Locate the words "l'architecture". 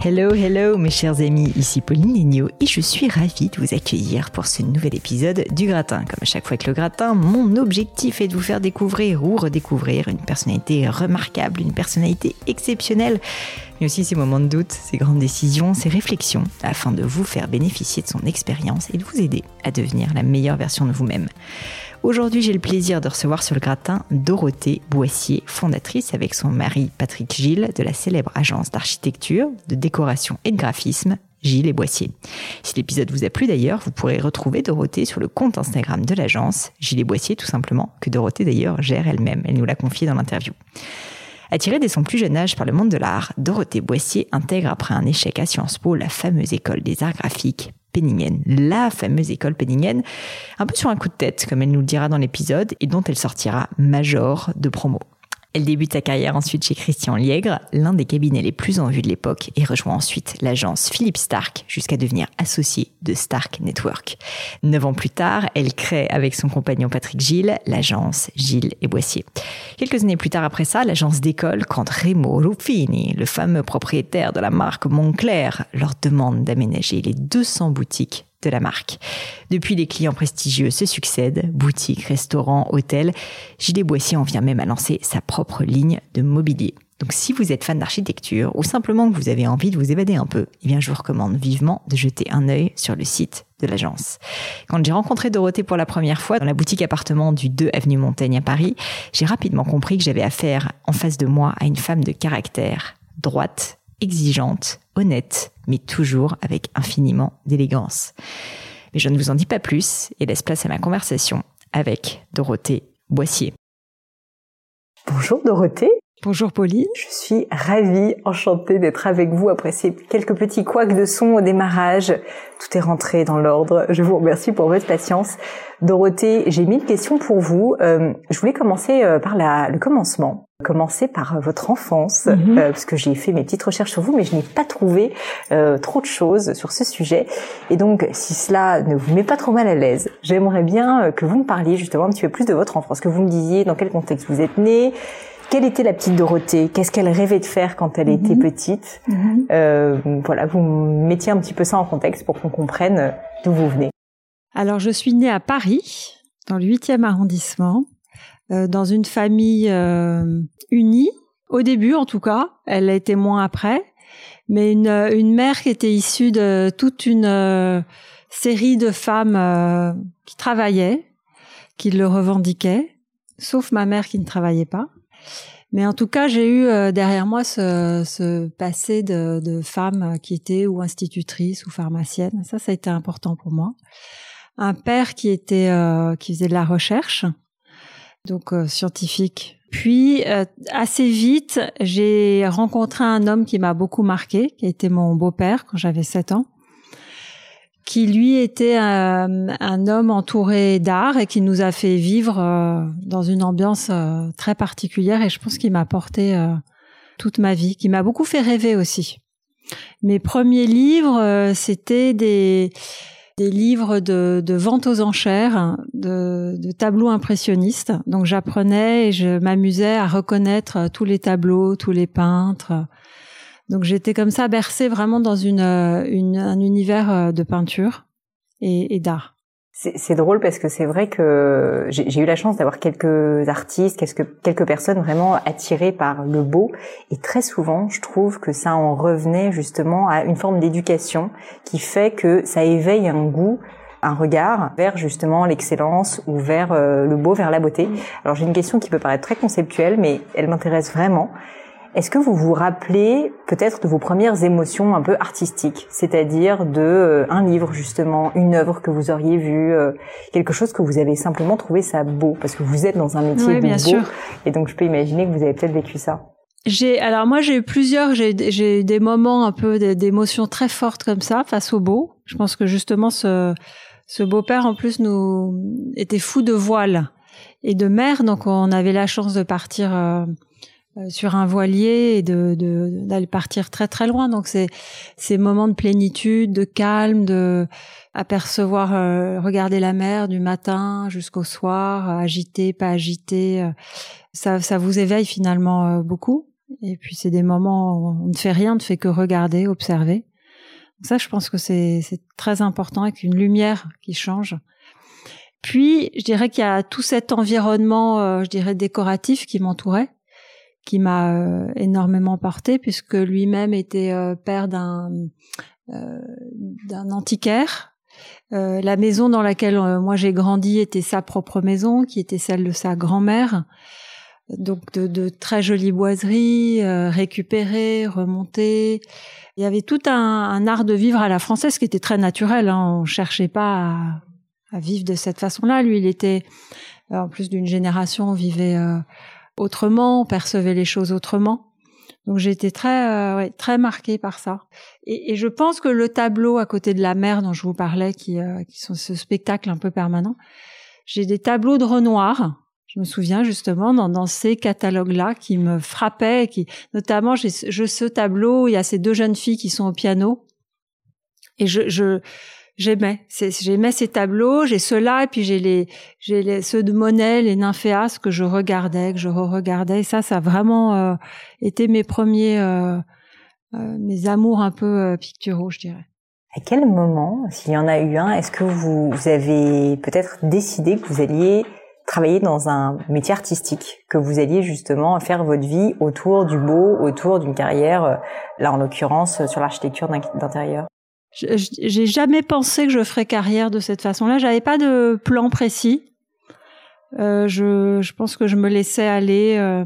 389.60-390.08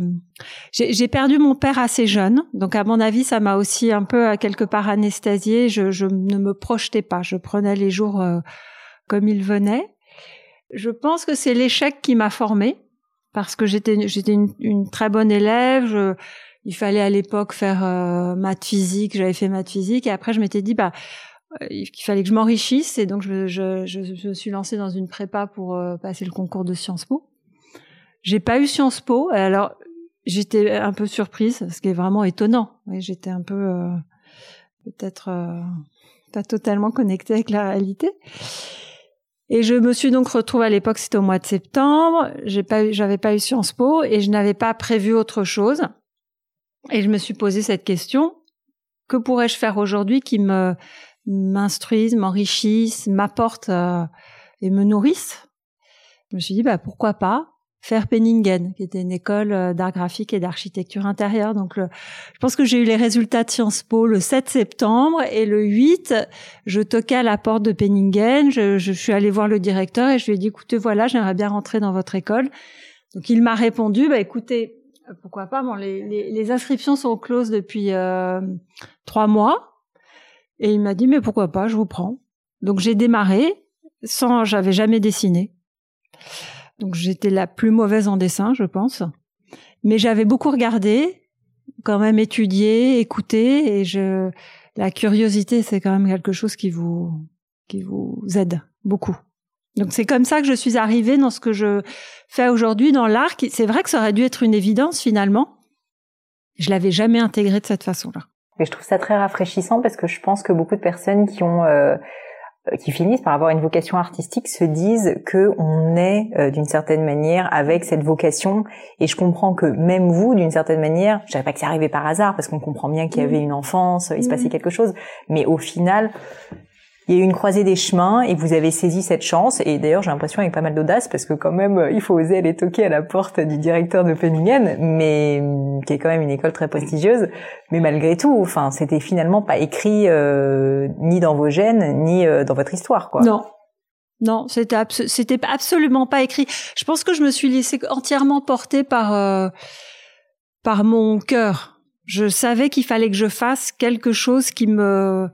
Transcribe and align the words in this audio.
J'ai 0.72 1.08
perdu 1.08 1.38
mon 1.38 1.54
père 1.54 1.78
assez 1.78 2.06
jeune, 2.06 2.42
donc 2.52 2.74
à 2.74 2.82
mon 2.82 2.98
avis, 2.98 3.22
ça 3.22 3.38
m'a 3.38 3.56
aussi 3.56 3.92
un 3.92 4.02
peu 4.02 4.26
à 4.26 4.36
quelque 4.36 4.64
part 4.64 4.88
anesthésié. 4.88 5.68
Je, 5.68 5.92
je, 5.92 6.06
ne 6.06 6.38
me 6.38 6.52
projetais 6.52 7.02
pas. 7.02 7.22
Je 7.22 7.36
prenais 7.36 7.76
les 7.76 7.90
jours 7.90 8.20
euh, 8.20 8.40
comme 9.06 9.28
ils 9.28 9.44
venaient. 9.44 9.94
Je 10.72 10.90
pense 10.90 11.24
que 11.24 11.34
c'est 11.34 11.54
l'échec 11.54 12.00
qui 12.02 12.16
m'a 12.16 12.30
formée 12.30 12.78
parce 13.32 13.54
que 13.56 13.66
j'étais 13.66 14.08
j'étais 14.08 14.32
une, 14.32 14.52
une, 14.58 14.90
très 14.90 15.08
bonne 15.08 15.30
élève. 15.30 15.86
Je, 15.86 16.14
il 16.64 16.74
fallait 16.74 17.00
à 17.00 17.10
l'époque 17.10 17.52
faire 17.52 17.84
euh, 17.84 18.34
maths 18.34 18.64
physique. 18.64 19.16
J'avais 19.16 19.32
fait 19.32 19.48
maths 19.48 19.70
physique 19.70 20.06
et 20.06 20.10
après 20.10 20.32
je 20.32 20.40
m'étais 20.40 20.62
dit 20.62 20.74
bah 20.74 20.92
euh, 21.60 21.66
il 21.70 21.88
fallait 21.98 22.22
que 22.22 22.28
je 22.28 22.34
m'enrichisse 22.34 22.98
et 22.98 23.06
donc 23.06 23.22
je, 23.22 23.46
je, 23.46 23.84
je, 23.86 24.02
je, 24.02 24.28
me 24.28 24.34
suis 24.34 24.50
lancée 24.50 24.76
dans 24.76 24.88
une 24.88 25.08
prépa 25.08 25.46
pour 25.46 25.74
euh, 25.74 25.96
passer 25.96 26.24
le 26.24 26.30
concours 26.30 26.64
de 26.64 26.74
Sciences 26.74 27.04
Po. 27.04 27.28
J'ai 28.22 28.40
pas 28.40 28.58
eu 28.60 28.66
Sciences 28.66 29.00
Po, 29.00 29.28
alors 29.32 29.74
j'étais 30.24 30.70
un 30.70 30.92
peu 30.92 31.06
surprise, 31.06 31.66
ce 31.68 31.80
qui 31.80 31.88
est 31.88 31.94
vraiment 31.94 32.24
étonnant. 32.24 32.70
J'étais 32.98 33.30
un 33.30 33.42
peu 33.42 33.54
euh, 33.54 33.94
peut-être 34.84 35.30
pas 36.32 36.44
totalement 36.44 36.90
connectée 36.90 37.34
avec 37.34 37.50
la 37.50 37.70
réalité. 37.70 38.10
Et 39.48 39.62
je 39.62 39.74
me 39.74 39.92
suis 39.92 40.10
donc 40.10 40.28
retrouvée 40.28 40.66
à 40.66 40.70
l'époque, 40.70 40.98
c'était 40.98 41.18
au 41.18 41.22
mois 41.22 41.40
de 41.40 41.46
septembre. 41.46 42.30
J'ai 42.44 42.62
pas, 42.62 42.90
j'avais 42.92 43.18
pas 43.18 43.34
eu 43.34 43.38
Sciences 43.38 43.72
Po 43.72 44.04
et 44.04 44.20
je 44.20 44.30
n'avais 44.30 44.54
pas 44.54 44.72
prévu 44.72 45.12
autre 45.12 45.42
chose. 45.42 45.82
Et 46.90 47.02
je 47.02 47.08
me 47.08 47.18
suis 47.18 47.34
posé 47.34 47.60
cette 47.60 47.84
question 47.84 48.34
que 49.08 49.16
pourrais-je 49.18 49.56
faire 49.58 49.76
aujourd'hui 49.76 50.20
qui 50.20 50.38
me 50.38 50.74
m'instruisent, 51.26 52.16
m'enrichissent, 52.16 53.06
m'apportent 53.06 53.68
euh, 53.68 54.04
et 54.60 54.70
me 54.70 54.84
nourrissent. 54.84 55.48
Je 56.30 56.36
me 56.36 56.40
suis 56.40 56.54
dit 56.54 56.62
bah 56.62 56.78
pourquoi 56.78 57.14
pas 57.14 57.48
faire 57.84 58.06
Penningen, 58.06 58.74
qui 58.74 58.84
était 58.84 59.00
une 59.00 59.10
école 59.10 59.52
euh, 59.52 59.74
d'art 59.74 59.90
graphique 59.90 60.32
et 60.32 60.38
d'architecture 60.38 61.04
intérieure. 61.04 61.52
Donc, 61.52 61.74
je 61.78 62.38
pense 62.40 62.54
que 62.54 62.64
j'ai 62.64 62.78
eu 62.78 62.84
les 62.84 62.94
résultats 62.94 63.42
de 63.42 63.50
Sciences 63.50 63.82
Po 63.82 64.06
le 64.06 64.20
7 64.20 64.48
septembre 64.48 65.20
et 65.32 65.46
le 65.46 65.64
8, 65.64 66.14
je 66.64 66.80
toquais 66.80 67.16
à 67.16 67.22
la 67.24 67.38
porte 67.38 67.64
de 67.64 67.72
Penningen. 67.72 68.52
Je, 68.52 68.78
je 68.78 68.92
suis 68.92 69.12
allée 69.12 69.32
voir 69.32 69.48
le 69.48 69.58
directeur 69.58 70.10
et 70.10 70.20
je 70.20 70.26
lui 70.26 70.34
ai 70.34 70.38
dit, 70.38 70.46
écoutez, 70.46 70.78
voilà, 70.78 71.08
j'aimerais 71.08 71.34
bien 71.34 71.48
rentrer 71.48 71.80
dans 71.80 71.92
votre 71.92 72.14
école. 72.14 72.50
Donc, 73.16 73.28
il 73.28 73.42
m'a 73.42 73.56
répondu, 73.56 74.08
bah 74.08 74.20
écoutez, 74.20 74.82
pourquoi 75.20 75.46
pas 75.46 75.62
Bon, 75.62 75.74
les, 75.74 76.02
les, 76.02 76.30
les 76.30 76.50
inscriptions 76.50 76.96
sont 76.96 77.16
closes 77.16 77.50
depuis 77.50 77.92
euh, 77.92 78.40
trois 79.06 79.26
mois. 79.26 79.71
Et 80.58 80.72
il 80.72 80.80
m'a 80.80 80.94
dit, 80.94 81.06
mais 81.06 81.20
pourquoi 81.20 81.50
pas, 81.50 81.68
je 81.68 81.76
vous 81.76 81.86
prends. 81.86 82.20
Donc 82.60 82.78
j'ai 82.78 82.94
démarré 82.94 83.64
sans, 84.04 84.44
j'avais 84.44 84.72
jamais 84.72 85.00
dessiné. 85.00 85.52
Donc 86.78 86.94
j'étais 86.94 87.30
la 87.30 87.46
plus 87.46 87.70
mauvaise 87.70 88.08
en 88.08 88.16
dessin, 88.16 88.54
je 88.54 88.64
pense. 88.64 89.02
Mais 89.84 89.98
j'avais 89.98 90.24
beaucoup 90.24 90.50
regardé, 90.50 91.28
quand 91.84 91.98
même 91.98 92.18
étudié, 92.18 93.00
écouté, 93.00 93.80
et 93.80 93.84
je, 93.84 94.30
la 94.76 94.90
curiosité, 94.90 95.62
c'est 95.62 95.80
quand 95.80 95.92
même 95.92 96.08
quelque 96.08 96.32
chose 96.32 96.56
qui 96.56 96.70
vous, 96.70 97.12
qui 97.68 97.82
vous 97.82 98.24
aide 98.34 98.62
beaucoup. 98.84 99.16
Donc 99.76 99.92
c'est 99.92 100.04
comme 100.04 100.24
ça 100.24 100.40
que 100.40 100.46
je 100.46 100.52
suis 100.52 100.76
arrivée 100.76 101.16
dans 101.16 101.30
ce 101.30 101.40
que 101.40 101.52
je 101.52 101.82
fais 102.28 102.48
aujourd'hui 102.48 102.92
dans 102.92 103.06
l'art. 103.06 103.36
C'est 103.50 103.66
vrai 103.66 103.82
que 103.82 103.90
ça 103.90 103.98
aurait 103.98 104.12
dû 104.12 104.22
être 104.22 104.42
une 104.42 104.54
évidence 104.54 105.00
finalement. 105.00 105.58
Je 106.56 106.70
l'avais 106.70 106.90
jamais 106.90 107.18
intégré 107.18 107.60
de 107.60 107.66
cette 107.66 107.84
façon-là. 107.84 108.26
Et 108.60 108.64
je 108.64 108.70
trouve 108.70 108.84
ça 108.84 108.98
très 108.98 109.16
rafraîchissant 109.16 109.80
parce 109.80 109.96
que 109.96 110.06
je 110.06 110.20
pense 110.20 110.42
que 110.42 110.52
beaucoup 110.52 110.76
de 110.76 110.80
personnes 110.80 111.26
qui 111.26 111.42
ont 111.42 111.64
euh, 111.64 111.96
qui 112.78 112.92
finissent 112.92 113.22
par 113.22 113.32
avoir 113.32 113.50
une 113.50 113.60
vocation 113.60 113.98
artistique 113.98 114.46
se 114.46 114.62
disent 114.62 115.16
que 115.26 115.52
on 115.58 115.96
est 115.96 116.30
euh, 116.36 116.50
d'une 116.50 116.64
certaine 116.64 117.04
manière 117.04 117.52
avec 117.52 117.84
cette 117.84 118.04
vocation. 118.04 118.64
Et 119.00 119.08
je 119.08 119.16
comprends 119.16 119.52
que 119.52 119.66
même 119.66 120.12
vous 120.12 120.34
d'une 120.34 120.50
certaine 120.50 120.80
manière 120.80 121.22
je 121.26 121.32
dirais 121.32 121.42
pas 121.42 121.52
que 121.52 121.58
c'est 121.58 121.66
arrivé 121.66 121.88
par 121.88 122.06
hasard 122.06 122.36
parce 122.36 122.48
qu'on 122.48 122.60
comprend 122.60 122.88
bien 122.88 123.08
qu'il 123.08 123.22
y 123.22 123.24
avait 123.24 123.40
une 123.40 123.52
enfance 123.52 124.12
il 124.16 124.22
se 124.22 124.28
passait 124.28 124.48
quelque 124.48 124.70
chose 124.70 124.94
mais 125.28 125.44
au 125.44 125.58
final 125.58 126.10
il 127.08 127.16
y 127.16 127.18
a 127.18 127.20
eu 127.20 127.24
une 127.24 127.32
croisée 127.32 127.64
des 127.64 127.74
chemins 127.74 128.22
et 128.22 128.34
vous 128.34 128.52
avez 128.52 128.70
saisi 128.70 129.02
cette 129.02 129.22
chance. 129.22 129.60
Et 129.64 129.78
d'ailleurs, 129.78 130.02
j'ai 130.02 130.10
l'impression 130.10 130.40
avec 130.40 130.52
pas 130.52 130.60
mal 130.60 130.74
d'audace 130.74 131.08
parce 131.08 131.24
que 131.24 131.34
quand 131.34 131.50
même, 131.50 131.78
euh, 131.78 131.90
il 131.90 132.00
faut 132.00 132.14
oser 132.14 132.38
aller 132.38 132.54
toquer 132.54 132.84
à 132.84 132.88
la 132.88 133.02
porte 133.02 133.40
du 133.40 133.58
directeur 133.58 134.04
de 134.04 134.14
Penningen, 134.14 134.76
mais 134.78 135.40
hum, 135.42 135.84
qui 135.84 135.94
est 135.94 135.98
quand 135.98 136.08
même 136.08 136.22
une 136.22 136.30
école 136.30 136.52
très 136.52 136.68
prestigieuse. 136.68 137.28
Mais 137.72 137.80
malgré 137.80 138.16
tout, 138.16 138.38
enfin, 138.40 138.70
c'était 138.70 139.00
finalement 139.00 139.42
pas 139.42 139.58
écrit 139.58 140.08
euh, 140.08 140.88
ni 140.98 141.18
dans 141.18 141.34
vos 141.34 141.50
gènes 141.50 142.04
ni 142.04 142.24
euh, 142.24 142.44
dans 142.44 142.54
votre 142.54 142.72
histoire, 142.72 143.10
quoi. 143.10 143.22
Non. 143.22 143.42
Non, 144.20 144.46
c'était 144.46 144.76
absolument 145.42 146.06
pas 146.06 146.22
écrit. 146.22 146.46
Je 146.76 146.84
pense 146.84 147.02
que 147.02 147.12
je 147.12 147.24
me 147.24 147.32
suis 147.32 147.48
laissée 147.48 147.80
entièrement 147.90 148.40
porter 148.40 148.84
par 148.84 149.50
par 150.62 150.84
mon 150.84 151.18
cœur. 151.18 151.80
Je 152.04 152.28
savais 152.28 152.68
qu'il 152.68 152.84
fallait 152.84 153.10
que 153.10 153.16
je 153.16 153.28
fasse 153.28 153.72
quelque 153.72 154.12
chose 154.12 154.52
qui 154.52 154.68
me 154.68 155.28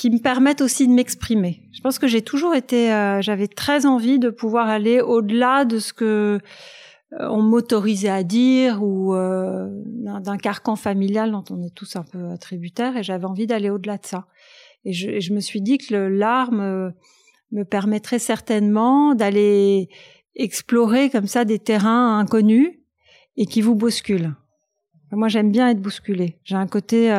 qui 0.00 0.08
me 0.08 0.18
permettent 0.18 0.62
aussi 0.62 0.88
de 0.88 0.94
m'exprimer. 0.94 1.60
Je 1.72 1.82
pense 1.82 1.98
que 1.98 2.06
j'ai 2.06 2.22
toujours 2.22 2.54
été, 2.54 2.90
euh, 2.90 3.20
j'avais 3.20 3.48
très 3.48 3.84
envie 3.84 4.18
de 4.18 4.30
pouvoir 4.30 4.66
aller 4.66 5.02
au-delà 5.02 5.66
de 5.66 5.78
ce 5.78 5.92
que 5.92 6.40
euh, 7.12 7.28
on 7.28 7.42
m'autorisait 7.42 8.08
à 8.08 8.22
dire 8.22 8.82
ou 8.82 9.14
euh, 9.14 9.68
d'un 9.68 10.38
carcan 10.38 10.74
familial 10.74 11.32
dont 11.32 11.44
on 11.50 11.62
est 11.62 11.74
tous 11.74 11.96
un 11.96 12.02
peu 12.02 12.38
tributaires 12.40 12.96
et 12.96 13.02
j'avais 13.02 13.26
envie 13.26 13.46
d'aller 13.46 13.68
au-delà 13.68 13.98
de 13.98 14.06
ça. 14.06 14.26
Et 14.86 14.94
je, 14.94 15.34
me 15.34 15.40
suis 15.40 15.60
dit 15.60 15.76
que 15.76 15.94
l'art 15.94 16.50
me, 16.50 16.92
me 17.52 17.64
permettrait 17.64 18.18
certainement 18.18 19.14
d'aller 19.14 19.90
explorer 20.34 21.10
comme 21.10 21.26
ça 21.26 21.44
des 21.44 21.58
terrains 21.58 22.18
inconnus 22.18 22.70
et 23.36 23.44
qui 23.44 23.60
vous 23.60 23.74
bousculent. 23.74 24.34
Moi, 25.12 25.28
j'aime 25.28 25.52
bien 25.52 25.68
être 25.68 25.82
bousculée. 25.82 26.38
J'ai 26.44 26.56
un 26.56 26.68
côté 26.68 27.10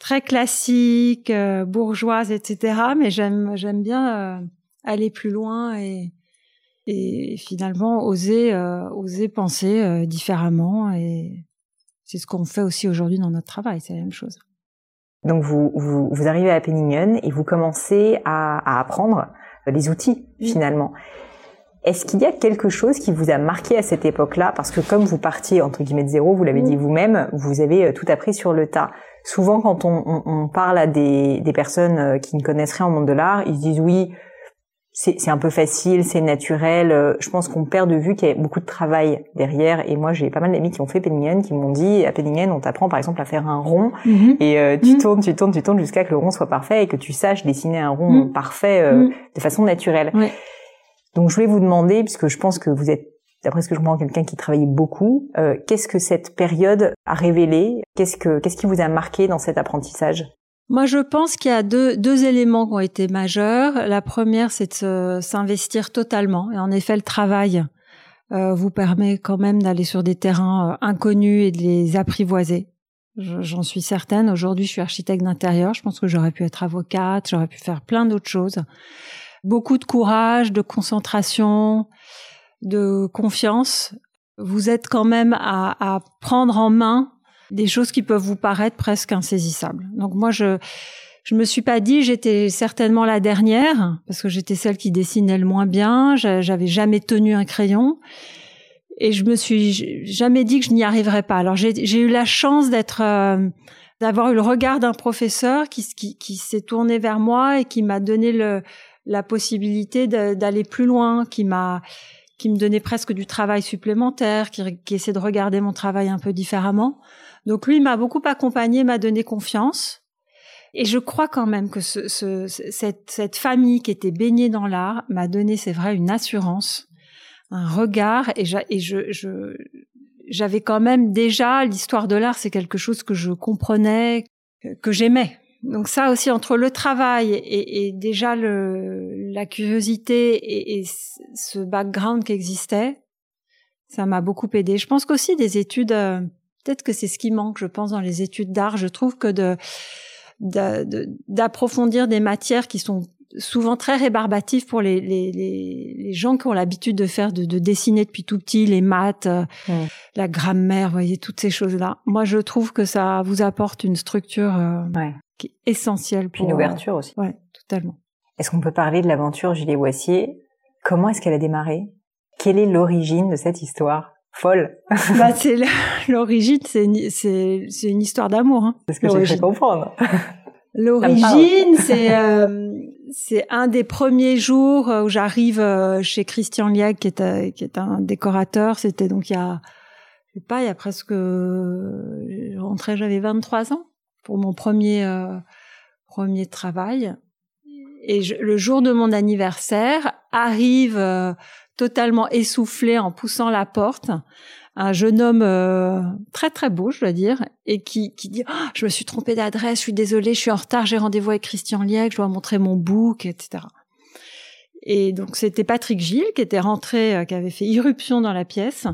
très 0.00 0.22
classique, 0.22 1.30
euh, 1.30 1.64
bourgeoise, 1.64 2.32
etc. 2.32 2.74
Mais 2.98 3.10
j'aime 3.10 3.52
j'aime 3.54 3.82
bien 3.84 4.40
euh, 4.40 4.46
aller 4.82 5.10
plus 5.10 5.30
loin 5.30 5.78
et 5.78 6.12
et 6.86 7.36
finalement 7.36 8.04
oser 8.04 8.52
euh, 8.52 8.88
oser 8.90 9.28
penser 9.28 10.06
différemment 10.06 10.90
et 10.90 11.44
c'est 12.04 12.18
ce 12.18 12.26
qu'on 12.26 12.44
fait 12.44 12.62
aussi 12.62 12.88
aujourd'hui 12.88 13.20
dans 13.20 13.30
notre 13.30 13.46
travail, 13.46 13.80
c'est 13.80 13.92
la 13.92 14.00
même 14.00 14.10
chose. 14.10 14.40
Donc 15.22 15.44
vous, 15.44 15.70
vous, 15.76 16.08
vous 16.10 16.26
arrivez 16.26 16.50
à 16.50 16.60
Penningen 16.60 17.20
et 17.22 17.30
vous 17.30 17.44
commencez 17.44 18.18
à, 18.24 18.58
à 18.58 18.80
apprendre 18.80 19.28
les 19.66 19.90
outils 19.90 20.26
finalement. 20.40 20.92
Est-ce 21.84 22.04
qu'il 22.04 22.20
y 22.20 22.24
a 22.24 22.32
quelque 22.32 22.68
chose 22.68 22.98
qui 22.98 23.12
vous 23.12 23.30
a 23.30 23.38
marqué 23.38 23.76
à 23.76 23.82
cette 23.82 24.04
époque-là? 24.04 24.52
Parce 24.56 24.70
que 24.70 24.80
comme 24.80 25.04
vous 25.04 25.18
partiez 25.18 25.62
entre 25.62 25.84
guillemets 25.84 26.04
de 26.04 26.08
zéro, 26.08 26.34
vous 26.34 26.42
l'avez 26.42 26.62
dit 26.62 26.74
vous-même, 26.74 27.28
vous 27.32 27.60
avez 27.60 27.92
tout 27.94 28.06
appris 28.08 28.34
sur 28.34 28.52
le 28.54 28.66
tas 28.66 28.90
souvent 29.24 29.60
quand 29.60 29.84
on, 29.84 30.02
on, 30.06 30.22
on 30.26 30.48
parle 30.48 30.78
à 30.78 30.86
des, 30.86 31.40
des, 31.40 31.52
personnes 31.52 31.98
euh, 31.98 32.18
qui 32.18 32.36
ne 32.36 32.42
connaissent 32.42 32.72
rien 32.72 32.86
au 32.86 32.90
monde 32.90 33.06
de 33.06 33.12
l'art, 33.12 33.42
ils 33.46 33.56
se 33.56 33.60
disent 33.60 33.80
oui, 33.80 34.12
c'est 34.92 35.30
un 35.30 35.38
peu 35.38 35.50
facile, 35.50 36.04
c'est 36.04 36.20
naturel. 36.20 36.90
Euh, 36.90 37.14
je 37.20 37.30
pense 37.30 37.48
qu'on 37.48 37.64
perd 37.64 37.88
de 37.88 37.96
vue 37.96 38.16
qu'il 38.16 38.28
y 38.28 38.30
a 38.32 38.34
beaucoup 38.34 38.60
de 38.60 38.66
travail 38.66 39.24
derrière. 39.34 39.88
Et 39.88 39.96
moi, 39.96 40.12
j'ai 40.12 40.30
pas 40.30 40.40
mal 40.40 40.52
d'amis 40.52 40.72
qui 40.72 40.80
ont 40.80 40.86
fait 40.86 41.00
Penningen, 41.00 41.42
qui 41.42 41.54
m'ont 41.54 41.70
dit 41.70 42.04
à 42.04 42.12
Penningen, 42.12 42.50
on 42.50 42.60
t'apprend 42.60 42.88
par 42.88 42.98
exemple 42.98 43.20
à 43.20 43.24
faire 43.24 43.46
un 43.46 43.60
rond 43.60 43.92
mhm. 44.04 44.36
et 44.40 44.58
euh, 44.58 44.76
tu 44.76 44.94
mhm. 44.94 44.98
tournes, 44.98 45.20
tu 45.20 45.34
tournes, 45.34 45.52
tu 45.52 45.62
tournes 45.62 45.78
jusqu'à 45.78 46.04
que 46.04 46.10
le 46.10 46.16
rond 46.16 46.30
soit 46.30 46.48
parfait 46.48 46.82
et 46.82 46.86
que 46.86 46.96
tu 46.96 47.12
saches 47.12 47.46
dessiner 47.46 47.78
un 47.78 47.90
rond 47.90 48.10
mhm. 48.10 48.32
parfait 48.32 48.92
de 48.92 49.40
façon 49.40 49.62
naturelle. 49.62 50.12
Donc, 51.14 51.30
je 51.30 51.34
voulais 51.34 51.46
vous 51.46 51.60
demander, 51.60 52.02
puisque 52.02 52.28
je 52.28 52.38
pense 52.38 52.58
que 52.58 52.70
vous 52.70 52.90
êtes 52.90 53.06
d'après 53.44 53.62
ce 53.62 53.68
que 53.68 53.74
je 53.74 53.80
comprends, 53.80 53.96
quelqu'un 53.98 54.24
qui 54.24 54.36
travaillait 54.36 54.66
beaucoup. 54.66 55.28
Euh, 55.38 55.56
qu'est-ce 55.66 55.88
que 55.88 55.98
cette 55.98 56.36
période 56.36 56.92
a 57.06 57.14
révélé? 57.14 57.82
Qu'est-ce 57.96 58.16
que 58.16 58.38
qu'est-ce 58.38 58.56
qui 58.56 58.66
vous 58.66 58.80
a 58.80 58.88
marqué 58.88 59.28
dans 59.28 59.38
cet 59.38 59.58
apprentissage? 59.58 60.26
Moi, 60.68 60.86
je 60.86 60.98
pense 60.98 61.36
qu'il 61.36 61.50
y 61.50 61.54
a 61.54 61.64
deux, 61.64 61.96
deux 61.96 62.24
éléments 62.24 62.66
qui 62.66 62.72
ont 62.74 62.78
été 62.78 63.08
majeurs. 63.08 63.88
La 63.88 64.02
première, 64.02 64.52
c'est 64.52 64.84
de 64.84 65.18
s'investir 65.20 65.90
totalement. 65.90 66.52
Et 66.52 66.58
en 66.58 66.70
effet, 66.70 66.94
le 66.94 67.02
travail 67.02 67.64
euh, 68.30 68.54
vous 68.54 68.70
permet 68.70 69.18
quand 69.18 69.38
même 69.38 69.60
d'aller 69.60 69.82
sur 69.82 70.04
des 70.04 70.14
terrains 70.14 70.72
euh, 70.72 70.76
inconnus 70.80 71.48
et 71.48 71.50
de 71.50 71.58
les 71.58 71.96
apprivoiser. 71.96 72.68
J'en 73.16 73.64
suis 73.64 73.82
certaine. 73.82 74.30
Aujourd'hui, 74.30 74.64
je 74.64 74.70
suis 74.70 74.80
architecte 74.80 75.24
d'intérieur. 75.24 75.74
Je 75.74 75.82
pense 75.82 75.98
que 75.98 76.06
j'aurais 76.06 76.30
pu 76.30 76.44
être 76.44 76.62
avocate, 76.62 77.28
j'aurais 77.28 77.48
pu 77.48 77.58
faire 77.58 77.80
plein 77.80 78.06
d'autres 78.06 78.30
choses. 78.30 78.56
Beaucoup 79.42 79.78
de 79.78 79.84
courage, 79.84 80.52
de 80.52 80.60
concentration, 80.60 81.88
de 82.62 83.06
confiance, 83.12 83.94
vous 84.38 84.70
êtes 84.70 84.88
quand 84.88 85.04
même 85.04 85.34
à, 85.34 85.76
à, 85.94 86.00
prendre 86.20 86.56
en 86.58 86.70
main 86.70 87.12
des 87.50 87.66
choses 87.66 87.92
qui 87.92 88.02
peuvent 88.02 88.22
vous 88.22 88.36
paraître 88.36 88.76
presque 88.76 89.12
insaisissables. 89.12 89.88
Donc 89.94 90.14
moi, 90.14 90.30
je 90.30 90.58
je 91.22 91.34
me 91.34 91.44
suis 91.44 91.62
pas 91.62 91.80
dit 91.80 92.02
j'étais 92.02 92.48
certainement 92.48 93.04
la 93.04 93.20
dernière 93.20 93.98
parce 94.06 94.22
que 94.22 94.28
j'étais 94.28 94.54
celle 94.54 94.76
qui 94.76 94.90
dessinait 94.90 95.38
le 95.38 95.46
moins 95.46 95.66
bien. 95.66 96.16
J'avais 96.16 96.66
jamais 96.66 97.00
tenu 97.00 97.34
un 97.34 97.44
crayon 97.44 97.98
et 98.98 99.12
je 99.12 99.24
me 99.24 99.36
suis 99.36 100.06
jamais 100.06 100.44
dit 100.44 100.60
que 100.60 100.66
je 100.66 100.72
n'y 100.72 100.84
arriverais 100.84 101.22
pas. 101.22 101.36
Alors 101.36 101.56
j'ai 101.56 102.00
eu 102.00 102.08
la 102.08 102.24
chance 102.24 102.70
d'être 102.70 103.02
euh, 103.02 103.48
d'avoir 104.00 104.30
eu 104.30 104.34
le 104.34 104.40
regard 104.40 104.80
d'un 104.80 104.92
professeur 104.92 105.68
qui, 105.68 105.86
qui, 105.94 106.16
qui 106.16 106.36
s'est 106.36 106.62
tourné 106.62 106.98
vers 106.98 107.18
moi 107.18 107.60
et 107.60 107.64
qui 107.64 107.82
m'a 107.82 108.00
donné 108.00 108.32
le, 108.32 108.62
la 109.06 109.22
possibilité 109.22 110.06
d'aller 110.06 110.64
plus 110.64 110.86
loin, 110.86 111.26
qui 111.26 111.44
m'a 111.44 111.82
qui 112.40 112.48
me 112.48 112.56
donnait 112.56 112.80
presque 112.80 113.12
du 113.12 113.26
travail 113.26 113.60
supplémentaire, 113.60 114.50
qui, 114.50 114.78
qui 114.78 114.96
de 115.12 115.18
regarder 115.18 115.60
mon 115.60 115.74
travail 115.74 116.08
un 116.08 116.18
peu 116.18 116.32
différemment. 116.32 116.98
Donc 117.44 117.66
lui 117.66 117.80
m'a 117.80 117.98
beaucoup 117.98 118.22
accompagné, 118.24 118.82
m'a 118.82 118.96
donné 118.96 119.24
confiance. 119.24 120.00
Et 120.72 120.86
je 120.86 120.98
crois 120.98 121.28
quand 121.28 121.46
même 121.46 121.68
que 121.68 121.80
ce, 121.80 122.08
ce, 122.08 122.46
cette, 122.46 123.10
cette 123.10 123.36
famille 123.36 123.82
qui 123.82 123.90
était 123.90 124.10
baignée 124.10 124.48
dans 124.48 124.66
l'art 124.66 125.04
m'a 125.10 125.28
donné, 125.28 125.58
c'est 125.58 125.72
vrai, 125.72 125.94
une 125.94 126.08
assurance, 126.08 126.88
un 127.50 127.68
regard. 127.68 128.30
Et, 128.36 128.44
et 128.70 128.80
je, 128.80 129.12
je, 129.12 129.54
j'avais 130.30 130.62
quand 130.62 130.80
même 130.80 131.12
déjà 131.12 131.66
l'histoire 131.66 132.08
de 132.08 132.16
l'art, 132.16 132.38
c'est 132.38 132.50
quelque 132.50 132.78
chose 132.78 133.02
que 133.02 133.12
je 133.12 133.32
comprenais, 133.32 134.24
que 134.80 134.92
j'aimais 134.92 135.39
donc 135.62 135.88
ça 135.88 136.10
aussi 136.10 136.30
entre 136.30 136.56
le 136.56 136.70
travail 136.70 137.32
et, 137.32 137.86
et 137.86 137.92
déjà 137.92 138.34
le, 138.34 139.30
la 139.32 139.44
curiosité 139.44 140.34
et, 140.34 140.80
et, 140.80 140.84
ce 141.34 141.58
background 141.58 142.24
qui 142.24 142.32
existait, 142.32 143.02
ça 143.88 144.06
m'a 144.06 144.20
beaucoup 144.20 144.48
aidé. 144.54 144.78
Je 144.78 144.86
pense 144.86 145.04
qu'aussi 145.04 145.36
des 145.36 145.58
études, 145.58 145.92
euh, 145.92 146.20
peut-être 146.64 146.82
que 146.82 146.92
c'est 146.92 147.08
ce 147.08 147.18
qui 147.18 147.30
manque, 147.30 147.58
je 147.58 147.66
pense, 147.66 147.90
dans 147.90 148.00
les 148.00 148.22
études 148.22 148.52
d'art. 148.52 148.76
Je 148.76 148.88
trouve 148.88 149.16
que 149.16 149.28
de 149.28 149.56
d'approfondir 151.28 152.08
des 152.08 152.20
matières 152.20 152.66
qui 152.66 152.78
sont 152.78 153.02
souvent 153.36 153.76
très 153.76 153.96
rébarbatives 153.96 154.64
pour 154.64 154.80
les, 154.80 154.98
les, 155.02 155.30
les, 155.32 155.94
les 155.98 156.12
gens 156.14 156.38
qui 156.38 156.46
ont 156.46 156.54
l'habitude 156.54 156.96
de 156.96 157.06
faire 157.06 157.30
de, 157.30 157.44
de, 157.44 157.58
dessiner 157.58 158.06
depuis 158.06 158.24
tout 158.24 158.38
petit, 158.38 158.64
les 158.64 158.80
maths, 158.80 159.26
euh, 159.26 159.44
la 160.16 160.28
grammaire, 160.28 160.88
vous 160.88 160.94
voyez 160.94 161.18
toutes 161.18 161.40
ces 161.40 161.50
choses-là. 161.50 161.98
Moi, 162.06 162.24
je 162.24 162.38
trouve 162.38 162.72
que 162.72 162.86
ça 162.86 163.20
vous 163.22 163.42
apporte 163.42 163.84
une 163.84 163.96
structure 163.96 164.56
euh, 164.56 164.82
ouais 164.94 165.12
qui 165.40 165.46
est 165.48 165.70
essentiel 165.70 166.28
pour 166.28 166.46
une 166.46 166.52
ouverture 166.52 166.94
aussi. 166.94 167.14
Ouais, 167.16 167.34
totalement. 167.52 167.98
Est-ce 168.38 168.50
qu'on 168.50 168.60
peut 168.60 168.72
parler 168.72 169.00
de 169.00 169.08
l'aventure 169.08 169.54
Julie 169.54 169.76
Boissier? 169.76 170.38
Comment 170.84 171.08
est-ce 171.08 171.20
qu'elle 171.20 171.32
a 171.32 171.38
démarré? 171.38 171.90
Quelle 172.38 172.58
est 172.58 172.66
l'origine 172.66 173.30
de 173.30 173.36
cette 173.36 173.62
histoire? 173.62 174.12
Folle 174.32 174.78
bah, 175.18 175.34
c'est 175.34 175.56
l'origine, 176.08 176.60
c'est 176.64 176.86
c'est 177.10 177.66
c'est 177.68 177.88
une 177.88 178.00
histoire 178.00 178.28
d'amour. 178.28 178.64
Hein, 178.64 178.76
c'est 178.86 178.94
ce 178.94 179.00
que 179.00 179.08
j'ai 179.08 179.34
fait 179.34 179.40
comprendre. 179.40 179.92
L'origine, 180.74 181.74
c'est 181.76 182.16
euh, 182.16 182.72
c'est 183.10 183.44
un 183.50 183.66
des 183.66 183.82
premiers 183.82 184.36
jours 184.36 184.86
où 184.86 185.08
j'arrive 185.08 185.58
euh, 185.58 186.00
chez 186.02 186.24
Christian 186.24 186.68
Lieg, 186.68 186.96
qui 186.96 187.08
est 187.08 187.20
euh, 187.20 187.50
qui 187.50 187.64
est 187.64 187.76
un 187.76 188.00
décorateur. 188.00 188.78
C'était 188.78 189.08
donc 189.08 189.30
il 189.30 189.32
y 189.32 189.36
a 189.36 189.60
je 190.28 190.34
sais 190.34 190.46
pas, 190.46 190.62
il 190.62 190.66
y 190.66 190.70
a 190.70 190.76
presque 190.76 191.12
je 191.12 192.58
rentrais, 192.58 192.96
j'avais 192.96 193.18
23 193.18 193.72
ans 193.72 193.89
pour 194.22 194.38
mon 194.38 194.52
premier 194.52 195.04
euh, 195.04 195.38
premier 196.06 196.46
travail. 196.46 197.14
Et 198.02 198.22
le 198.40 198.56
jour 198.56 198.82
de 198.82 198.92
mon 198.92 199.12
anniversaire 199.12 200.12
arrive 200.32 200.96
euh, 200.96 201.32
totalement 201.76 202.28
essoufflé 202.30 202.98
en 202.98 203.12
poussant 203.12 203.50
la 203.50 203.66
porte 203.66 204.10
un 204.76 204.92
jeune 204.92 205.20
homme 205.20 205.42
euh, 205.42 206.00
très 206.32 206.48
très 206.48 206.70
beau, 206.70 206.90
je 206.90 207.00
dois 207.00 207.12
dire, 207.12 207.44
et 207.66 207.82
qui, 207.82 208.14
qui 208.14 208.28
dit 208.28 208.44
oh, 208.48 208.68
je 208.74 208.84
me 208.86 208.88
suis 208.88 209.04
trompé 209.04 209.34
d'adresse, 209.34 209.78
je 209.78 209.82
suis 209.82 209.92
désolé, 209.92 210.32
je 210.32 210.40
suis 210.40 210.50
en 210.50 210.56
retard, 210.56 210.86
j'ai 210.86 210.96
rendez-vous 210.96 211.30
avec 211.30 211.42
Christian 211.42 211.82
Lieg, 211.82 212.12
je 212.12 212.16
dois 212.16 212.28
montrer 212.28 212.58
mon 212.58 212.76
book, 212.76 213.26
etc. 213.26 213.64
Et 214.82 215.12
donc 215.12 215.36
c'était 215.36 215.64
Patrick 215.64 216.00
Gilles 216.00 216.32
qui 216.34 216.40
était 216.40 216.60
rentré, 216.60 217.24
qui 217.28 217.34
avait 217.34 217.50
fait 217.50 217.66
irruption 217.66 218.20
dans 218.20 218.32
la 218.32 218.44
pièce 218.44 218.86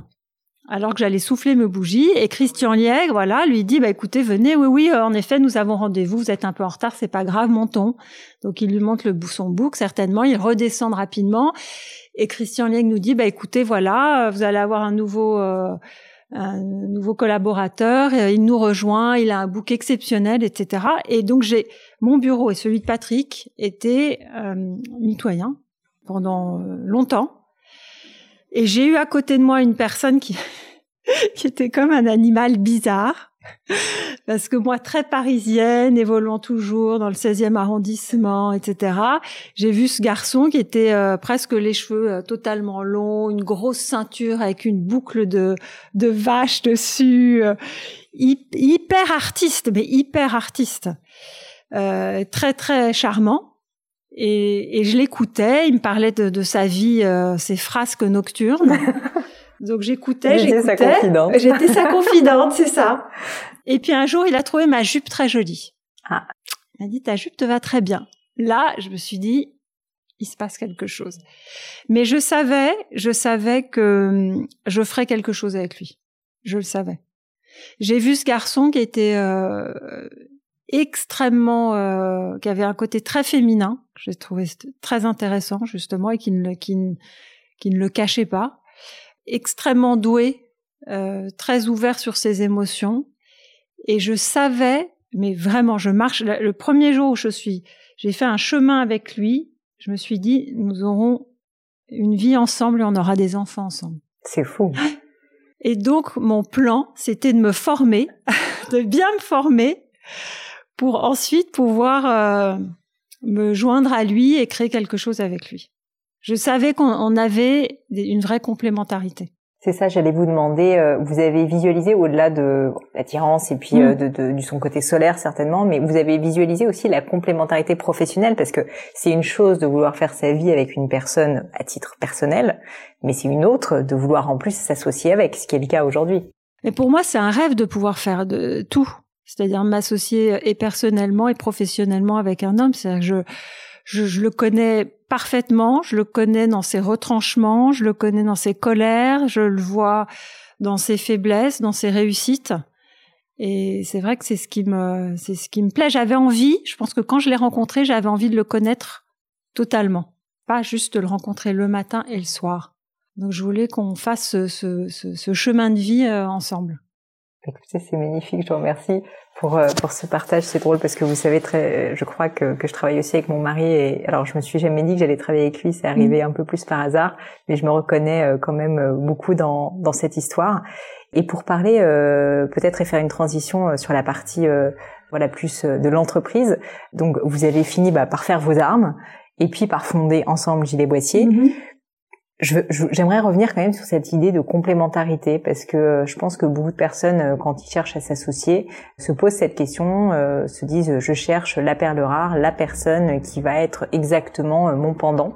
alors 0.69 0.95
que 0.95 0.99
j'allais 1.01 1.19
souffler 1.19 1.55
mes 1.55 1.67
bougies 1.67 2.11
et 2.15 2.29
Christian 2.29 2.73
Liègre, 2.73 3.13
voilà, 3.13 3.47
lui 3.47 3.65
dit 3.65 3.81
bah 3.81 3.89
écoutez, 3.89 4.23
venez, 4.23 4.57
oui 4.57 4.67
oui, 4.67 4.91
euh, 4.93 5.05
en 5.05 5.13
effet, 5.13 5.39
nous 5.39 5.57
avons 5.57 5.77
rendez-vous, 5.77 6.19
vous 6.19 6.31
êtes 6.31 6.45
un 6.45 6.53
peu 6.53 6.65
en 6.65 6.69
retard, 6.69 6.95
c'est 6.95 7.09
pas 7.09 7.25
grave, 7.25 7.49
montons. 7.49 7.95
Donc 8.43 8.61
il 8.61 8.71
lui 8.71 8.81
montre 8.81 9.09
le 9.09 9.19
son 9.27 9.51
bouc 9.51 9.77
certainement, 9.77 10.25
il 10.25 10.37
redescend 10.37 10.95
rapidement 10.95 11.53
et 12.15 12.27
Christian 12.27 12.67
Liègre 12.67 12.89
nous 12.89 12.99
dit 12.99 13.15
bah 13.15 13.25
écoutez, 13.25 13.63
voilà, 13.63 14.27
euh, 14.27 14.31
vous 14.31 14.43
allez 14.43 14.59
avoir 14.59 14.83
un 14.83 14.93
nouveau 14.93 15.39
euh, 15.39 15.75
un 16.33 16.63
nouveau 16.63 17.15
collaborateur, 17.15 18.13
il 18.13 18.45
nous 18.45 18.59
rejoint, 18.59 19.17
il 19.17 19.31
a 19.31 19.39
un 19.39 19.47
book 19.47 19.71
exceptionnel, 19.71 20.43
etc. 20.43 20.87
Et 21.09 21.23
donc 21.23 21.43
j'ai 21.43 21.69
mon 22.01 22.19
bureau 22.19 22.51
et 22.51 22.55
celui 22.55 22.81
de 22.81 22.85
Patrick 22.85 23.53
étaient 23.59 24.21
euh, 24.37 24.77
mitoyens 25.01 25.57
pendant 26.05 26.61
euh, 26.61 26.77
longtemps. 26.85 27.46
Et 28.57 28.67
j'ai 28.67 28.87
eu 28.87 28.97
à 28.97 29.05
côté 29.05 29.37
de 29.37 29.43
moi 29.43 29.61
une 29.61 29.75
personne 29.75 30.19
qui, 30.19 30.35
qui 31.37 31.47
était 31.47 31.69
comme 31.69 31.91
un 31.91 32.07
animal 32.07 32.57
bizarre. 32.57 33.33
Parce 34.27 34.49
que 34.49 34.57
moi, 34.57 34.79
très 34.79 35.05
parisienne, 35.05 35.99
évoluant 35.99 36.39
toujours 36.39 36.99
dans 36.99 37.09
le 37.09 37.15
16e 37.15 37.55
arrondissement, 37.55 38.55
etc., 38.55 38.99
j'ai 39.55 39.71
vu 39.71 39.89
ce 39.89 40.01
garçon 40.01 40.49
qui 40.49 40.57
était 40.57 40.95
euh, 40.95 41.19
presque 41.19 41.53
les 41.53 41.75
cheveux 41.75 42.11
euh, 42.11 42.23
totalement 42.23 42.83
longs, 42.83 43.29
une 43.29 43.45
grosse 43.45 43.79
ceinture 43.79 44.41
avec 44.41 44.65
une 44.65 44.83
boucle 44.83 45.29
de, 45.29 45.55
de 45.93 46.09
vache 46.09 46.63
dessus, 46.63 47.45
euh, 47.45 47.55
hyper 48.15 49.13
artiste, 49.13 49.71
mais 49.73 49.85
hyper 49.85 50.35
artiste. 50.35 50.89
très, 51.71 52.55
très 52.55 52.93
charmant. 52.95 53.56
Et, 54.17 54.81
et 54.81 54.85
je 54.85 54.97
l'écoutais, 54.97 55.69
il 55.69 55.75
me 55.75 55.79
parlait 55.79 56.13
de, 56.13 56.31
de 56.31 56.43
sa 56.43 56.67
vie, 56.67 57.05
ses 57.39 57.57
frasques 57.57 58.03
nocturnes. 58.03 58.79
Donc 59.61 59.83
j'écoutais, 59.83 60.39
j'écoutais. 60.39 60.63
J'étais 60.63 60.77
sa 60.77 60.77
confidente. 60.77 61.33
J'étais 61.39 61.69
sa 61.69 61.87
confidente, 61.87 62.53
c'est 62.53 62.69
ça. 62.69 63.09
Et 63.67 63.79
puis 63.79 63.93
un 63.93 64.07
jour, 64.07 64.27
il 64.27 64.35
a 64.35 64.43
trouvé 64.43 64.67
ma 64.67 64.83
jupe 64.83 65.09
très 65.09 65.29
jolie. 65.29 65.75
Ah. 66.09 66.27
Il 66.79 66.85
m'a 66.85 66.91
dit 66.91 67.03
ta 67.03 67.17
jupe 67.17 67.37
te 67.37 67.45
va 67.45 67.59
très 67.59 67.81
bien. 67.81 68.07
Là, 68.37 68.75
je 68.79 68.91
me 68.91 68.97
suis 68.97 69.19
dit 69.19 69.53
il 70.19 70.27
se 70.27 70.37
passe 70.37 70.57
quelque 70.57 70.87
chose. 70.87 71.19
Mais 71.89 72.05
je 72.05 72.19
savais, 72.19 72.73
je 72.93 73.11
savais 73.11 73.65
que 73.65 74.09
hum, 74.09 74.47
je 74.67 74.83
ferais 74.83 75.07
quelque 75.07 75.33
chose 75.33 75.57
avec 75.57 75.79
lui. 75.79 75.99
Je 76.45 76.57
le 76.57 76.63
savais. 76.63 77.01
J'ai 77.81 77.99
vu 77.99 78.17
ce 78.17 78.25
garçon 78.25 78.71
qui 78.71 78.79
était 78.79 79.15
euh, 79.17 80.09
extrêmement, 80.69 81.75
euh, 81.75 82.39
qui 82.39 82.49
avait 82.49 82.63
un 82.63 82.75
côté 82.75 83.01
très 83.01 83.25
féminin, 83.25 83.83
que 83.97 84.03
j'ai 84.05 84.15
trouvé 84.15 84.45
très 84.81 85.05
intéressant 85.05 85.65
justement 85.65 86.11
et 86.11 86.19
qui 86.19 86.31
ne, 86.31 86.55
qui 86.55 86.77
qui 87.59 87.71
ne 87.71 87.79
le 87.79 87.89
cachait 87.89 88.27
pas 88.27 88.61
extrêmement 89.27 89.97
doué, 89.97 90.47
euh, 90.89 91.29
très 91.37 91.69
ouvert 91.69 91.99
sur 91.99 92.17
ses 92.17 92.43
émotions. 92.43 93.07
Et 93.87 93.99
je 93.99 94.15
savais, 94.15 94.89
mais 95.13 95.35
vraiment, 95.35 95.79
je 95.79 95.91
marche. 95.91 96.23
Le 96.23 96.53
premier 96.53 96.93
jour 96.93 97.13
où 97.13 97.17
je 97.17 97.29
suis, 97.29 97.65
j'ai 97.97 98.13
fait 98.13 98.25
un 98.25 98.37
chemin 98.37 98.81
avec 98.81 99.17
lui. 99.17 99.53
Je 99.79 99.91
me 99.91 99.97
suis 99.97 100.19
dit, 100.19 100.53
nous 100.55 100.83
aurons 100.83 101.27
une 101.89 102.17
vie 102.17 102.37
ensemble 102.37 102.81
et 102.81 102.85
on 102.85 102.97
aura 102.97 103.17
des 103.17 103.37
enfants 103.37 103.67
ensemble. 103.67 104.01
C'est 104.23 104.45
fou. 104.45 104.73
Et 105.61 105.77
donc, 105.77 106.17
mon 106.17 106.43
plan, 106.43 106.89
c'était 106.95 107.33
de 107.33 107.39
me 107.39 107.53
former, 107.53 108.09
de 108.71 108.83
bien 108.83 109.07
me 109.15 109.21
former, 109.21 109.85
pour 110.77 111.05
ensuite 111.05 111.53
pouvoir 111.53 112.07
euh, 112.07 112.59
me 113.27 113.53
joindre 113.53 113.93
à 113.93 114.05
lui 114.05 114.37
et 114.37 114.47
créer 114.47 114.71
quelque 114.71 114.97
chose 114.97 115.21
avec 115.21 115.51
lui 115.51 115.71
je 116.27 116.35
savais 116.35 116.75
qu'on 116.75 117.17
avait 117.17 117.79
une 117.89 118.21
vraie 118.21 118.41
complémentarité. 118.41 119.31
C'est 119.61 119.73
ça, 119.73 119.89
j'allais 119.89 120.11
vous 120.11 120.27
demander, 120.27 120.77
euh, 120.77 120.99
vous 120.99 121.21
avez 121.21 121.45
visualisé 121.45 121.95
au-delà 121.95 122.31
de 122.31 122.73
l'attirance 122.95 123.53
et 123.53 123.57
puis 123.57 123.77
mm. 123.77 123.83
euh, 123.83 123.95
de, 123.95 124.33
du 124.33 124.43
son 124.43 124.59
côté 124.59 124.81
solaire 124.81 125.19
certainement, 125.19 125.65
mais 125.65 125.79
vous 125.79 125.97
avez 125.97 126.19
visualisé 126.19 126.67
aussi 126.67 126.89
la 126.89 127.01
complémentarité 127.01 127.77
professionnelle 127.77 128.35
parce 128.35 128.51
que 128.51 128.61
c'est 128.95 129.13
une 129.13 129.23
chose 129.23 129.61
de 129.61 129.67
vouloir 129.67 129.97
faire 129.97 130.15
sa 130.15 130.33
vie 130.33 130.51
avec 130.51 130.75
une 130.75 130.89
personne 130.89 131.49
à 131.55 131.63
titre 131.63 131.95
personnel, 132.01 132.61
mais 133.05 133.13
c'est 133.13 133.29
une 133.29 133.45
autre 133.45 133.81
de 133.81 133.95
vouloir 133.95 134.29
en 134.29 134.37
plus 134.37 134.55
s'associer 134.55 135.13
avec, 135.13 135.37
ce 135.37 135.47
qui 135.47 135.55
est 135.55 135.61
le 135.61 135.69
cas 135.69 135.85
aujourd'hui. 135.85 136.25
Mais 136.65 136.73
pour 136.73 136.91
moi, 136.91 137.03
c'est 137.05 137.19
un 137.19 137.31
rêve 137.31 137.55
de 137.55 137.65
pouvoir 137.65 137.99
faire 137.99 138.27
de 138.27 138.63
tout, 138.63 138.89
c'est-à-dire 139.27 139.65
m'associer 139.65 140.39
et 140.49 140.55
personnellement 140.55 141.29
et 141.29 141.35
professionnellement 141.35 142.17
avec 142.17 142.43
un 142.43 142.59
homme. 142.59 142.73
C'est-à-dire 142.73 143.01
que 143.01 143.07
je 143.07 143.23
je, 143.87 144.21
le 144.21 144.31
connais 144.31 144.85
parfaitement, 144.85 145.81
je 145.83 145.97
le 145.97 146.05
connais 146.05 146.49
dans 146.49 146.63
ses 146.63 146.81
retranchements, 146.81 147.73
je 147.73 147.85
le 147.85 147.95
connais 147.95 148.25
dans 148.25 148.35
ses 148.35 148.55
colères, 148.55 149.29
je 149.29 149.41
le 149.41 149.63
vois 149.63 150.07
dans 150.59 150.77
ses 150.77 150.97
faiblesses, 150.97 151.61
dans 151.61 151.73
ses 151.73 151.91
réussites. 151.91 152.53
Et 153.39 153.83
c'est 153.85 154.01
vrai 154.01 154.17
que 154.17 154.25
c'est 154.25 154.37
ce 154.37 154.49
qui 154.49 154.65
me, 154.65 155.15
c'est 155.17 155.35
ce 155.35 155.49
qui 155.49 155.63
me 155.63 155.71
plaît. 155.71 155.91
J'avais 155.91 156.17
envie, 156.17 156.59
je 156.65 156.75
pense 156.77 156.95
que 156.95 157.01
quand 157.01 157.21
je 157.21 157.31
l'ai 157.31 157.37
rencontré, 157.37 157.85
j'avais 157.85 158.09
envie 158.09 158.31
de 158.31 158.37
le 158.37 158.45
connaître 158.45 159.07
totalement, 159.55 160.15
pas 160.47 160.63
juste 160.63 160.95
de 160.95 161.01
le 161.01 161.07
rencontrer 161.07 161.53
le 161.53 161.69
matin 161.69 162.05
et 162.09 162.17
le 162.17 162.25
soir. 162.25 162.75
Donc 163.17 163.33
je 163.33 163.43
voulais 163.43 163.69
qu'on 163.69 163.95
fasse 163.95 164.31
ce, 164.31 164.49
ce, 164.49 164.89
ce, 164.89 165.33
chemin 165.33 165.71
de 165.71 165.79
vie 165.79 166.05
euh, 166.05 166.29
ensemble. 166.29 166.83
Écoutez, 167.49 167.79
c'est 167.79 167.97
magnifique, 167.97 168.43
je 168.43 168.53
vous 168.53 168.59
remercie 168.59 169.05
pour 169.39 169.57
euh, 169.57 169.69
pour 169.81 169.93
ce 169.93 170.07
partage. 170.07 170.43
C'est 170.43 170.59
drôle 170.59 170.81
parce 170.81 170.97
que 170.97 171.05
vous 171.05 171.15
savez 171.15 171.41
très, 171.41 171.95
je 171.95 172.05
crois 172.05 172.29
que 172.29 172.55
que 172.55 172.67
je 172.67 172.73
travaille 172.73 172.99
aussi 172.99 173.15
avec 173.15 173.29
mon 173.29 173.39
mari 173.39 173.65
et 173.65 174.05
alors 174.09 174.27
je 174.27 174.35
me 174.35 174.41
suis 174.41 174.59
jamais 174.59 174.83
dit 174.83 174.95
que 174.95 174.99
j'allais 174.99 175.17
travailler 175.17 175.45
avec 175.45 175.63
lui. 175.63 175.73
C'est 175.73 175.87
arrivé 175.87 176.23
un 176.23 176.33
peu 176.33 176.45
plus 176.45 176.65
par 176.65 176.81
hasard, 176.81 177.17
mais 177.49 177.57
je 177.57 177.65
me 177.65 177.71
reconnais 177.71 178.25
euh, 178.25 178.39
quand 178.39 178.53
même 178.53 178.79
euh, 178.79 178.93
beaucoup 178.95 179.37
dans 179.37 179.77
dans 179.79 179.93
cette 179.93 180.17
histoire. 180.17 180.63
Et 181.13 181.23
pour 181.23 181.45
parler 181.45 181.79
peut-être 182.53 182.83
et 182.83 182.85
faire 182.85 183.01
une 183.01 183.09
transition 183.09 183.77
sur 183.79 183.95
la 183.95 184.03
partie 184.03 184.47
voilà 185.11 185.29
plus 185.29 185.65
de 185.65 185.89
l'entreprise. 185.89 186.59
Donc 186.93 187.17
vous 187.25 187.45
avez 187.45 187.65
fini 187.65 187.91
bah, 187.91 188.05
par 188.05 188.25
faire 188.25 188.39
vos 188.39 188.59
armes 188.59 188.97
et 189.39 189.49
puis 189.49 189.67
par 189.67 189.87
fonder 189.87 190.25
ensemble 190.27 190.67
Gilet 190.67 190.85
Boissier. 190.85 191.25
Mm-hmm 191.25 191.76
j'aimerais 192.41 193.21
revenir 193.21 193.55
quand 193.55 193.63
même 193.63 193.73
sur 193.73 193.87
cette 193.87 194.13
idée 194.13 194.31
de 194.31 194.41
complémentarité 194.41 195.39
parce 195.39 195.65
que 195.65 195.77
euh, 195.77 196.07
je 196.07 196.17
pense 196.17 196.37
que 196.37 196.45
beaucoup 196.45 196.71
de 196.71 196.77
personnes, 196.77 197.21
euh, 197.21 197.37
quand 197.37 197.65
ils 197.65 197.71
cherchent 197.71 197.97
à 197.97 198.01
s'associer, 198.01 198.69
se 198.99 199.13
posent 199.13 199.35
cette 199.35 199.55
question, 199.55 200.13
euh, 200.13 200.47
se 200.47 200.67
disent 200.67 200.99
je 200.99 201.13
cherche 201.15 201.57
la 201.57 201.75
perle 201.75 202.01
rare, 202.01 202.37
la 202.39 202.53
personne 202.53 203.23
qui 203.23 203.41
va 203.41 203.63
être 203.63 203.87
exactement 203.93 204.75
mon 204.77 204.93
pendant. 204.93 205.35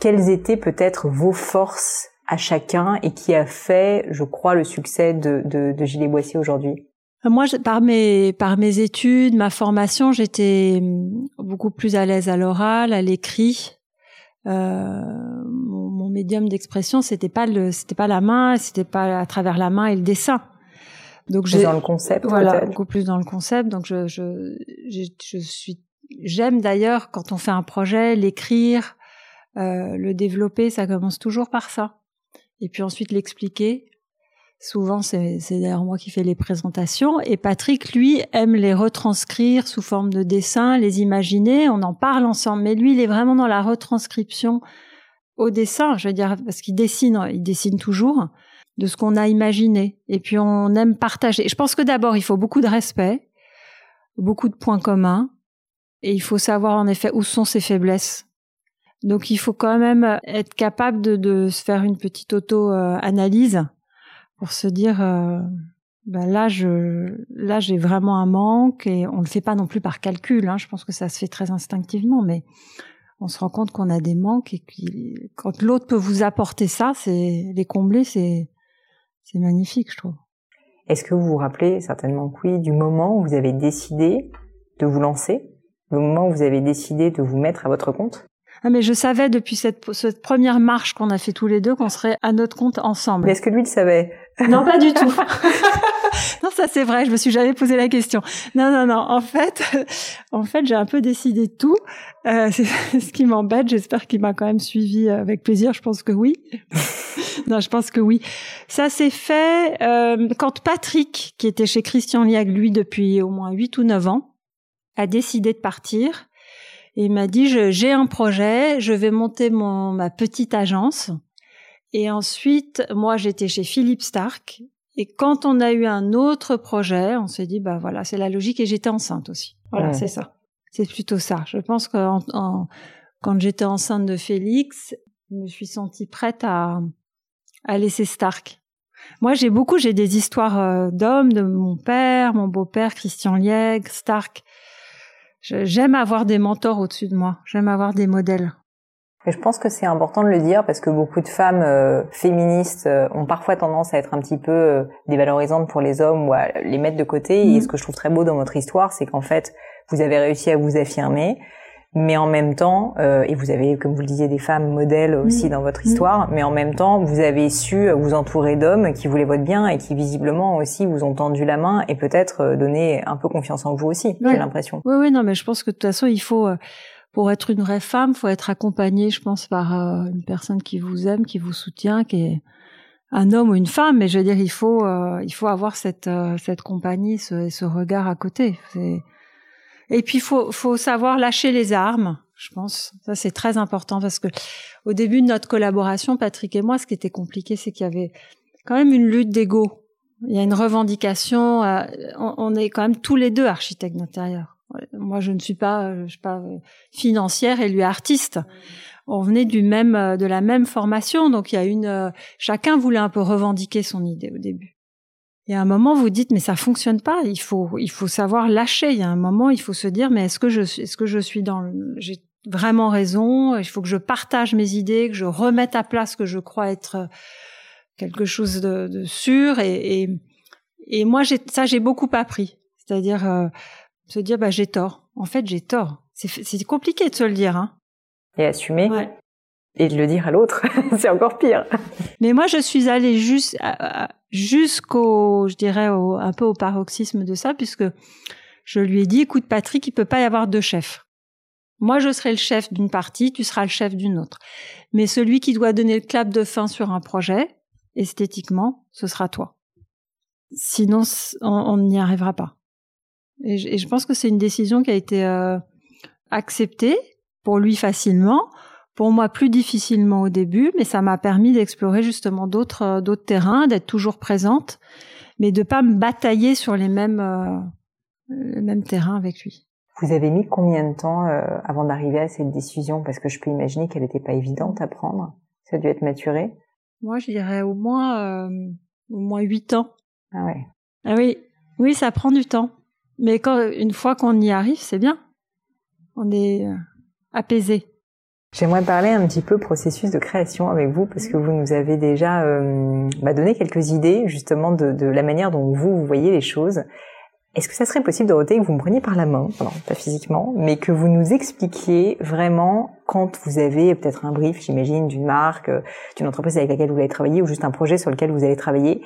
Quelles 0.00 0.30
étaient 0.30 0.56
peut-être 0.56 1.08
vos 1.08 1.32
forces 1.32 2.10
à 2.26 2.36
chacun 2.36 2.98
et 3.02 3.12
qui 3.12 3.34
a 3.34 3.46
fait, 3.46 4.06
je 4.10 4.24
crois, 4.24 4.54
le 4.54 4.64
succès 4.64 5.14
de, 5.14 5.42
de, 5.44 5.72
de 5.72 5.84
Gilet 5.84 6.08
Boissier 6.08 6.38
aujourd'hui? 6.38 6.86
Moi, 7.24 7.44
par 7.62 7.80
mes 7.80 8.32
par 8.32 8.56
mes 8.56 8.78
études, 8.78 9.34
ma 9.34 9.50
formation, 9.50 10.12
j'étais 10.12 10.78
hum, 10.80 11.26
beaucoup 11.38 11.70
plus 11.70 11.96
à 11.96 12.06
l'aise 12.06 12.28
à 12.28 12.36
l'oral, 12.36 12.92
à 12.92 13.02
l'écrit. 13.02 13.76
Euh, 14.46 15.02
médium 16.16 16.48
d'expression, 16.48 17.02
c'était 17.02 17.28
pas 17.28 17.46
le, 17.46 17.70
c'était 17.72 17.94
pas 17.94 18.08
la 18.08 18.22
main, 18.22 18.56
c'était 18.56 18.84
pas 18.84 19.20
à 19.20 19.26
travers 19.26 19.58
la 19.58 19.68
main 19.68 19.86
et 19.86 19.96
le 19.96 20.02
dessin. 20.02 20.40
Donc 21.28 21.46
j'ai 21.46 21.62
dans 21.62 21.72
le 21.72 21.80
concept. 21.80 22.24
Voilà, 22.26 22.64
beaucoup 22.64 22.86
plus 22.86 23.04
dans 23.04 23.18
le 23.18 23.24
concept. 23.24 23.68
Donc 23.68 23.84
je, 23.84 24.06
je, 24.06 24.56
je, 24.88 25.38
suis, 25.38 25.80
j'aime 26.22 26.60
d'ailleurs 26.60 27.10
quand 27.10 27.32
on 27.32 27.36
fait 27.36 27.50
un 27.50 27.62
projet, 27.62 28.16
l'écrire, 28.16 28.96
euh, 29.58 29.96
le 29.96 30.14
développer, 30.14 30.70
ça 30.70 30.86
commence 30.86 31.18
toujours 31.18 31.50
par 31.50 31.68
ça. 31.68 31.98
Et 32.60 32.68
puis 32.68 32.82
ensuite 32.82 33.12
l'expliquer. 33.12 33.90
Souvent, 34.58 35.02
c'est 35.02 35.38
d'ailleurs 35.50 35.84
moi 35.84 35.98
qui 35.98 36.10
fais 36.10 36.22
les 36.22 36.34
présentations. 36.34 37.20
Et 37.20 37.36
Patrick, 37.36 37.92
lui, 37.92 38.22
aime 38.32 38.54
les 38.54 38.72
retranscrire 38.72 39.68
sous 39.68 39.82
forme 39.82 40.08
de 40.08 40.22
dessin, 40.22 40.78
les 40.78 41.02
imaginer. 41.02 41.68
On 41.68 41.82
en 41.82 41.92
parle 41.92 42.24
ensemble. 42.24 42.62
Mais 42.62 42.74
lui, 42.74 42.94
il 42.94 43.00
est 43.00 43.06
vraiment 43.06 43.34
dans 43.34 43.46
la 43.46 43.60
retranscription 43.60 44.62
au 45.36 45.50
dessin. 45.50 45.96
Je 45.96 46.08
veux 46.08 46.14
dire, 46.14 46.36
parce 46.44 46.60
qu'il 46.60 46.74
dessine, 46.74 47.28
il 47.32 47.42
dessine 47.42 47.78
toujours 47.78 48.28
de 48.78 48.86
ce 48.86 48.96
qu'on 48.96 49.16
a 49.16 49.28
imaginé. 49.28 49.98
Et 50.08 50.20
puis, 50.20 50.38
on 50.38 50.74
aime 50.74 50.96
partager. 50.96 51.48
Je 51.48 51.54
pense 51.54 51.74
que 51.74 51.82
d'abord, 51.82 52.16
il 52.16 52.22
faut 52.22 52.36
beaucoup 52.36 52.60
de 52.60 52.66
respect, 52.66 53.28
beaucoup 54.16 54.48
de 54.48 54.56
points 54.56 54.80
communs. 54.80 55.30
Et 56.02 56.12
il 56.12 56.20
faut 56.20 56.38
savoir, 56.38 56.76
en 56.76 56.86
effet, 56.86 57.10
où 57.14 57.22
sont 57.22 57.44
ses 57.44 57.60
faiblesses. 57.60 58.26
Donc, 59.02 59.30
il 59.30 59.38
faut 59.38 59.52
quand 59.52 59.78
même 59.78 60.20
être 60.24 60.54
capable 60.54 61.00
de, 61.00 61.48
se 61.48 61.62
faire 61.62 61.84
une 61.84 61.96
petite 61.96 62.32
auto-analyse 62.32 63.66
pour 64.38 64.52
se 64.52 64.68
dire 64.68 65.00
euh, 65.00 65.40
ben 66.06 66.26
là 66.26 66.48
je 66.48 67.24
là 67.30 67.60
j'ai 67.60 67.78
vraiment 67.78 68.18
un 68.18 68.26
manque 68.26 68.86
et 68.86 69.06
on 69.06 69.20
le 69.20 69.26
fait 69.26 69.40
pas 69.40 69.54
non 69.54 69.66
plus 69.66 69.80
par 69.80 70.00
calcul 70.00 70.48
hein, 70.48 70.56
je 70.56 70.68
pense 70.68 70.84
que 70.84 70.92
ça 70.92 71.08
se 71.08 71.18
fait 71.18 71.28
très 71.28 71.50
instinctivement 71.50 72.22
mais 72.22 72.44
on 73.20 73.28
se 73.28 73.38
rend 73.38 73.48
compte 73.48 73.70
qu'on 73.70 73.90
a 73.90 74.00
des 74.00 74.14
manques 74.14 74.54
et 74.54 74.58
que 74.60 75.28
quand 75.34 75.62
l'autre 75.62 75.86
peut 75.86 75.96
vous 75.96 76.22
apporter 76.22 76.68
ça 76.68 76.92
c'est 76.94 77.52
les 77.54 77.64
combler 77.64 78.04
c'est 78.04 78.48
c'est 79.24 79.38
magnifique 79.38 79.90
je 79.92 79.96
trouve. 79.96 80.14
Est-ce 80.88 81.02
que 81.02 81.14
vous 81.14 81.26
vous 81.26 81.36
rappelez 81.36 81.80
certainement 81.80 82.32
oui 82.44 82.60
du 82.60 82.72
moment 82.72 83.16
où 83.16 83.22
vous 83.26 83.34
avez 83.34 83.52
décidé 83.52 84.30
de 84.78 84.86
vous 84.86 85.00
lancer 85.00 85.50
le 85.90 86.00
moment 86.00 86.28
où 86.28 86.32
vous 86.32 86.42
avez 86.42 86.60
décidé 86.60 87.10
de 87.10 87.22
vous 87.22 87.38
mettre 87.38 87.66
à 87.66 87.68
votre 87.68 87.92
compte? 87.92 88.26
Ah, 88.62 88.70
mais 88.70 88.82
je 88.82 88.92
savais 88.92 89.28
depuis 89.28 89.56
cette, 89.56 89.92
cette 89.92 90.22
première 90.22 90.60
marche 90.60 90.94
qu'on 90.94 91.10
a 91.10 91.18
fait 91.18 91.32
tous 91.32 91.46
les 91.46 91.60
deux 91.60 91.76
qu'on 91.76 91.88
serait 91.88 92.16
à 92.22 92.32
notre 92.32 92.56
compte 92.56 92.78
ensemble. 92.78 93.26
Mais 93.26 93.32
est-ce 93.32 93.42
que 93.42 93.50
lui 93.50 93.62
le 93.62 93.68
savait? 93.68 94.12
Non, 94.40 94.64
pas 94.64 94.78
du 94.78 94.92
tout. 94.92 95.06
non, 96.42 96.50
ça 96.50 96.66
c'est 96.68 96.84
vrai, 96.84 97.06
je 97.06 97.10
me 97.10 97.16
suis 97.16 97.30
jamais 97.30 97.54
posé 97.54 97.76
la 97.76 97.88
question. 97.88 98.20
Non, 98.54 98.70
non, 98.70 98.86
non. 98.86 98.98
En 98.98 99.20
fait, 99.20 99.62
en 100.32 100.44
fait, 100.44 100.66
j'ai 100.66 100.74
un 100.74 100.84
peu 100.84 101.00
décidé 101.00 101.48
tout. 101.48 101.76
Euh, 102.26 102.50
c'est 102.52 103.00
ce 103.00 103.12
qui 103.12 103.24
m'embête. 103.24 103.68
J'espère 103.68 104.06
qu'il 104.06 104.20
m'a 104.20 104.34
quand 104.34 104.46
même 104.46 104.58
suivi 104.58 105.08
avec 105.08 105.42
plaisir. 105.42 105.72
Je 105.72 105.80
pense 105.80 106.02
que 106.02 106.12
oui. 106.12 106.34
non, 107.46 107.60
je 107.60 107.68
pense 107.68 107.90
que 107.90 108.00
oui. 108.00 108.20
Ça 108.68 108.90
s'est 108.90 109.10
fait 109.10 109.82
euh, 109.82 110.28
quand 110.38 110.60
Patrick, 110.60 111.34
qui 111.38 111.46
était 111.46 111.66
chez 111.66 111.82
Christian 111.82 112.24
Liag, 112.24 112.48
lui, 112.50 112.70
depuis 112.70 113.22
au 113.22 113.30
moins 113.30 113.52
8 113.52 113.78
ou 113.78 113.84
9 113.84 114.08
ans, 114.08 114.34
a 114.96 115.06
décidé 115.06 115.54
de 115.54 115.58
partir. 115.58 116.28
Et 116.96 117.06
il 117.06 117.12
m'a 117.12 117.26
dit, 117.26 117.72
j'ai 117.72 117.92
un 117.92 118.06
projet, 118.06 118.80
je 118.80 118.94
vais 118.94 119.10
monter 119.10 119.50
mon, 119.50 119.92
ma 119.92 120.08
petite 120.08 120.54
agence. 120.54 121.10
Et 121.98 122.10
ensuite, 122.10 122.82
moi, 122.94 123.16
j'étais 123.16 123.48
chez 123.48 123.64
Philippe 123.64 124.02
Stark. 124.02 124.62
Et 124.98 125.06
quand 125.06 125.46
on 125.46 125.60
a 125.60 125.72
eu 125.72 125.86
un 125.86 126.12
autre 126.12 126.56
projet, 126.56 127.16
on 127.16 127.26
s'est 127.26 127.46
dit, 127.46 127.58
bah 127.58 127.78
voilà, 127.78 128.04
c'est 128.04 128.18
la 128.18 128.28
logique. 128.28 128.60
Et 128.60 128.66
j'étais 128.66 128.90
enceinte 128.90 129.30
aussi. 129.30 129.56
Voilà, 129.72 129.94
c'est 129.94 130.06
ça. 130.06 130.36
C'est 130.70 130.86
plutôt 130.86 131.18
ça. 131.18 131.44
Je 131.46 131.56
pense 131.56 131.88
que 131.88 131.96
quand 133.22 133.40
j'étais 133.40 133.64
enceinte 133.64 134.04
de 134.04 134.18
Félix, 134.18 134.94
je 135.30 135.36
me 135.36 135.46
suis 135.46 135.66
sentie 135.66 136.06
prête 136.06 136.44
à, 136.44 136.82
à 137.64 137.78
laisser 137.78 138.04
Stark. 138.04 138.60
Moi, 139.22 139.32
j'ai 139.32 139.48
beaucoup, 139.48 139.78
j'ai 139.78 139.94
des 139.94 140.18
histoires 140.18 140.58
euh, 140.58 140.90
d'hommes, 140.92 141.32
de 141.32 141.40
mon 141.40 141.78
père, 141.78 142.34
mon 142.34 142.46
beau-père, 142.46 142.94
Christian 142.94 143.36
Lieg, 143.36 143.88
Stark. 143.88 144.42
J'aime 145.40 145.94
avoir 145.94 146.26
des 146.26 146.36
mentors 146.36 146.78
au-dessus 146.78 147.08
de 147.08 147.16
moi. 147.16 147.38
J'aime 147.46 147.68
avoir 147.68 147.94
des 147.94 148.06
modèles. 148.06 148.52
Et 149.26 149.32
je 149.32 149.38
pense 149.38 149.58
que 149.58 149.68
c'est 149.68 149.86
important 149.86 150.22
de 150.22 150.28
le 150.28 150.38
dire 150.38 150.64
parce 150.64 150.80
que 150.80 150.90
beaucoup 150.90 151.20
de 151.20 151.28
femmes 151.28 151.62
euh, 151.62 152.02
féministes 152.12 152.86
euh, 152.86 153.08
ont 153.12 153.26
parfois 153.26 153.56
tendance 153.56 153.92
à 153.92 153.98
être 153.98 154.14
un 154.14 154.20
petit 154.20 154.38
peu 154.38 154.86
dévalorisantes 155.08 155.68
pour 155.68 155.80
les 155.80 156.00
hommes 156.00 156.28
ou 156.28 156.32
à 156.32 156.48
les 156.64 156.78
mettre 156.78 156.96
de 156.96 157.04
côté. 157.04 157.46
Et 157.46 157.58
mmh. 157.58 157.60
ce 157.62 157.68
que 157.68 157.76
je 157.76 157.82
trouve 157.82 157.94
très 157.94 158.10
beau 158.10 158.24
dans 158.24 158.36
votre 158.36 158.56
histoire, 158.56 158.92
c'est 158.92 159.06
qu'en 159.06 159.20
fait, 159.20 159.54
vous 159.90 160.00
avez 160.00 160.18
réussi 160.18 160.50
à 160.50 160.56
vous 160.56 160.76
affirmer 160.76 161.38
mais 161.96 162.18
en 162.18 162.26
même 162.26 162.54
temps, 162.54 162.94
euh, 162.98 163.24
et 163.26 163.34
vous 163.34 163.50
avez, 163.50 163.78
comme 163.78 163.94
vous 163.94 164.02
le 164.02 164.06
disiez, 164.06 164.28
des 164.28 164.38
femmes 164.38 164.70
modèles 164.70 165.14
aussi 165.14 165.48
dans 165.48 165.62
votre 165.62 165.86
histoire, 165.86 166.28
mais 166.30 166.42
en 166.42 166.50
même 166.50 166.74
temps, 166.74 167.02
vous 167.02 167.20
avez 167.20 167.48
su 167.48 167.90
vous 167.90 168.12
entourer 168.12 168.54
d'hommes 168.54 168.92
qui 168.92 169.08
voulaient 169.08 169.24
votre 169.24 169.44
bien 169.44 169.66
et 169.66 169.78
qui 169.78 169.94
visiblement 169.94 170.56
aussi 170.56 170.84
vous 170.84 171.04
ont 171.04 171.14
tendu 171.14 171.46
la 171.46 171.56
main 171.56 171.84
et 171.88 171.94
peut-être 171.94 172.42
euh, 172.42 172.56
donné 172.56 173.02
un 173.06 173.16
peu 173.16 173.28
confiance 173.28 173.64
en 173.64 173.74
vous 173.74 173.86
aussi, 173.86 174.18
j'ai 174.20 174.36
l'impression. 174.36 174.82
Oui, 174.84 174.96
oui, 174.96 175.10
non, 175.10 175.22
mais 175.22 175.34
je 175.34 175.42
pense 175.42 175.62
que 175.62 175.70
de 175.70 175.76
toute 175.76 175.84
façon, 175.84 176.06
il 176.06 176.18
faut, 176.18 176.46
euh, 176.46 176.58
pour 177.16 177.30
être 177.30 177.48
une 177.48 177.62
vraie 177.62 177.80
femme, 177.80 178.14
faut 178.14 178.28
être 178.28 178.50
accompagnée, 178.50 179.08
je 179.08 179.22
pense, 179.22 179.46
par 179.46 179.72
une 179.72 180.22
personne 180.22 180.62
qui 180.62 180.78
vous 180.78 181.08
aime, 181.08 181.24
qui 181.24 181.38
vous 181.38 181.54
soutient, 181.54 182.04
qui 182.04 182.16
est 182.20 182.42
un 183.10 183.32
homme 183.32 183.48
ou 183.48 183.54
une 183.54 183.66
femme, 183.66 183.96
mais 183.96 184.06
je 184.06 184.18
veux 184.18 184.24
dire, 184.24 184.36
il 184.36 184.50
faut, 184.50 184.86
il 185.22 185.32
faut 185.32 185.46
avoir 185.46 185.76
cette, 185.76 186.10
cette 186.36 186.60
compagnie, 186.60 187.16
ce, 187.16 187.48
ce 187.48 187.64
regard 187.64 188.06
à 188.06 188.16
côté. 188.16 188.60
Et 189.88 190.02
puis 190.02 190.20
faut 190.20 190.52
faut 190.52 190.76
savoir 190.76 191.16
lâcher 191.16 191.52
les 191.52 191.72
armes. 191.72 192.18
Je 192.34 192.50
pense 192.50 192.92
ça 193.06 193.14
c'est 193.14 193.30
très 193.30 193.56
important 193.56 193.98
parce 193.98 194.18
que 194.18 194.28
au 194.84 194.92
début 194.92 195.22
de 195.22 195.28
notre 195.28 195.48
collaboration, 195.48 196.18
Patrick 196.18 196.54
et 196.54 196.60
moi, 196.60 196.76
ce 196.76 196.86
qui 196.86 196.92
était 196.92 197.08
compliqué, 197.08 197.56
c'est 197.56 197.72
qu'il 197.72 197.84
y 197.84 197.86
avait 197.86 198.12
quand 198.66 198.74
même 198.74 198.92
une 198.92 199.06
lutte 199.06 199.30
d'ego. 199.30 199.86
Il 200.28 200.36
y 200.36 200.38
a 200.38 200.42
une 200.42 200.52
revendication. 200.52 201.62
Euh, 201.62 201.86
on, 202.18 202.54
est 202.54 202.68
quand 202.68 202.82
même 202.82 203.00
tous 203.00 203.16
les 203.16 203.30
deux 203.30 203.46
architectes 203.46 203.96
d'intérieur. 203.96 204.55
Moi, 204.92 205.20
je 205.20 205.32
ne 205.32 205.38
suis 205.38 205.54
pas, 205.54 206.04
je 206.04 206.10
suis 206.10 206.18
pas 206.18 206.38
euh, 206.38 206.58
financière 206.92 207.60
et 207.60 207.68
lui 207.68 207.82
artiste. 207.82 208.40
On 209.06 209.20
venait 209.20 209.44
du 209.44 209.62
même, 209.62 209.94
euh, 209.94 210.16
de 210.16 210.26
la 210.26 210.40
même 210.40 210.66
formation, 210.66 211.30
donc 211.30 211.52
il 211.52 211.54
y 211.54 211.58
a 211.58 211.64
une. 211.64 212.12
Chacun 212.38 212.76
voulait 212.76 212.98
un 212.98 213.08
peu 213.08 213.20
revendiquer 213.20 213.82
son 213.82 214.04
idée 214.04 214.32
au 214.34 214.38
début. 214.38 214.76
Et 215.46 215.54
à 215.54 215.60
un 215.60 215.64
moment, 215.64 215.94
vous 215.94 216.10
dites, 216.10 216.32
mais 216.32 216.40
ça 216.40 216.56
fonctionne 216.56 217.00
pas. 217.00 217.20
Il 217.24 217.40
faut, 217.40 217.78
il 217.78 217.90
faut 217.90 218.08
savoir 218.08 218.48
lâcher. 218.48 218.90
Il 218.90 218.98
y 218.98 219.02
a 219.02 219.08
un 219.08 219.16
moment, 219.16 219.50
il 219.50 219.60
faut 219.60 219.72
se 219.72 219.86
dire, 219.86 220.10
mais 220.10 220.24
est-ce 220.24 220.40
que 220.40 220.48
je, 220.48 220.62
est-ce 220.62 220.96
que 220.96 221.06
je 221.06 221.20
suis 221.20 221.44
dans, 221.44 221.72
j'ai 221.98 222.20
vraiment 222.48 222.88
raison. 222.88 223.56
Il 223.56 223.64
faut 223.64 223.82
que 223.82 223.88
je 223.88 223.96
partage 223.96 224.54
mes 224.54 224.74
idées, 224.74 225.08
que 225.08 225.14
je 225.14 225.24
remette 225.24 225.76
à 225.76 225.84
place 225.84 226.12
ce 226.12 226.16
que 226.16 226.26
je 226.26 226.38
crois 226.38 226.70
être 226.70 227.08
quelque 227.96 228.24
chose 228.24 228.60
de, 228.60 229.04
sûr. 229.04 229.58
Et, 229.58 230.08
et, 230.86 231.04
moi, 231.04 231.22
j'ai, 231.22 231.38
ça, 231.50 231.66
j'ai 231.66 231.80
beaucoup 231.80 232.08
appris. 232.12 232.58
C'est-à-dire 232.76 233.28
euh, 233.28 233.48
se 234.06 234.20
dire, 234.20 234.38
bah, 234.38 234.50
j'ai 234.50 234.66
tort. 234.66 235.08
En 235.16 235.24
fait, 235.24 235.46
j'ai 235.46 235.60
tort. 235.60 236.02
C'est, 236.14 236.64
compliqué 236.64 237.08
de 237.10 237.14
se 237.14 237.24
le 237.24 237.34
dire. 237.34 237.56
Hein. 237.56 237.76
Et 238.38 238.46
assumer. 238.46 238.88
Ouais 238.88 239.10
et 239.76 239.88
de 239.88 239.96
le 239.96 240.06
dire 240.06 240.26
à 240.26 240.30
l'autre, 240.30 240.62
c'est 240.98 241.08
encore 241.08 241.38
pire. 241.38 241.66
Mais 242.20 242.32
moi, 242.32 242.46
je 242.46 242.60
suis 242.60 242.88
allée 242.88 243.18
juste 243.18 243.56
jusqu'au, 244.30 245.48
je 245.48 245.54
dirais, 245.54 245.86
un 245.86 246.32
peu 246.32 246.44
au 246.44 246.54
paroxysme 246.54 247.24
de 247.24 247.34
ça, 247.34 247.54
puisque 247.54 247.84
je 248.64 248.80
lui 248.80 249.02
ai 249.02 249.06
dit, 249.06 249.20
écoute, 249.20 249.46
Patrick, 249.46 249.86
il 249.86 249.92
peut 249.92 250.04
pas 250.04 250.20
y 250.20 250.24
avoir 250.24 250.48
deux 250.48 250.60
chefs. 250.60 251.04
Moi, 251.78 251.98
je 251.98 252.10
serai 252.10 252.30
le 252.30 252.38
chef 252.38 252.72
d'une 252.72 252.88
partie, 252.88 253.32
tu 253.32 253.44
seras 253.44 253.62
le 253.62 253.68
chef 253.68 253.94
d'une 253.94 254.18
autre. 254.18 254.38
Mais 254.92 255.06
celui 255.06 255.40
qui 255.40 255.52
doit 255.52 255.74
donner 255.74 255.96
le 255.96 256.06
clap 256.06 256.30
de 256.30 256.42
fin 256.42 256.66
sur 256.66 256.90
un 256.90 257.00
projet, 257.00 257.56
esthétiquement, 257.94 258.86
ce 258.92 259.06
sera 259.06 259.28
toi. 259.28 259.56
Sinon, 260.52 261.02
on 261.42 261.76
n'y 261.76 261.98
arrivera 261.98 262.32
pas. 262.32 262.55
Et 263.44 263.78
je, 263.78 263.88
pense 263.88 264.06
que 264.06 264.14
c'est 264.14 264.28
une 264.28 264.38
décision 264.38 264.82
qui 264.82 264.90
a 264.90 264.94
été 264.94 265.24
euh, 265.24 265.58
acceptée 266.30 266.96
pour 267.42 267.58
lui 267.58 267.76
facilement 267.76 268.48
pour 268.96 269.12
moi 269.12 269.28
plus 269.28 269.50
difficilement 269.50 270.22
au 270.22 270.28
début, 270.30 270.72
mais 270.76 270.84
ça 270.84 271.02
m'a 271.02 271.18
permis 271.18 271.52
d'explorer 271.52 272.02
justement 272.02 272.48
d'autres 272.48 272.82
euh, 272.82 273.00
d'autres 273.00 273.24
terrains, 273.24 273.68
d'être 273.68 273.86
toujours 273.86 274.18
présente, 274.18 274.80
mais 275.38 275.52
de 275.52 275.62
pas 275.62 275.82
me 275.82 275.94
batailler 275.94 276.56
sur 276.56 276.76
les 276.76 276.88
mêmes 276.88 277.20
euh, 277.20 277.60
les 278.28 278.62
mêmes 278.62 278.82
terrains 278.82 279.16
avec 279.16 279.44
lui. 279.44 279.68
Vous 280.00 280.12
avez 280.12 280.30
mis 280.30 280.46
combien 280.46 280.90
de 280.90 280.96
temps 280.96 281.26
euh, 281.26 281.42
avant 281.64 281.84
d'arriver 281.84 282.18
à 282.18 282.28
cette 282.28 282.50
décision? 282.50 283.02
Parce 283.02 283.18
que 283.18 283.28
je 283.28 283.38
peux 283.38 283.50
imaginer 283.50 283.88
qu'elle 283.88 284.02
n'était 284.02 284.20
pas 284.20 284.32
évidente 284.32 284.80
à 284.80 284.88
prendre. 284.88 285.34
Ça 285.64 285.76
a 285.76 285.78
dû 285.78 285.86
être 285.86 286.02
maturé. 286.02 286.52
Moi, 287.02 287.18
je 287.18 287.30
dirais 287.30 287.62
au 287.62 287.74
moins 287.74 288.48
au 289.10 289.18
moins 289.18 289.40
huit 289.40 289.74
ans. 289.74 289.90
Ah 290.32 290.44
ouais. 290.44 290.66
Ah 291.04 291.14
oui, 291.16 291.38
oui, 291.78 291.94
ça 291.94 292.10
prend 292.10 292.30
du 292.30 292.44
temps. 292.44 292.70
Mais 293.18 293.38
quand 293.38 293.70
une 293.70 293.92
fois 293.92 294.14
qu'on 294.14 294.40
y 294.40 294.50
arrive, 294.50 294.78
c'est 294.78 294.98
bien. 294.98 295.18
On 296.16 296.30
est 296.30 296.66
apaisé. 297.32 297.86
J'aimerais 298.54 298.82
parler 298.82 299.10
un 299.10 299.26
petit 299.26 299.42
peu 299.42 299.58
processus 299.58 300.10
de 300.10 300.18
création 300.18 300.70
avec 300.70 300.88
vous 300.88 301.04
parce 301.04 301.28
que 301.28 301.36
vous 301.36 301.52
nous 301.52 301.72
avez 301.72 301.98
déjà 301.98 302.42
euh, 302.42 303.10
bah, 303.20 303.34
donné 303.34 303.54
quelques 303.54 303.90
idées 303.90 304.22
justement 304.28 304.72
de, 304.72 304.92
de, 304.92 305.06
la 305.06 305.22
manière 305.22 305.50
dont 305.50 305.74
vous, 305.74 305.94
vous 305.94 306.06
voyez 306.06 306.30
les 306.30 306.40
choses. 306.40 306.84
Est-ce 307.54 307.68
que 307.68 307.74
ça 307.74 307.86
serait 307.86 308.02
possible, 308.02 308.28
Dorothée, 308.28 308.58
que 308.58 308.62
vous 308.62 308.74
me 308.74 308.78
preniez 308.78 309.00
par 309.00 309.14
la 309.14 309.24
main, 309.24 309.48
non, 309.60 309.70
pas 309.86 309.94
physiquement, 309.94 310.54
mais 310.56 310.76
que 310.76 310.92
vous 310.92 311.08
nous 311.08 311.32
expliquiez 311.32 312.18
vraiment 312.20 312.98
quand 313.06 313.38
vous 313.44 313.58
avez 313.58 313.94
peut-être 313.94 314.26
un 314.26 314.32
brief, 314.32 314.60
j'imagine, 314.60 315.08
d'une 315.08 315.24
marque, 315.24 315.70
euh, 315.70 315.80
d'une 316.16 316.26
entreprise 316.26 316.56
avec 316.58 316.68
laquelle 316.68 316.90
vous 316.90 316.98
allez 316.98 317.08
travailler 317.08 317.40
ou 317.40 317.46
juste 317.46 317.64
un 317.64 317.70
projet 317.70 317.96
sur 317.96 318.10
lequel 318.10 318.30
vous 318.30 318.44
allez 318.44 318.56
travailler, 318.56 319.02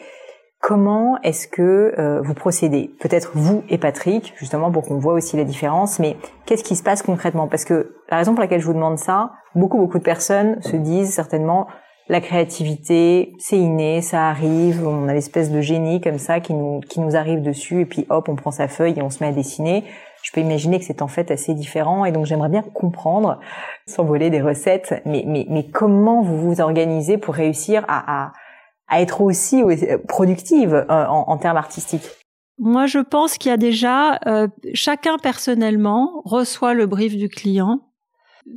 Comment 0.61 1.16
est-ce 1.23 1.49
que 1.49 1.94
euh, 1.99 2.20
vous 2.20 2.35
procédez? 2.35 2.90
Peut-être 3.01 3.31
vous 3.35 3.64
et 3.70 3.79
Patrick, 3.79 4.35
justement 4.37 4.70
pour 4.70 4.85
qu'on 4.85 4.99
voit 4.99 5.14
aussi 5.14 5.38
la 5.38 5.44
différence, 5.44 5.99
mais 5.99 6.18
qu'est-ce 6.44 6.62
qui 6.64 6.77
se 6.77 6.83
passe 6.83 7.03
concrètement? 7.03 7.49
Parce 7.49 7.64
que 7.64 7.96
la 8.11 8.18
raison 8.18 8.33
pour 8.35 8.42
laquelle 8.42 8.61
je 8.61 8.66
vous 8.66 8.75
demande 8.75 8.99
ça, 8.99 9.33
beaucoup 9.55 9.79
beaucoup 9.79 9.99
de 9.99 10.05
personnes 10.05 10.61
se 10.61 10.77
disent 10.77 11.14
certainement 11.14 11.66
la 12.11 12.20
créativité, 12.20 13.33
c'est 13.38 13.57
inné, 13.57 14.03
ça 14.03 14.29
arrive, 14.29 14.87
on 14.87 15.09
a 15.09 15.14
l'espèce 15.14 15.51
de 15.51 15.62
génie 15.62 16.03
comme 16.03 16.18
ça 16.18 16.40
qui 16.40 16.53
nous 16.53 16.81
qui 16.81 17.01
nous 17.01 17.16
arrive 17.16 17.40
dessus 17.40 17.81
et 17.81 17.87
puis 17.87 18.05
hop, 18.11 18.29
on 18.29 18.37
prend 18.37 18.51
sa 18.51 18.68
feuille 18.68 18.99
et 18.99 19.03
on 19.03 19.09
se 19.09 19.25
met 19.25 19.31
à 19.31 19.33
dessiner. 19.33 19.85
Je 20.23 20.31
peux 20.31 20.42
imaginer 20.42 20.79
que 20.79 20.85
c'est 20.85 21.01
en 21.01 21.09
fait 21.09 21.31
assez 21.31 21.55
différent 21.55 22.05
et 22.05 22.12
donc 22.12 22.27
j'aimerais 22.27 22.51
bien 22.51 22.62
comprendre, 22.75 23.40
sans 23.87 24.05
voler 24.05 24.29
des 24.29 24.42
recettes, 24.42 25.01
mais 25.07 25.25
mais 25.27 25.66
comment 25.73 26.20
vous 26.20 26.37
vous 26.37 26.61
organisez 26.61 27.16
pour 27.16 27.35
réussir 27.35 27.83
à, 27.88 28.25
à 28.25 28.33
à 28.90 29.00
être 29.00 29.22
aussi 29.22 29.62
productive 30.07 30.74
euh, 30.74 30.85
en, 30.88 31.24
en 31.29 31.38
termes 31.38 31.57
artistiques. 31.57 32.09
Moi, 32.59 32.87
je 32.87 32.98
pense 32.98 33.38
qu'il 33.38 33.48
y 33.48 33.55
a 33.55 33.57
déjà 33.57 34.18
euh, 34.26 34.46
chacun 34.74 35.16
personnellement 35.16 36.20
reçoit 36.26 36.74
le 36.74 36.87
brief 36.87 37.16
du 37.16 37.31
client, 37.31 37.81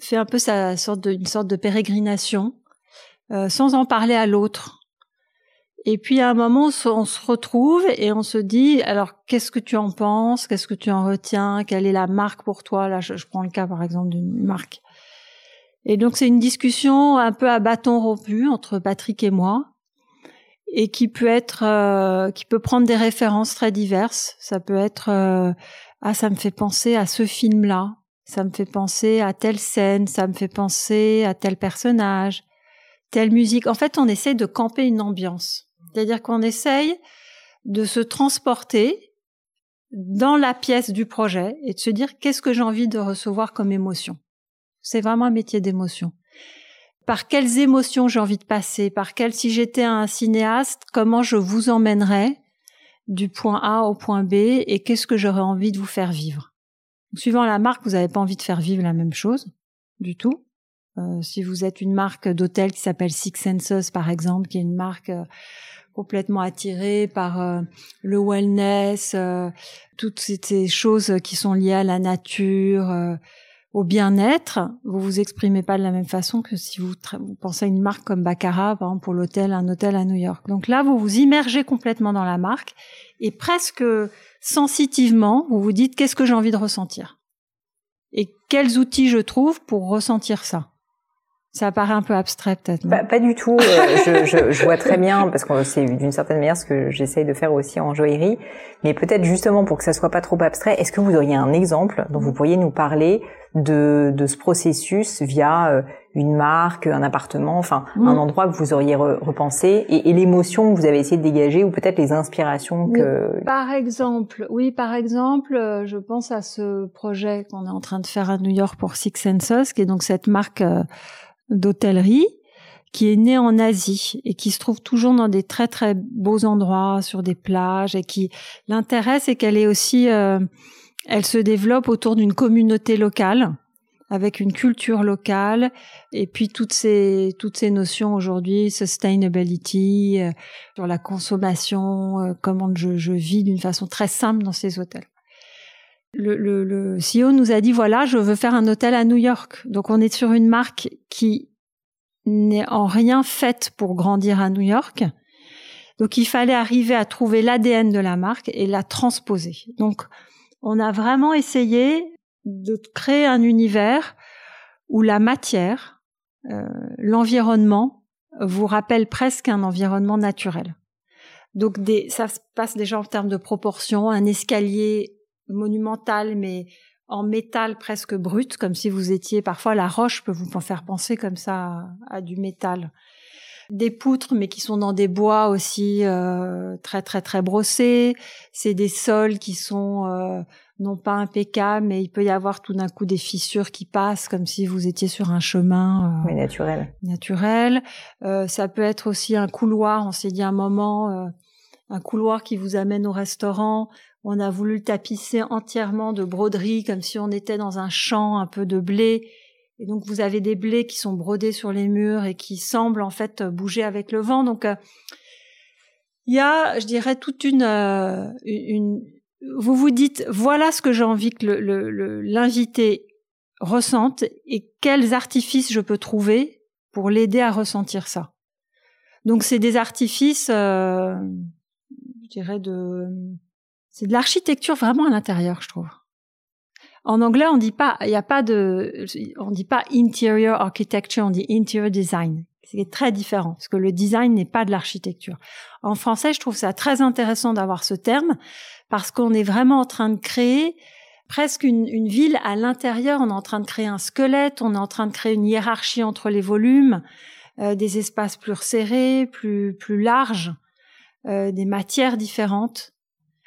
fait 0.02 0.18
un 0.18 0.26
peu 0.26 0.40
sa 0.40 0.76
sorte 0.76 1.00
de, 1.00 1.14
une 1.14 1.26
sorte 1.26 1.48
de 1.48 1.56
pérégrination, 1.56 2.54
euh, 3.32 3.48
sans 3.48 3.76
en 3.76 3.86
parler 3.86 4.16
à 4.16 4.26
l'autre. 4.26 4.82
Et 5.86 5.98
puis 5.98 6.20
à 6.20 6.30
un 6.30 6.34
moment, 6.34 6.70
on 6.86 7.06
se 7.06 7.26
retrouve 7.26 7.86
et 7.98 8.12
on 8.12 8.24
se 8.24 8.38
dit 8.38 8.82
alors 8.82 9.26
qu'est-ce 9.26 9.52
que 9.52 9.60
tu 9.60 9.78
en 9.78 9.92
penses, 9.92 10.48
qu'est-ce 10.48 10.68
que 10.68 10.74
tu 10.74 10.92
en 10.92 11.06
retiens, 11.06 11.64
quelle 11.64 11.86
est 11.86 11.92
la 11.94 12.08
marque 12.08 12.44
pour 12.44 12.64
toi? 12.64 12.90
Là, 12.90 13.00
je, 13.00 13.16
je 13.16 13.28
prends 13.28 13.44
le 13.44 13.50
cas 13.50 13.68
par 13.68 13.84
exemple 13.84 14.10
d'une 14.10 14.44
marque. 14.44 14.82
Et 15.86 15.98
donc 15.98 16.18
c'est 16.18 16.28
une 16.28 16.40
discussion 16.40 17.18
un 17.18 17.34
peu 17.34 17.50
à 17.50 17.60
bâton 17.60 18.00
rompu 18.00 18.48
entre 18.48 18.80
Patrick 18.80 19.24
et 19.24 19.32
moi 19.32 19.73
et 20.76 20.90
qui 20.90 21.08
peut 21.08 21.28
être 21.28 21.64
euh, 21.64 22.32
qui 22.32 22.46
peut 22.46 22.60
prendre 22.60 22.88
des 22.88 22.96
références 22.96 23.56
très 23.56 23.72
diverses. 23.72 24.36
Ça 24.40 24.60
peut 24.60 24.76
être 24.76 25.10
euh, 25.10 25.54
ah 26.02 26.14
ça 26.14 26.30
me 26.30 26.36
fait 26.36 26.52
penser 26.52 26.96
à 26.96 27.06
ce 27.06 27.26
film 27.26 27.64
là, 27.64 27.96
ça 28.26 28.44
me 28.44 28.50
fait 28.50 28.66
penser 28.66 29.22
à 29.22 29.34
telle 29.34 29.60
scène, 29.60 30.08
ça 30.08 30.28
me 30.28 30.34
fait 30.34 30.48
penser 30.48 31.24
à 31.26 31.36
tel 31.36 31.58
personnage, 31.58 32.44
telle 33.12 33.32
musique. 33.32 33.68
En 33.68 33.76
fait, 33.76 33.98
on 33.98 34.08
essaie 34.08 34.34
de 34.34 34.48
camper 34.48 34.86
une 34.86 35.00
ambiance. 35.00 35.70
C'est-à-dire 35.94 36.24
qu'on 36.24 36.42
essaye 36.42 36.96
de 37.66 37.86
se 37.86 38.00
transporter 38.00 39.14
dans 39.92 40.38
la 40.38 40.56
pièce 40.56 40.90
du 40.90 41.06
projet 41.06 41.56
et 41.66 41.76
de 41.76 41.80
se 41.80 41.92
dire 41.92 42.18
qu'est-ce 42.18 42.42
que 42.42 42.52
j'ai 42.52 42.64
envie 42.64 42.88
de 42.88 42.98
recevoir 42.98 43.54
comme 43.54 43.72
émotion. 43.72 44.18
C'est 44.82 45.02
vraiment 45.02 45.26
un 45.26 45.32
métier 45.32 45.62
d'émotion. 45.62 46.14
Par 47.06 47.28
quelles 47.28 47.60
émotions 47.60 48.08
j'ai 48.08 48.20
envie 48.20 48.38
de 48.38 48.46
passer, 48.46 48.90
par 48.90 49.14
quel, 49.14 49.34
si 49.34 49.52
j'étais 49.52 49.84
un 49.84 50.08
cinéaste, 50.08 50.84
comment 50.94 51.24
je 51.24 51.36
vous 51.36 51.70
emmènerais 51.70 52.40
du 53.08 53.30
point 53.30 53.60
A 53.62 53.82
au 53.82 53.96
point 53.96 54.24
B 54.24 54.34
et 54.34 54.82
qu'est-ce 54.86 55.08
que 55.08 55.18
j'aurais 55.18 55.42
envie 55.42 55.72
de 55.72 55.80
vous 55.80 55.86
faire 55.86 56.12
vivre? 56.12 56.54
suivant 57.16 57.46
la 57.46 57.60
marque, 57.60 57.84
vous 57.84 57.92
n'avez 57.92 58.08
pas 58.08 58.20
envie 58.20 58.36
de 58.36 58.42
faire 58.42 58.60
vivre 58.60 58.84
la 58.84 58.94
même 58.94 59.14
chose 59.14 59.48
du 60.00 60.16
tout. 60.16 60.46
Euh, 60.98 61.22
si 61.22 61.42
vous 61.42 61.64
êtes 61.64 61.82
une 61.82 61.94
marque 61.94 62.28
d'hôtel 62.28 62.72
qui 62.72 62.80
s'appelle 62.80 63.12
Six 63.12 63.34
Senses, 63.36 63.92
par 63.92 64.10
exemple, 64.10 64.48
qui 64.48 64.58
est 64.58 64.62
une 64.62 64.76
marque 64.76 65.10
euh, 65.10 65.24
complètement 65.94 66.42
attirée 66.42 67.08
par 67.08 67.42
euh, 67.42 67.62
le 68.02 68.20
wellness, 68.20 69.16
toutes 69.98 70.20
ces 70.20 70.68
choses 70.68 71.16
qui 71.24 71.36
sont 71.36 71.54
liées 71.54 71.74
à 71.74 71.84
la 71.84 72.00
nature, 72.00 73.18
au 73.74 73.84
bien-être, 73.84 74.70
vous 74.84 75.00
vous 75.00 75.20
exprimez 75.20 75.64
pas 75.64 75.80
de 75.80 75.84
la 75.84 75.92
même 75.92 76.06
façon 76.06 76.44
que 76.44 76.56
si 76.56 76.80
vous, 76.80 76.94
pensez 77.42 77.66
à 77.66 77.68
une 77.68 77.82
marque 77.82 78.04
comme 78.04 78.24
Baccarat, 78.24 78.76
par 78.76 78.90
exemple 78.90 79.04
pour 79.04 79.14
l'hôtel, 79.16 79.52
un 79.52 79.68
hôtel 79.68 79.96
à 79.96 80.06
New 80.06 80.16
York. 80.16 80.48
Donc 80.48 80.68
là, 80.68 80.84
vous 80.84 80.98
vous 81.00 81.18
immergez 81.18 81.64
complètement 81.64 82.14
dans 82.14 82.24
la 82.24 82.38
marque 82.38 82.76
et 83.20 83.32
presque 83.32 83.84
sensitivement, 84.42 85.48
vous 85.50 85.60
vous 85.60 85.72
dites 85.72 85.96
qu'est-ce 85.96 86.16
que 86.16 86.26
j'ai 86.26 86.36
envie 86.36 86.52
de 86.52 86.58
ressentir? 86.58 87.20
Et 88.12 88.36
quels 88.48 88.78
outils 88.78 89.10
je 89.10 89.18
trouve 89.18 89.60
pour 89.62 89.90
ressentir 89.90 90.46
ça? 90.46 90.73
Ça 91.56 91.72
paraît 91.72 91.94
un 91.94 92.02
peu 92.02 92.16
abstrait 92.16 92.56
peut-être. 92.56 92.90
Pas, 92.90 93.04
pas, 93.04 93.20
du 93.20 93.36
tout. 93.36 93.58
Euh, 93.60 93.98
je, 94.06 94.26
je, 94.26 94.52
je, 94.52 94.64
vois 94.64 94.76
très 94.76 94.98
bien 94.98 95.28
parce 95.28 95.46
que 95.46 95.64
c'est 95.64 95.86
d'une 95.86 96.12
certaine 96.12 96.38
manière 96.38 96.58
ce 96.58 96.66
que 96.66 96.90
j'essaye 96.90 97.26
de 97.26 97.34
faire 97.36 97.54
aussi 97.54 97.80
en 97.80 97.94
joaillerie. 97.94 98.40
Mais 98.84 98.96
peut-être 98.96 99.24
justement 99.24 99.64
pour 99.64 99.78
que 99.78 99.84
ça 99.84 99.94
soit 99.94 100.10
pas 100.10 100.22
trop 100.22 100.42
abstrait, 100.42 100.74
est-ce 100.80 100.92
que 100.92 101.00
vous 101.00 101.16
auriez 101.16 101.36
un 101.36 101.54
exemple 101.54 102.08
dont 102.10 102.20
vous 102.20 102.34
pourriez 102.34 102.58
nous 102.58 102.72
parler 102.72 103.22
de, 103.54 104.12
de 104.16 104.26
ce 104.26 104.36
processus 104.36 105.22
via 105.22 105.70
euh, 105.70 105.82
une 106.16 106.36
marque, 106.36 106.88
un 106.88 107.04
appartement, 107.04 107.60
enfin 107.60 107.86
un 107.98 108.18
endroit 108.18 108.48
que 108.48 108.58
vous 108.58 108.74
auriez 108.74 108.96
repensé 108.96 109.86
et, 109.90 110.10
et 110.10 110.14
l'émotion 110.14 110.74
que 110.74 110.80
vous 110.80 110.88
avez 110.88 110.98
essayé 110.98 111.18
de 111.18 111.22
dégager 111.22 111.64
ou 111.64 111.70
peut-être 111.70 112.00
les 112.00 112.12
inspirations 112.12 112.90
que. 112.90 113.44
Par 113.46 113.70
exemple, 113.70 114.48
oui, 114.50 114.72
par 114.72 114.96
exemple, 114.96 115.56
euh, 115.56 115.86
je 115.86 115.98
pense 115.98 116.32
à 116.32 116.42
ce 116.42 116.88
projet 116.88 117.46
qu'on 117.52 117.68
est 117.68 117.72
en 117.72 117.80
train 117.80 118.00
de 118.00 118.08
faire 118.08 118.32
à 118.32 118.40
New 118.40 118.50
York 118.50 118.76
pour 118.76 118.96
Six 118.96 119.14
Senses, 119.40 119.74
qui 119.74 119.84
est 119.84 119.86
donc 119.86 120.02
cette 120.02 120.26
marque 120.26 120.64
d'hôtellerie 121.50 122.28
qui 122.94 123.12
est 123.12 123.16
née 123.16 123.40
en 123.40 123.58
Asie 123.58 124.22
et 124.24 124.36
qui 124.36 124.52
se 124.52 124.60
trouve 124.60 124.80
toujours 124.80 125.16
dans 125.16 125.28
des 125.28 125.44
très 125.44 125.68
très 125.68 125.96
beaux 125.96 126.46
endroits 126.46 127.02
sur 127.02 127.24
des 127.24 127.36
plages 127.36 127.96
et 127.96 128.04
qui 128.04 128.30
l'intérêt 128.68 129.20
c'est 129.20 129.36
qu'elle 129.36 129.58
est 129.58 129.68
aussi 129.68 130.10
euh, 130.10 130.40
elle 131.08 131.26
se 131.26 131.40
développe 131.40 131.90
autour 131.90 132.16
d'une 132.16 132.34
communauté 132.34 132.96
locale 132.96 133.56
avec 134.10 134.40
une 134.40 134.54
culture 134.54 135.02
locale 135.02 135.72
et 136.12 136.28
puis 136.28 136.50
toutes 136.50 136.72
ces 136.72 137.34
toutes 137.40 137.58
ces 137.58 137.72
notions 137.72 138.14
aujourd'hui 138.14 138.70
sustainability 138.70 140.22
euh, 140.22 140.32
sur 140.76 140.86
la 140.86 141.00
consommation 141.00 142.20
euh, 142.20 142.34
comment 142.42 142.70
je, 142.76 142.96
je 142.96 143.12
vis 143.12 143.44
d'une 143.44 143.60
façon 143.60 143.88
très 143.88 144.08
simple 144.08 144.44
dans 144.44 144.52
ces 144.52 144.80
hôtels 144.80 145.08
le, 146.14 146.36
le, 146.38 146.64
le 146.64 146.98
CEO 146.98 147.32
nous 147.32 147.52
a 147.52 147.60
dit 147.62 147.72
voilà, 147.72 148.06
je 148.06 148.18
veux 148.18 148.36
faire 148.36 148.54
un 148.54 148.68
hôtel 148.68 148.94
à 148.94 149.04
New 149.04 149.18
York. 149.18 149.62
Donc 149.66 149.90
on 149.90 150.00
est 150.00 150.14
sur 150.14 150.32
une 150.32 150.48
marque 150.48 150.90
qui 151.10 151.50
n'est 152.26 152.68
en 152.70 152.86
rien 152.86 153.24
faite 153.24 153.72
pour 153.76 153.96
grandir 153.96 154.40
à 154.40 154.50
New 154.50 154.62
York. 154.62 155.04
Donc 156.00 156.18
il 156.18 156.26
fallait 156.26 156.54
arriver 156.54 156.96
à 156.96 157.06
trouver 157.06 157.42
l'ADN 157.42 157.92
de 157.92 158.00
la 158.00 158.16
marque 158.16 158.50
et 158.54 158.68
la 158.68 158.84
transposer. 158.84 159.56
Donc 159.78 160.04
on 160.62 160.80
a 160.80 160.92
vraiment 160.92 161.34
essayé 161.34 162.16
de 162.46 162.80
créer 162.94 163.26
un 163.26 163.42
univers 163.42 164.16
où 164.90 165.02
la 165.02 165.20
matière, 165.20 166.02
euh, 166.50 166.68
l'environnement 166.98 168.04
vous 168.40 168.66
rappelle 168.66 169.08
presque 169.08 169.50
un 169.50 169.64
environnement 169.64 170.18
naturel. 170.18 170.76
Donc 171.54 171.80
des, 171.80 172.10
ça 172.10 172.28
se 172.28 172.40
passe 172.56 172.76
déjà 172.76 173.00
en 173.00 173.04
termes 173.04 173.28
de 173.28 173.38
proportions, 173.38 174.10
un 174.10 174.26
escalier 174.26 175.16
monumental, 175.48 176.36
mais 176.36 176.68
en 177.08 177.24
métal 177.24 177.78
presque 177.78 178.16
brut, 178.16 178.58
comme 178.58 178.76
si 178.76 178.90
vous 178.90 179.12
étiez 179.12 179.42
parfois 179.42 179.76
la 179.76 179.88
roche 179.88 180.24
peut 180.24 180.32
vous 180.32 180.50
faire 180.60 180.84
penser 180.84 181.18
comme 181.18 181.36
ça 181.36 181.88
à, 182.10 182.22
du 182.22 182.38
métal. 182.38 182.92
Des 183.70 183.92
poutres, 183.92 184.34
mais 184.34 184.50
qui 184.50 184.60
sont 184.60 184.78
dans 184.78 184.94
des 184.94 185.08
bois 185.08 185.48
aussi 185.48 186.04
euh, 186.04 186.76
très 186.84 187.02
très 187.02 187.22
très 187.22 187.42
brossés. 187.42 188.16
C'est 188.52 188.74
des 188.74 188.90
sols 188.90 189.40
qui 189.40 189.54
sont 189.54 190.06
euh, 190.06 190.42
non 190.80 190.98
pas 190.98 191.14
impeccables, 191.14 191.88
mais 191.88 192.04
il 192.04 192.10
peut 192.10 192.26
y 192.26 192.30
avoir 192.30 192.62
tout 192.62 192.74
d'un 192.74 192.90
coup 192.90 193.06
des 193.06 193.18
fissures 193.18 193.72
qui 193.72 193.86
passent, 193.86 194.28
comme 194.28 194.46
si 194.46 194.66
vous 194.66 194.86
étiez 194.86 195.08
sur 195.08 195.32
un 195.32 195.40
chemin 195.40 196.26
euh, 196.28 196.34
naturel. 196.34 196.94
Naturel. 197.04 197.84
ça 198.22 198.68
peut 198.68 198.82
être 198.82 199.08
aussi 199.08 199.36
un 199.38 199.48
couloir. 199.48 200.06
On 200.06 200.12
s'est 200.12 200.32
dit 200.32 200.44
un 200.44 200.52
moment 200.52 201.32
un 201.90 202.00
couloir 202.00 202.44
qui 202.44 202.58
vous 202.58 202.76
amène 202.76 203.06
au 203.06 203.12
restaurant 203.12 203.90
on 204.24 204.40
a 204.40 204.50
voulu 204.50 204.76
le 204.76 204.84
tapisser 204.84 205.44
entièrement 205.44 206.14
de 206.14 206.24
broderie, 206.24 206.84
comme 206.84 207.02
si 207.02 207.20
on 207.20 207.30
était 207.30 207.58
dans 207.58 207.80
un 207.80 207.90
champ 207.90 208.38
un 208.38 208.48
peu 208.48 208.66
de 208.66 208.80
blé. 208.80 209.30
Et 209.80 209.86
donc 209.86 210.06
vous 210.06 210.22
avez 210.22 210.40
des 210.40 210.56
blés 210.56 210.86
qui 210.86 210.98
sont 210.98 211.14
brodés 211.14 211.52
sur 211.52 211.74
les 211.74 211.88
murs 211.88 212.24
et 212.24 212.36
qui 212.36 212.58
semblent 212.58 213.02
en 213.02 213.10
fait 213.10 213.44
bouger 213.44 213.84
avec 213.84 214.12
le 214.12 214.22
vent. 214.22 214.44
Donc 214.44 214.66
euh, 214.66 214.76
il 216.26 216.36
y 216.36 216.40
a, 216.40 216.80
je 216.80 216.86
dirais, 216.86 217.18
toute 217.18 217.44
une, 217.44 217.64
euh, 217.64 218.30
une, 218.46 219.02
vous 219.58 219.76
vous 219.76 219.92
dites 219.92 220.26
voilà 220.30 220.72
ce 220.72 220.82
que 220.82 220.94
j'ai 220.94 221.04
envie 221.04 221.32
que 221.32 221.46
l'invité 221.46 223.08
ressente 223.60 224.24
et 224.46 224.72
quels 224.80 225.14
artifices 225.14 225.72
je 225.72 225.82
peux 225.82 225.98
trouver 225.98 226.62
pour 226.92 227.10
l'aider 227.10 227.42
à 227.42 227.52
ressentir 227.52 228.08
ça. 228.08 228.34
Donc 229.26 229.44
c'est 229.44 229.60
des 229.60 229.76
artifices, 229.78 230.50
euh, 230.50 231.16
je 232.24 232.30
dirais 232.30 232.60
de 232.60 233.06
c'est 233.94 234.08
de 234.08 234.12
l'architecture 234.12 234.76
vraiment 234.76 235.06
à 235.06 235.12
l'intérieur, 235.12 235.62
je 235.62 235.70
trouve. 235.70 235.88
En 237.06 237.22
anglais, 237.22 237.46
on 237.46 237.58
dit 237.58 237.72
pas, 237.72 237.96
il 238.02 238.08
n'y 238.08 238.16
a 238.16 238.24
pas 238.24 238.42
de, 238.42 239.06
on 239.38 239.52
dit 239.52 239.66
pas 239.66 239.84
interior 239.94 240.60
architecture, 240.60 241.26
on 241.26 241.30
dit 241.30 241.46
interior 241.50 241.92
design. 241.92 242.44
C'est 242.64 242.90
très 242.90 243.12
différent 243.12 243.52
parce 243.52 243.68
que 243.68 243.78
le 243.78 243.92
design 243.92 244.34
n'est 244.34 244.46
pas 244.46 244.66
de 244.66 244.72
l'architecture. 244.72 245.38
En 245.84 245.94
français, 245.94 246.34
je 246.34 246.40
trouve 246.40 246.56
ça 246.56 246.74
très 246.74 247.02
intéressant 247.02 247.54
d'avoir 247.54 247.84
ce 247.84 247.94
terme 247.94 248.36
parce 248.90 249.12
qu'on 249.12 249.32
est 249.32 249.44
vraiment 249.44 249.82
en 249.82 249.86
train 249.86 250.10
de 250.10 250.20
créer 250.20 250.76
presque 251.28 251.64
une, 251.64 251.88
une 251.88 252.08
ville 252.08 252.40
à 252.44 252.56
l'intérieur. 252.56 253.22
On 253.22 253.30
est 253.30 253.34
en 253.34 253.44
train 253.44 253.60
de 253.60 253.68
créer 253.68 253.86
un 253.86 254.00
squelette, 254.00 254.64
on 254.64 254.74
est 254.74 254.78
en 254.78 254.88
train 254.88 255.06
de 255.06 255.12
créer 255.12 255.34
une 255.34 255.46
hiérarchie 255.46 256.02
entre 256.02 256.32
les 256.32 256.42
volumes, 256.42 257.04
euh, 257.60 257.76
des 257.76 258.00
espaces 258.00 258.38
plus 258.38 258.56
serrés, 258.56 259.30
plus 259.32 259.76
plus 259.76 260.02
larges, 260.02 260.52
euh, 261.28 261.52
des 261.52 261.66
matières 261.66 262.18
différentes. 262.18 262.94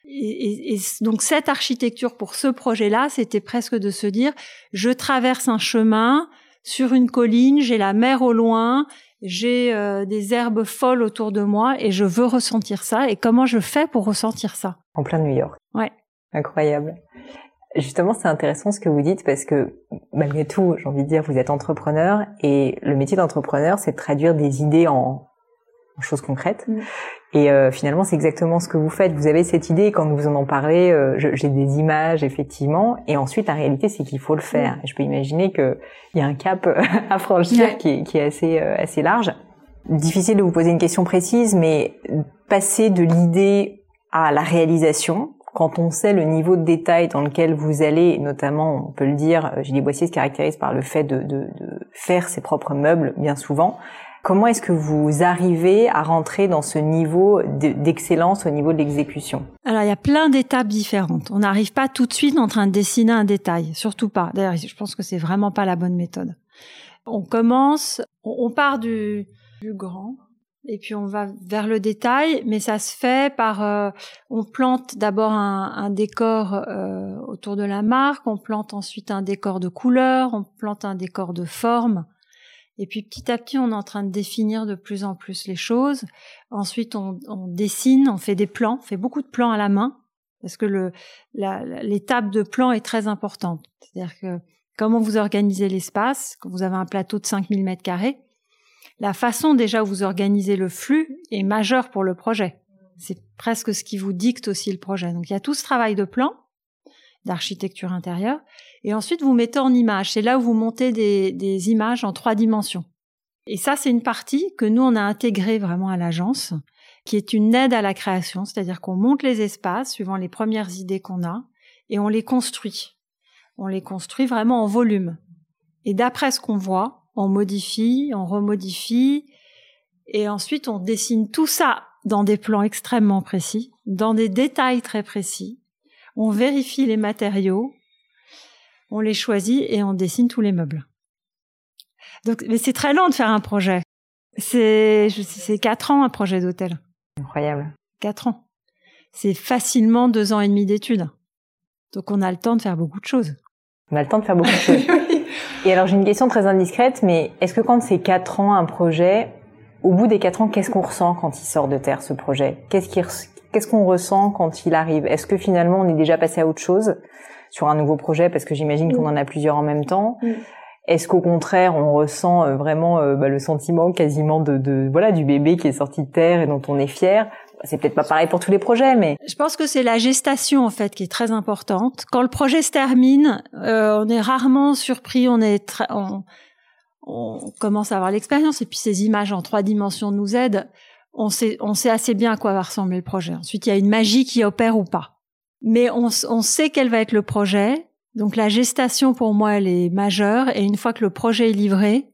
Et, 0.09 0.75
et, 0.75 0.81
donc 1.01 1.23
cette 1.23 1.49
architecture 1.49 2.17
pour 2.17 2.35
ce 2.35 2.49
projet-là, 2.49 3.09
c'était 3.11 3.41
presque 3.41 3.75
de 3.75 3.91
se 3.91 4.07
dire, 4.07 4.33
je 4.73 4.91
traverse 4.91 5.49
un 5.49 5.59
chemin 5.59 6.29
sur 6.63 6.93
une 6.93 7.11
colline, 7.11 7.61
j'ai 7.61 7.79
la 7.79 7.93
mer 7.93 8.23
au 8.23 8.33
loin, 8.33 8.87
j'ai 9.23 9.75
euh, 9.75 10.05
des 10.05 10.35
herbes 10.35 10.65
folles 10.65 11.03
autour 11.03 11.33
de 11.33 11.43
moi 11.43 11.77
et 11.79 11.91
je 11.91 12.05
veux 12.05 12.27
ressentir 12.27 12.83
ça. 12.83 13.09
Et 13.09 13.17
comment 13.17 13.47
je 13.47 13.61
fais 13.61 13.87
pour 13.87 14.05
ressentir 14.05 14.57
ça? 14.57 14.77
En 14.95 15.03
plein 15.03 15.19
New 15.19 15.35
York. 15.35 15.59
Ouais. 15.75 15.93
Incroyable. 16.33 16.95
Justement, 17.77 18.15
c'est 18.15 18.29
intéressant 18.29 18.73
ce 18.73 18.81
que 18.81 18.89
vous 18.89 19.03
dites 19.03 19.25
parce 19.25 19.45
que 19.45 19.83
malgré 20.13 20.45
tout, 20.45 20.77
j'ai 20.79 20.87
envie 20.87 21.05
de 21.05 21.09
dire, 21.09 21.23
vous 21.23 21.37
êtes 21.37 21.51
entrepreneur 21.51 22.27
et 22.41 22.79
le 22.83 22.97
métier 22.97 23.17
d'entrepreneur, 23.17 23.79
c'est 23.79 23.93
de 23.93 23.97
traduire 23.97 24.35
des 24.35 24.63
idées 24.63 24.87
en, 24.87 25.29
en 25.99 26.03
choses 26.03 26.21
concrètes. 26.21 26.67
Mm. 26.69 26.81
Et 27.33 27.51
euh, 27.51 27.71
finalement, 27.71 28.05
c'est 28.05 28.17
exactement 28.17 28.61
ce 28.61 28.69
que 28.69 28.77
vous 28.77 28.89
faites. 28.89 29.13
Vous 29.13 29.27
avez 29.27 29.45
cette 29.45 29.69
idée, 29.71 29.93
quand 29.93 30.09
vous 30.09 30.27
en 30.27 30.35
en 30.35 30.45
parlez, 30.45 30.91
euh, 30.91 31.17
j'ai 31.19 31.49
des 31.49 31.79
images, 31.79 32.25
effectivement. 32.25 32.97
Et 33.09 33.17
ensuite, 33.17 33.49
la 33.49 33.55
réalité, 33.55 33.89
c'est 33.89 34.05
qu'il 34.05 34.21
faut 34.21 34.35
le 34.35 34.41
faire. 34.41 34.79
je 34.85 34.95
peux 34.95 35.03
imaginer 35.03 35.53
qu'il 35.53 35.77
y 36.15 36.21
a 36.21 36.25
un 36.25 36.35
cap 36.35 36.67
à 37.11 37.19
franchir 37.19 37.77
qui, 37.79 37.91
est, 37.91 38.03
qui, 38.05 38.19
est 38.19 38.25
assez, 38.25 38.61
euh, 38.61 38.77
assez 38.79 39.03
large. 39.03 39.33
Difficile 39.89 40.37
de 40.37 40.43
vous 40.43 40.53
poser 40.53 40.71
une 40.71 40.79
question 40.79 41.05
précise, 41.05 41.55
mais 41.55 41.95
passer 42.49 42.91
de 42.91 43.03
l'idée 43.03 43.85
à 44.13 44.33
la 44.33 44.41
réalisation, 44.41 45.35
quand 45.55 45.79
on 45.79 45.91
sait 45.91 46.13
le 46.13 46.25
niveau 46.25 46.57
de 46.57 46.65
détail 46.65 47.09
dans 47.09 47.23
lequel 47.23 47.55
vous 47.55 47.83
allez, 47.83 48.19
notamment, 48.19 48.89
on 48.89 48.93
peut 48.93 49.07
le 49.07 49.15
dire, 49.15 49.53
Gilles 49.63 49.83
Boissier 49.83 50.07
se 50.07 50.13
caractérise 50.13 50.57
par 50.57 50.75
le 50.75 50.83
fait 50.83 51.05
de, 51.05 51.19
de, 51.19 51.47
de 51.59 51.89
faire 51.93 52.29
ses 52.29 52.41
propres 52.41 52.75
meubles 52.75 53.15
bien 53.17 53.37
souvent. 53.37 53.79
Comment 54.27 54.49
est-ce 54.49 54.61
que 54.61 54.73
vous 54.73 55.23
arrivez 55.23 55.89
à 55.89 56.03
rentrer 56.03 56.49
dans 56.49 56.61
ce 56.61 56.81
niveau 56.81 57.43
d'excellence 57.45 58.45
au 58.45 58.51
niveau 58.51 58.73
de 58.73 58.79
l'exécution? 58.79 59.47
Alors, 59.65 59.83
il 59.83 59.87
y 59.87 59.93
a 59.93 59.95
plein 59.95 60.29
d'étapes 60.29 60.67
différentes. 60.67 61.31
On 61.31 61.39
n'arrive 61.39 61.73
pas 61.73 61.87
tout 61.87 62.07
de 62.07 62.13
suite 62.13 62.37
en 62.37 62.49
train 62.49 62.67
de 62.67 62.73
dessiner 62.73 63.13
un 63.13 63.23
détail, 63.23 63.73
surtout 63.75 64.09
pas. 64.09 64.33
D'ailleurs, 64.35 64.57
je 64.57 64.75
pense 64.75 64.97
que 64.97 65.05
c'est 65.05 65.17
vraiment 65.17 65.53
pas 65.53 65.65
la 65.65 65.77
bonne 65.77 65.95
méthode. 65.95 66.35
On 67.07 67.23
commence, 67.23 68.03
on 68.25 68.51
part 68.51 68.81
du, 68.81 69.29
grand, 69.63 70.17
et 70.65 70.79
puis 70.79 70.97
on 70.97 71.07
va 71.07 71.29
vers 71.47 71.69
le 71.69 71.79
détail, 71.79 72.43
mais 72.47 72.59
ça 72.59 72.81
se 72.81 72.97
fait 72.97 73.33
par, 73.33 73.63
euh, 73.63 73.91
on 74.29 74.43
plante 74.43 74.99
d'abord 74.99 75.31
un, 75.31 75.73
un, 75.77 75.91
décor 75.91 76.65
euh, 76.67 77.17
autour 77.29 77.55
de 77.55 77.63
la 77.63 77.83
marque, 77.83 78.27
on 78.27 78.39
plante 78.39 78.75
ensuite 78.75 79.13
un 79.13 79.23
décor 79.23 79.61
de 79.61 79.69
couleur, 79.69 80.35
on 80.35 80.43
plante 80.43 80.85
un 80.85 80.97
décor 80.97 81.33
de 81.33 81.45
forme, 81.45 82.07
Et 82.79 82.87
puis 82.87 83.03
petit 83.03 83.31
à 83.31 83.39
petit, 83.39 83.59
on 83.59 83.71
est 83.71 83.75
en 83.75 83.83
train 83.83 84.03
de 84.03 84.11
définir 84.11 84.67
de 84.67 84.75
plus 84.75 85.05
en 85.05 85.15
plus 85.15 85.47
les 85.47 85.57
choses. 85.57 86.05
Ensuite, 86.51 86.95
on, 86.95 87.19
dessine, 87.49 88.09
on 88.09 88.19
fait 88.19 88.35
des 88.35 88.47
plans, 88.47 88.79
on 88.81 88.85
fait 88.85 88.97
beaucoup 88.97 89.23
de 89.23 89.29
plans 89.29 89.51
à 89.51 89.57
la 89.57 89.69
main 89.69 89.97
parce 90.43 90.57
que 90.57 90.93
l'étape 91.35 92.31
de 92.31 92.43
plan 92.43 92.73
est 92.73 92.85
très 92.85 93.09
importante. 93.09 93.65
C'est-à-dire 93.81 94.19
que 94.21 94.39
comment 94.77 95.01
vous 95.01 95.17
organisez 95.17 95.69
l'espace, 95.69 96.37
quand 96.39 96.51
vous 96.51 96.63
avez 96.63 96.77
un 96.77 96.85
plateau 96.85 97.19
de 97.19 97.27
5000 97.27 97.65
mètres 97.65 97.83
carrés, 97.83 98.19
la 99.01 99.13
façon 99.13 99.55
déjà 99.55 99.83
où 99.83 99.87
vous 99.87 100.03
organisez 100.03 100.57
le 100.57 100.69
flux 100.69 101.19
est 101.31 101.43
majeure 101.43 101.91
pour 101.91 102.05
le 102.05 102.15
projet. 102.15 102.61
C'est 102.99 103.19
presque 103.37 103.75
ce 103.75 103.85
qui 103.85 103.99
vous 103.99 104.13
dicte 104.13 104.49
aussi 104.49 104.73
le 104.73 104.79
projet. 104.79 105.13
Donc 105.13 105.29
il 105.29 105.33
y 105.33 105.37
a 105.37 105.41
tout 105.41 105.55
ce 105.55 105.63
travail 105.63 105.95
de 105.95 106.05
plan, 106.05 106.33
d'architecture 107.25 107.93
intérieure, 107.93 108.41
et 108.87 108.95
ensuite 108.95 109.21
vous 109.21 109.35
mettez 109.35 109.59
en 109.59 109.75
image. 109.75 110.13
C'est 110.13 110.23
là 110.23 110.39
où 110.39 110.41
vous 110.41 110.55
montez 110.55 110.93
des, 110.93 111.33
des 111.33 111.71
images 111.71 112.05
en 112.05 112.13
trois 112.13 112.37
dimensions. 112.37 112.85
Et 113.49 113.57
ça, 113.57 113.77
c'est 113.77 113.91
une 113.91 114.03
partie 114.03 114.55
que 114.57 114.65
nous, 114.65 114.83
on 114.83 114.97
a 114.97 115.03
intégrée 115.03 115.59
vraiment 115.59 115.89
à 115.89 115.97
l'agence, 115.97 116.55
qui 117.05 117.17
est 117.17 117.33
une 117.33 117.55
aide 117.55 117.75
à 117.75 117.83
la 117.83 117.95
création, 117.95 118.45
c'est-à-dire 118.45 118.81
qu'on 118.81 118.97
monte 118.97 119.23
les 119.23 119.43
espaces 119.43 119.93
suivant 119.93 120.17
les 120.17 120.29
premières 120.29 120.71
idées 120.79 121.01
qu'on 121.01 121.25
a, 121.25 121.45
et 121.91 121.99
on 121.99 122.09
les 122.09 122.23
construit. 122.23 122.97
On 123.59 123.67
les 123.67 123.83
construit 123.83 124.27
vraiment 124.27 124.63
en 124.63 124.67
volume. 124.67 125.19
Et 125.85 125.95
d'après 125.95 126.31
ce 126.31 126.41
qu'on 126.41 126.57
voit, 126.57 127.05
on 127.15 127.29
modifie, 127.29 128.13
on 128.15 128.25
remodifie, 128.25 129.27
et 130.09 130.29
ensuite 130.29 130.69
on 130.69 130.79
dessine 130.79 131.31
tout 131.31 131.47
ça 131.47 131.85
dans 132.05 132.23
des 132.23 132.37
plans 132.37 132.63
extrêmement 132.63 133.23
précis, 133.23 133.73
dans 133.87 134.15
des 134.15 134.29
détails 134.29 134.83
très 134.83 135.03
précis. 135.03 135.61
On 136.15 136.31
vérifie 136.31 136.87
les 136.87 136.97
matériaux, 136.97 137.75
on 138.91 139.01
les 139.01 139.15
choisit 139.15 139.65
et 139.69 139.83
on 139.83 139.95
dessine 139.95 140.29
tous 140.29 140.41
les 140.41 140.53
meubles. 140.53 140.87
Donc, 142.25 142.45
mais 142.49 142.59
c'est 142.59 142.73
très 142.73 142.93
lent 142.93 143.09
de 143.09 143.15
faire 143.15 143.31
un 143.31 143.41
projet. 143.41 143.83
C'est, 144.39 145.09
c'est 145.11 145.59
quatre 145.59 145.91
ans 145.91 146.05
un 146.05 146.09
projet 146.09 146.41
d'hôtel. 146.41 146.79
Incroyable. 147.21 147.73
Quatre 148.01 148.27
ans. 148.27 148.45
C'est 149.13 149.35
facilement 149.35 150.09
deux 150.09 150.33
ans 150.33 150.41
et 150.41 150.49
demi 150.49 150.67
d'études. 150.67 151.09
Donc 151.95 152.11
on 152.11 152.21
a 152.21 152.31
le 152.31 152.37
temps 152.37 152.57
de 152.57 152.63
faire 152.63 152.77
beaucoup 152.77 153.01
de 153.01 153.07
choses. 153.07 153.35
On 153.91 153.97
a 153.97 154.03
le 154.03 154.09
temps 154.09 154.19
de 154.19 154.25
faire 154.25 154.37
beaucoup 154.37 154.51
de 154.51 154.55
choses. 154.55 154.87
Et 155.65 155.73
alors 155.73 155.87
j'ai 155.87 155.97
une 155.97 156.05
question 156.05 156.29
très 156.29 156.47
indiscrète, 156.47 157.03
mais 157.03 157.33
est-ce 157.41 157.55
que 157.55 157.61
quand 157.61 157.81
c'est 157.81 158.01
quatre 158.01 158.41
ans 158.41 158.55
un 158.55 158.65
projet, 158.65 159.33
au 159.83 159.93
bout 159.93 160.07
des 160.07 160.19
quatre 160.19 160.43
ans, 160.43 160.49
qu'est-ce 160.49 160.71
qu'on 160.71 160.83
ressent 160.83 161.15
quand 161.15 161.41
il 161.41 161.45
sort 161.45 161.69
de 161.69 161.79
terre 161.79 162.03
ce 162.03 162.13
projet? 162.13 162.59
Qu'est-ce 162.69 162.91
qu'est-ce 162.91 163.67
qu'on 163.67 163.85
ressent 163.85 164.31
quand 164.31 164.67
il 164.67 164.75
arrive? 164.75 165.07
Est-ce 165.07 165.27
que 165.27 165.37
finalement 165.37 165.81
on 165.81 165.89
est 165.89 165.95
déjà 165.95 166.19
passé 166.19 166.41
à 166.41 166.47
autre 166.47 166.61
chose? 166.61 166.97
Sur 167.57 167.69
un 167.69 167.75
nouveau 167.75 167.97
projet 167.97 168.29
parce 168.29 168.45
que 168.45 168.55
j'imagine 168.55 168.95
qu'on 168.95 169.07
en 169.07 169.17
a 169.17 169.25
plusieurs 169.25 169.57
en 169.57 169.63
même 169.63 169.87
temps 169.87 170.19
Est-ce 170.87 171.09
qu'au 171.09 171.23
contraire 171.23 171.75
on 171.75 171.95
ressent 171.95 172.45
euh, 172.45 172.57
vraiment 172.57 172.99
euh, 172.99 173.15
bah, 173.15 173.31
le 173.31 173.39
sentiment 173.39 173.93
quasiment 173.93 174.41
de, 174.41 174.59
de 174.59 174.91
voilà 174.93 175.11
du 175.11 175.25
bébé 175.25 175.57
qui 175.57 175.67
est 175.67 175.73
sorti 175.73 176.03
de 176.03 176.11
terre 176.11 176.43
et 176.43 176.47
dont 176.47 176.61
on 176.69 176.79
est 176.79 176.87
fier? 176.87 177.31
C'est 177.65 177.79
peut-être 177.79 177.95
pas 177.95 178.05
pareil 178.05 178.29
pour 178.29 178.41
tous 178.41 178.51
les 178.51 178.59
projets, 178.59 178.95
mais 178.95 179.17
je 179.27 179.35
pense 179.35 179.57
que 179.57 179.67
c'est 179.67 179.83
la 179.83 179.97
gestation 179.97 180.67
en 180.67 180.71
fait 180.71 180.95
qui 180.95 181.05
est 181.05 181.11
très 181.11 181.31
importante. 181.31 182.05
Quand 182.13 182.21
le 182.21 182.29
projet 182.29 182.61
se 182.61 182.71
termine, 182.71 183.43
euh, 183.55 184.05
on 184.05 184.09
est 184.11 184.21
rarement 184.21 184.75
surpris, 184.75 185.27
on 185.27 185.41
est 185.41 185.83
on, 185.89 186.25
on 187.07 187.39
commence 187.59 187.91
à 187.91 187.97
avoir 187.97 188.11
l'expérience 188.11 188.61
et 188.61 188.67
puis 188.67 188.77
ces 188.79 189.05
images 189.05 189.33
en 189.33 189.41
trois 189.41 189.63
dimensions 189.63 190.11
nous 190.11 190.37
aident. 190.37 190.69
On 191.15 191.31
sait, 191.31 191.57
on 191.61 191.73
sait 191.73 191.89
assez 191.89 192.13
bien 192.13 192.33
à 192.33 192.37
quoi 192.37 192.53
va 192.53 192.61
ressembler 192.61 192.99
le 192.99 193.03
projet. 193.03 193.35
Ensuite, 193.35 193.65
il 193.65 193.71
y 193.71 193.73
a 193.73 193.79
une 193.79 193.89
magie 193.89 194.27
qui 194.27 194.45
opère 194.45 194.77
ou 194.77 194.85
pas, 194.85 195.16
mais 195.63 195.91
on, 195.91 196.09
on 196.29 196.43
sait 196.43 196.71
quel 196.71 196.89
va 196.89 197.01
être 197.01 197.13
le 197.13 197.23
projet. 197.23 197.89
Donc 198.15 198.37
la 198.37 198.49
gestation 198.49 199.15
pour 199.15 199.35
moi 199.35 199.55
elle 199.55 199.69
est 199.69 199.91
majeure. 199.91 200.55
Et 200.57 200.63
une 200.63 200.77
fois 200.77 200.93
que 200.93 201.05
le 201.05 201.11
projet 201.11 201.51
est 201.51 201.55
livré, 201.55 202.11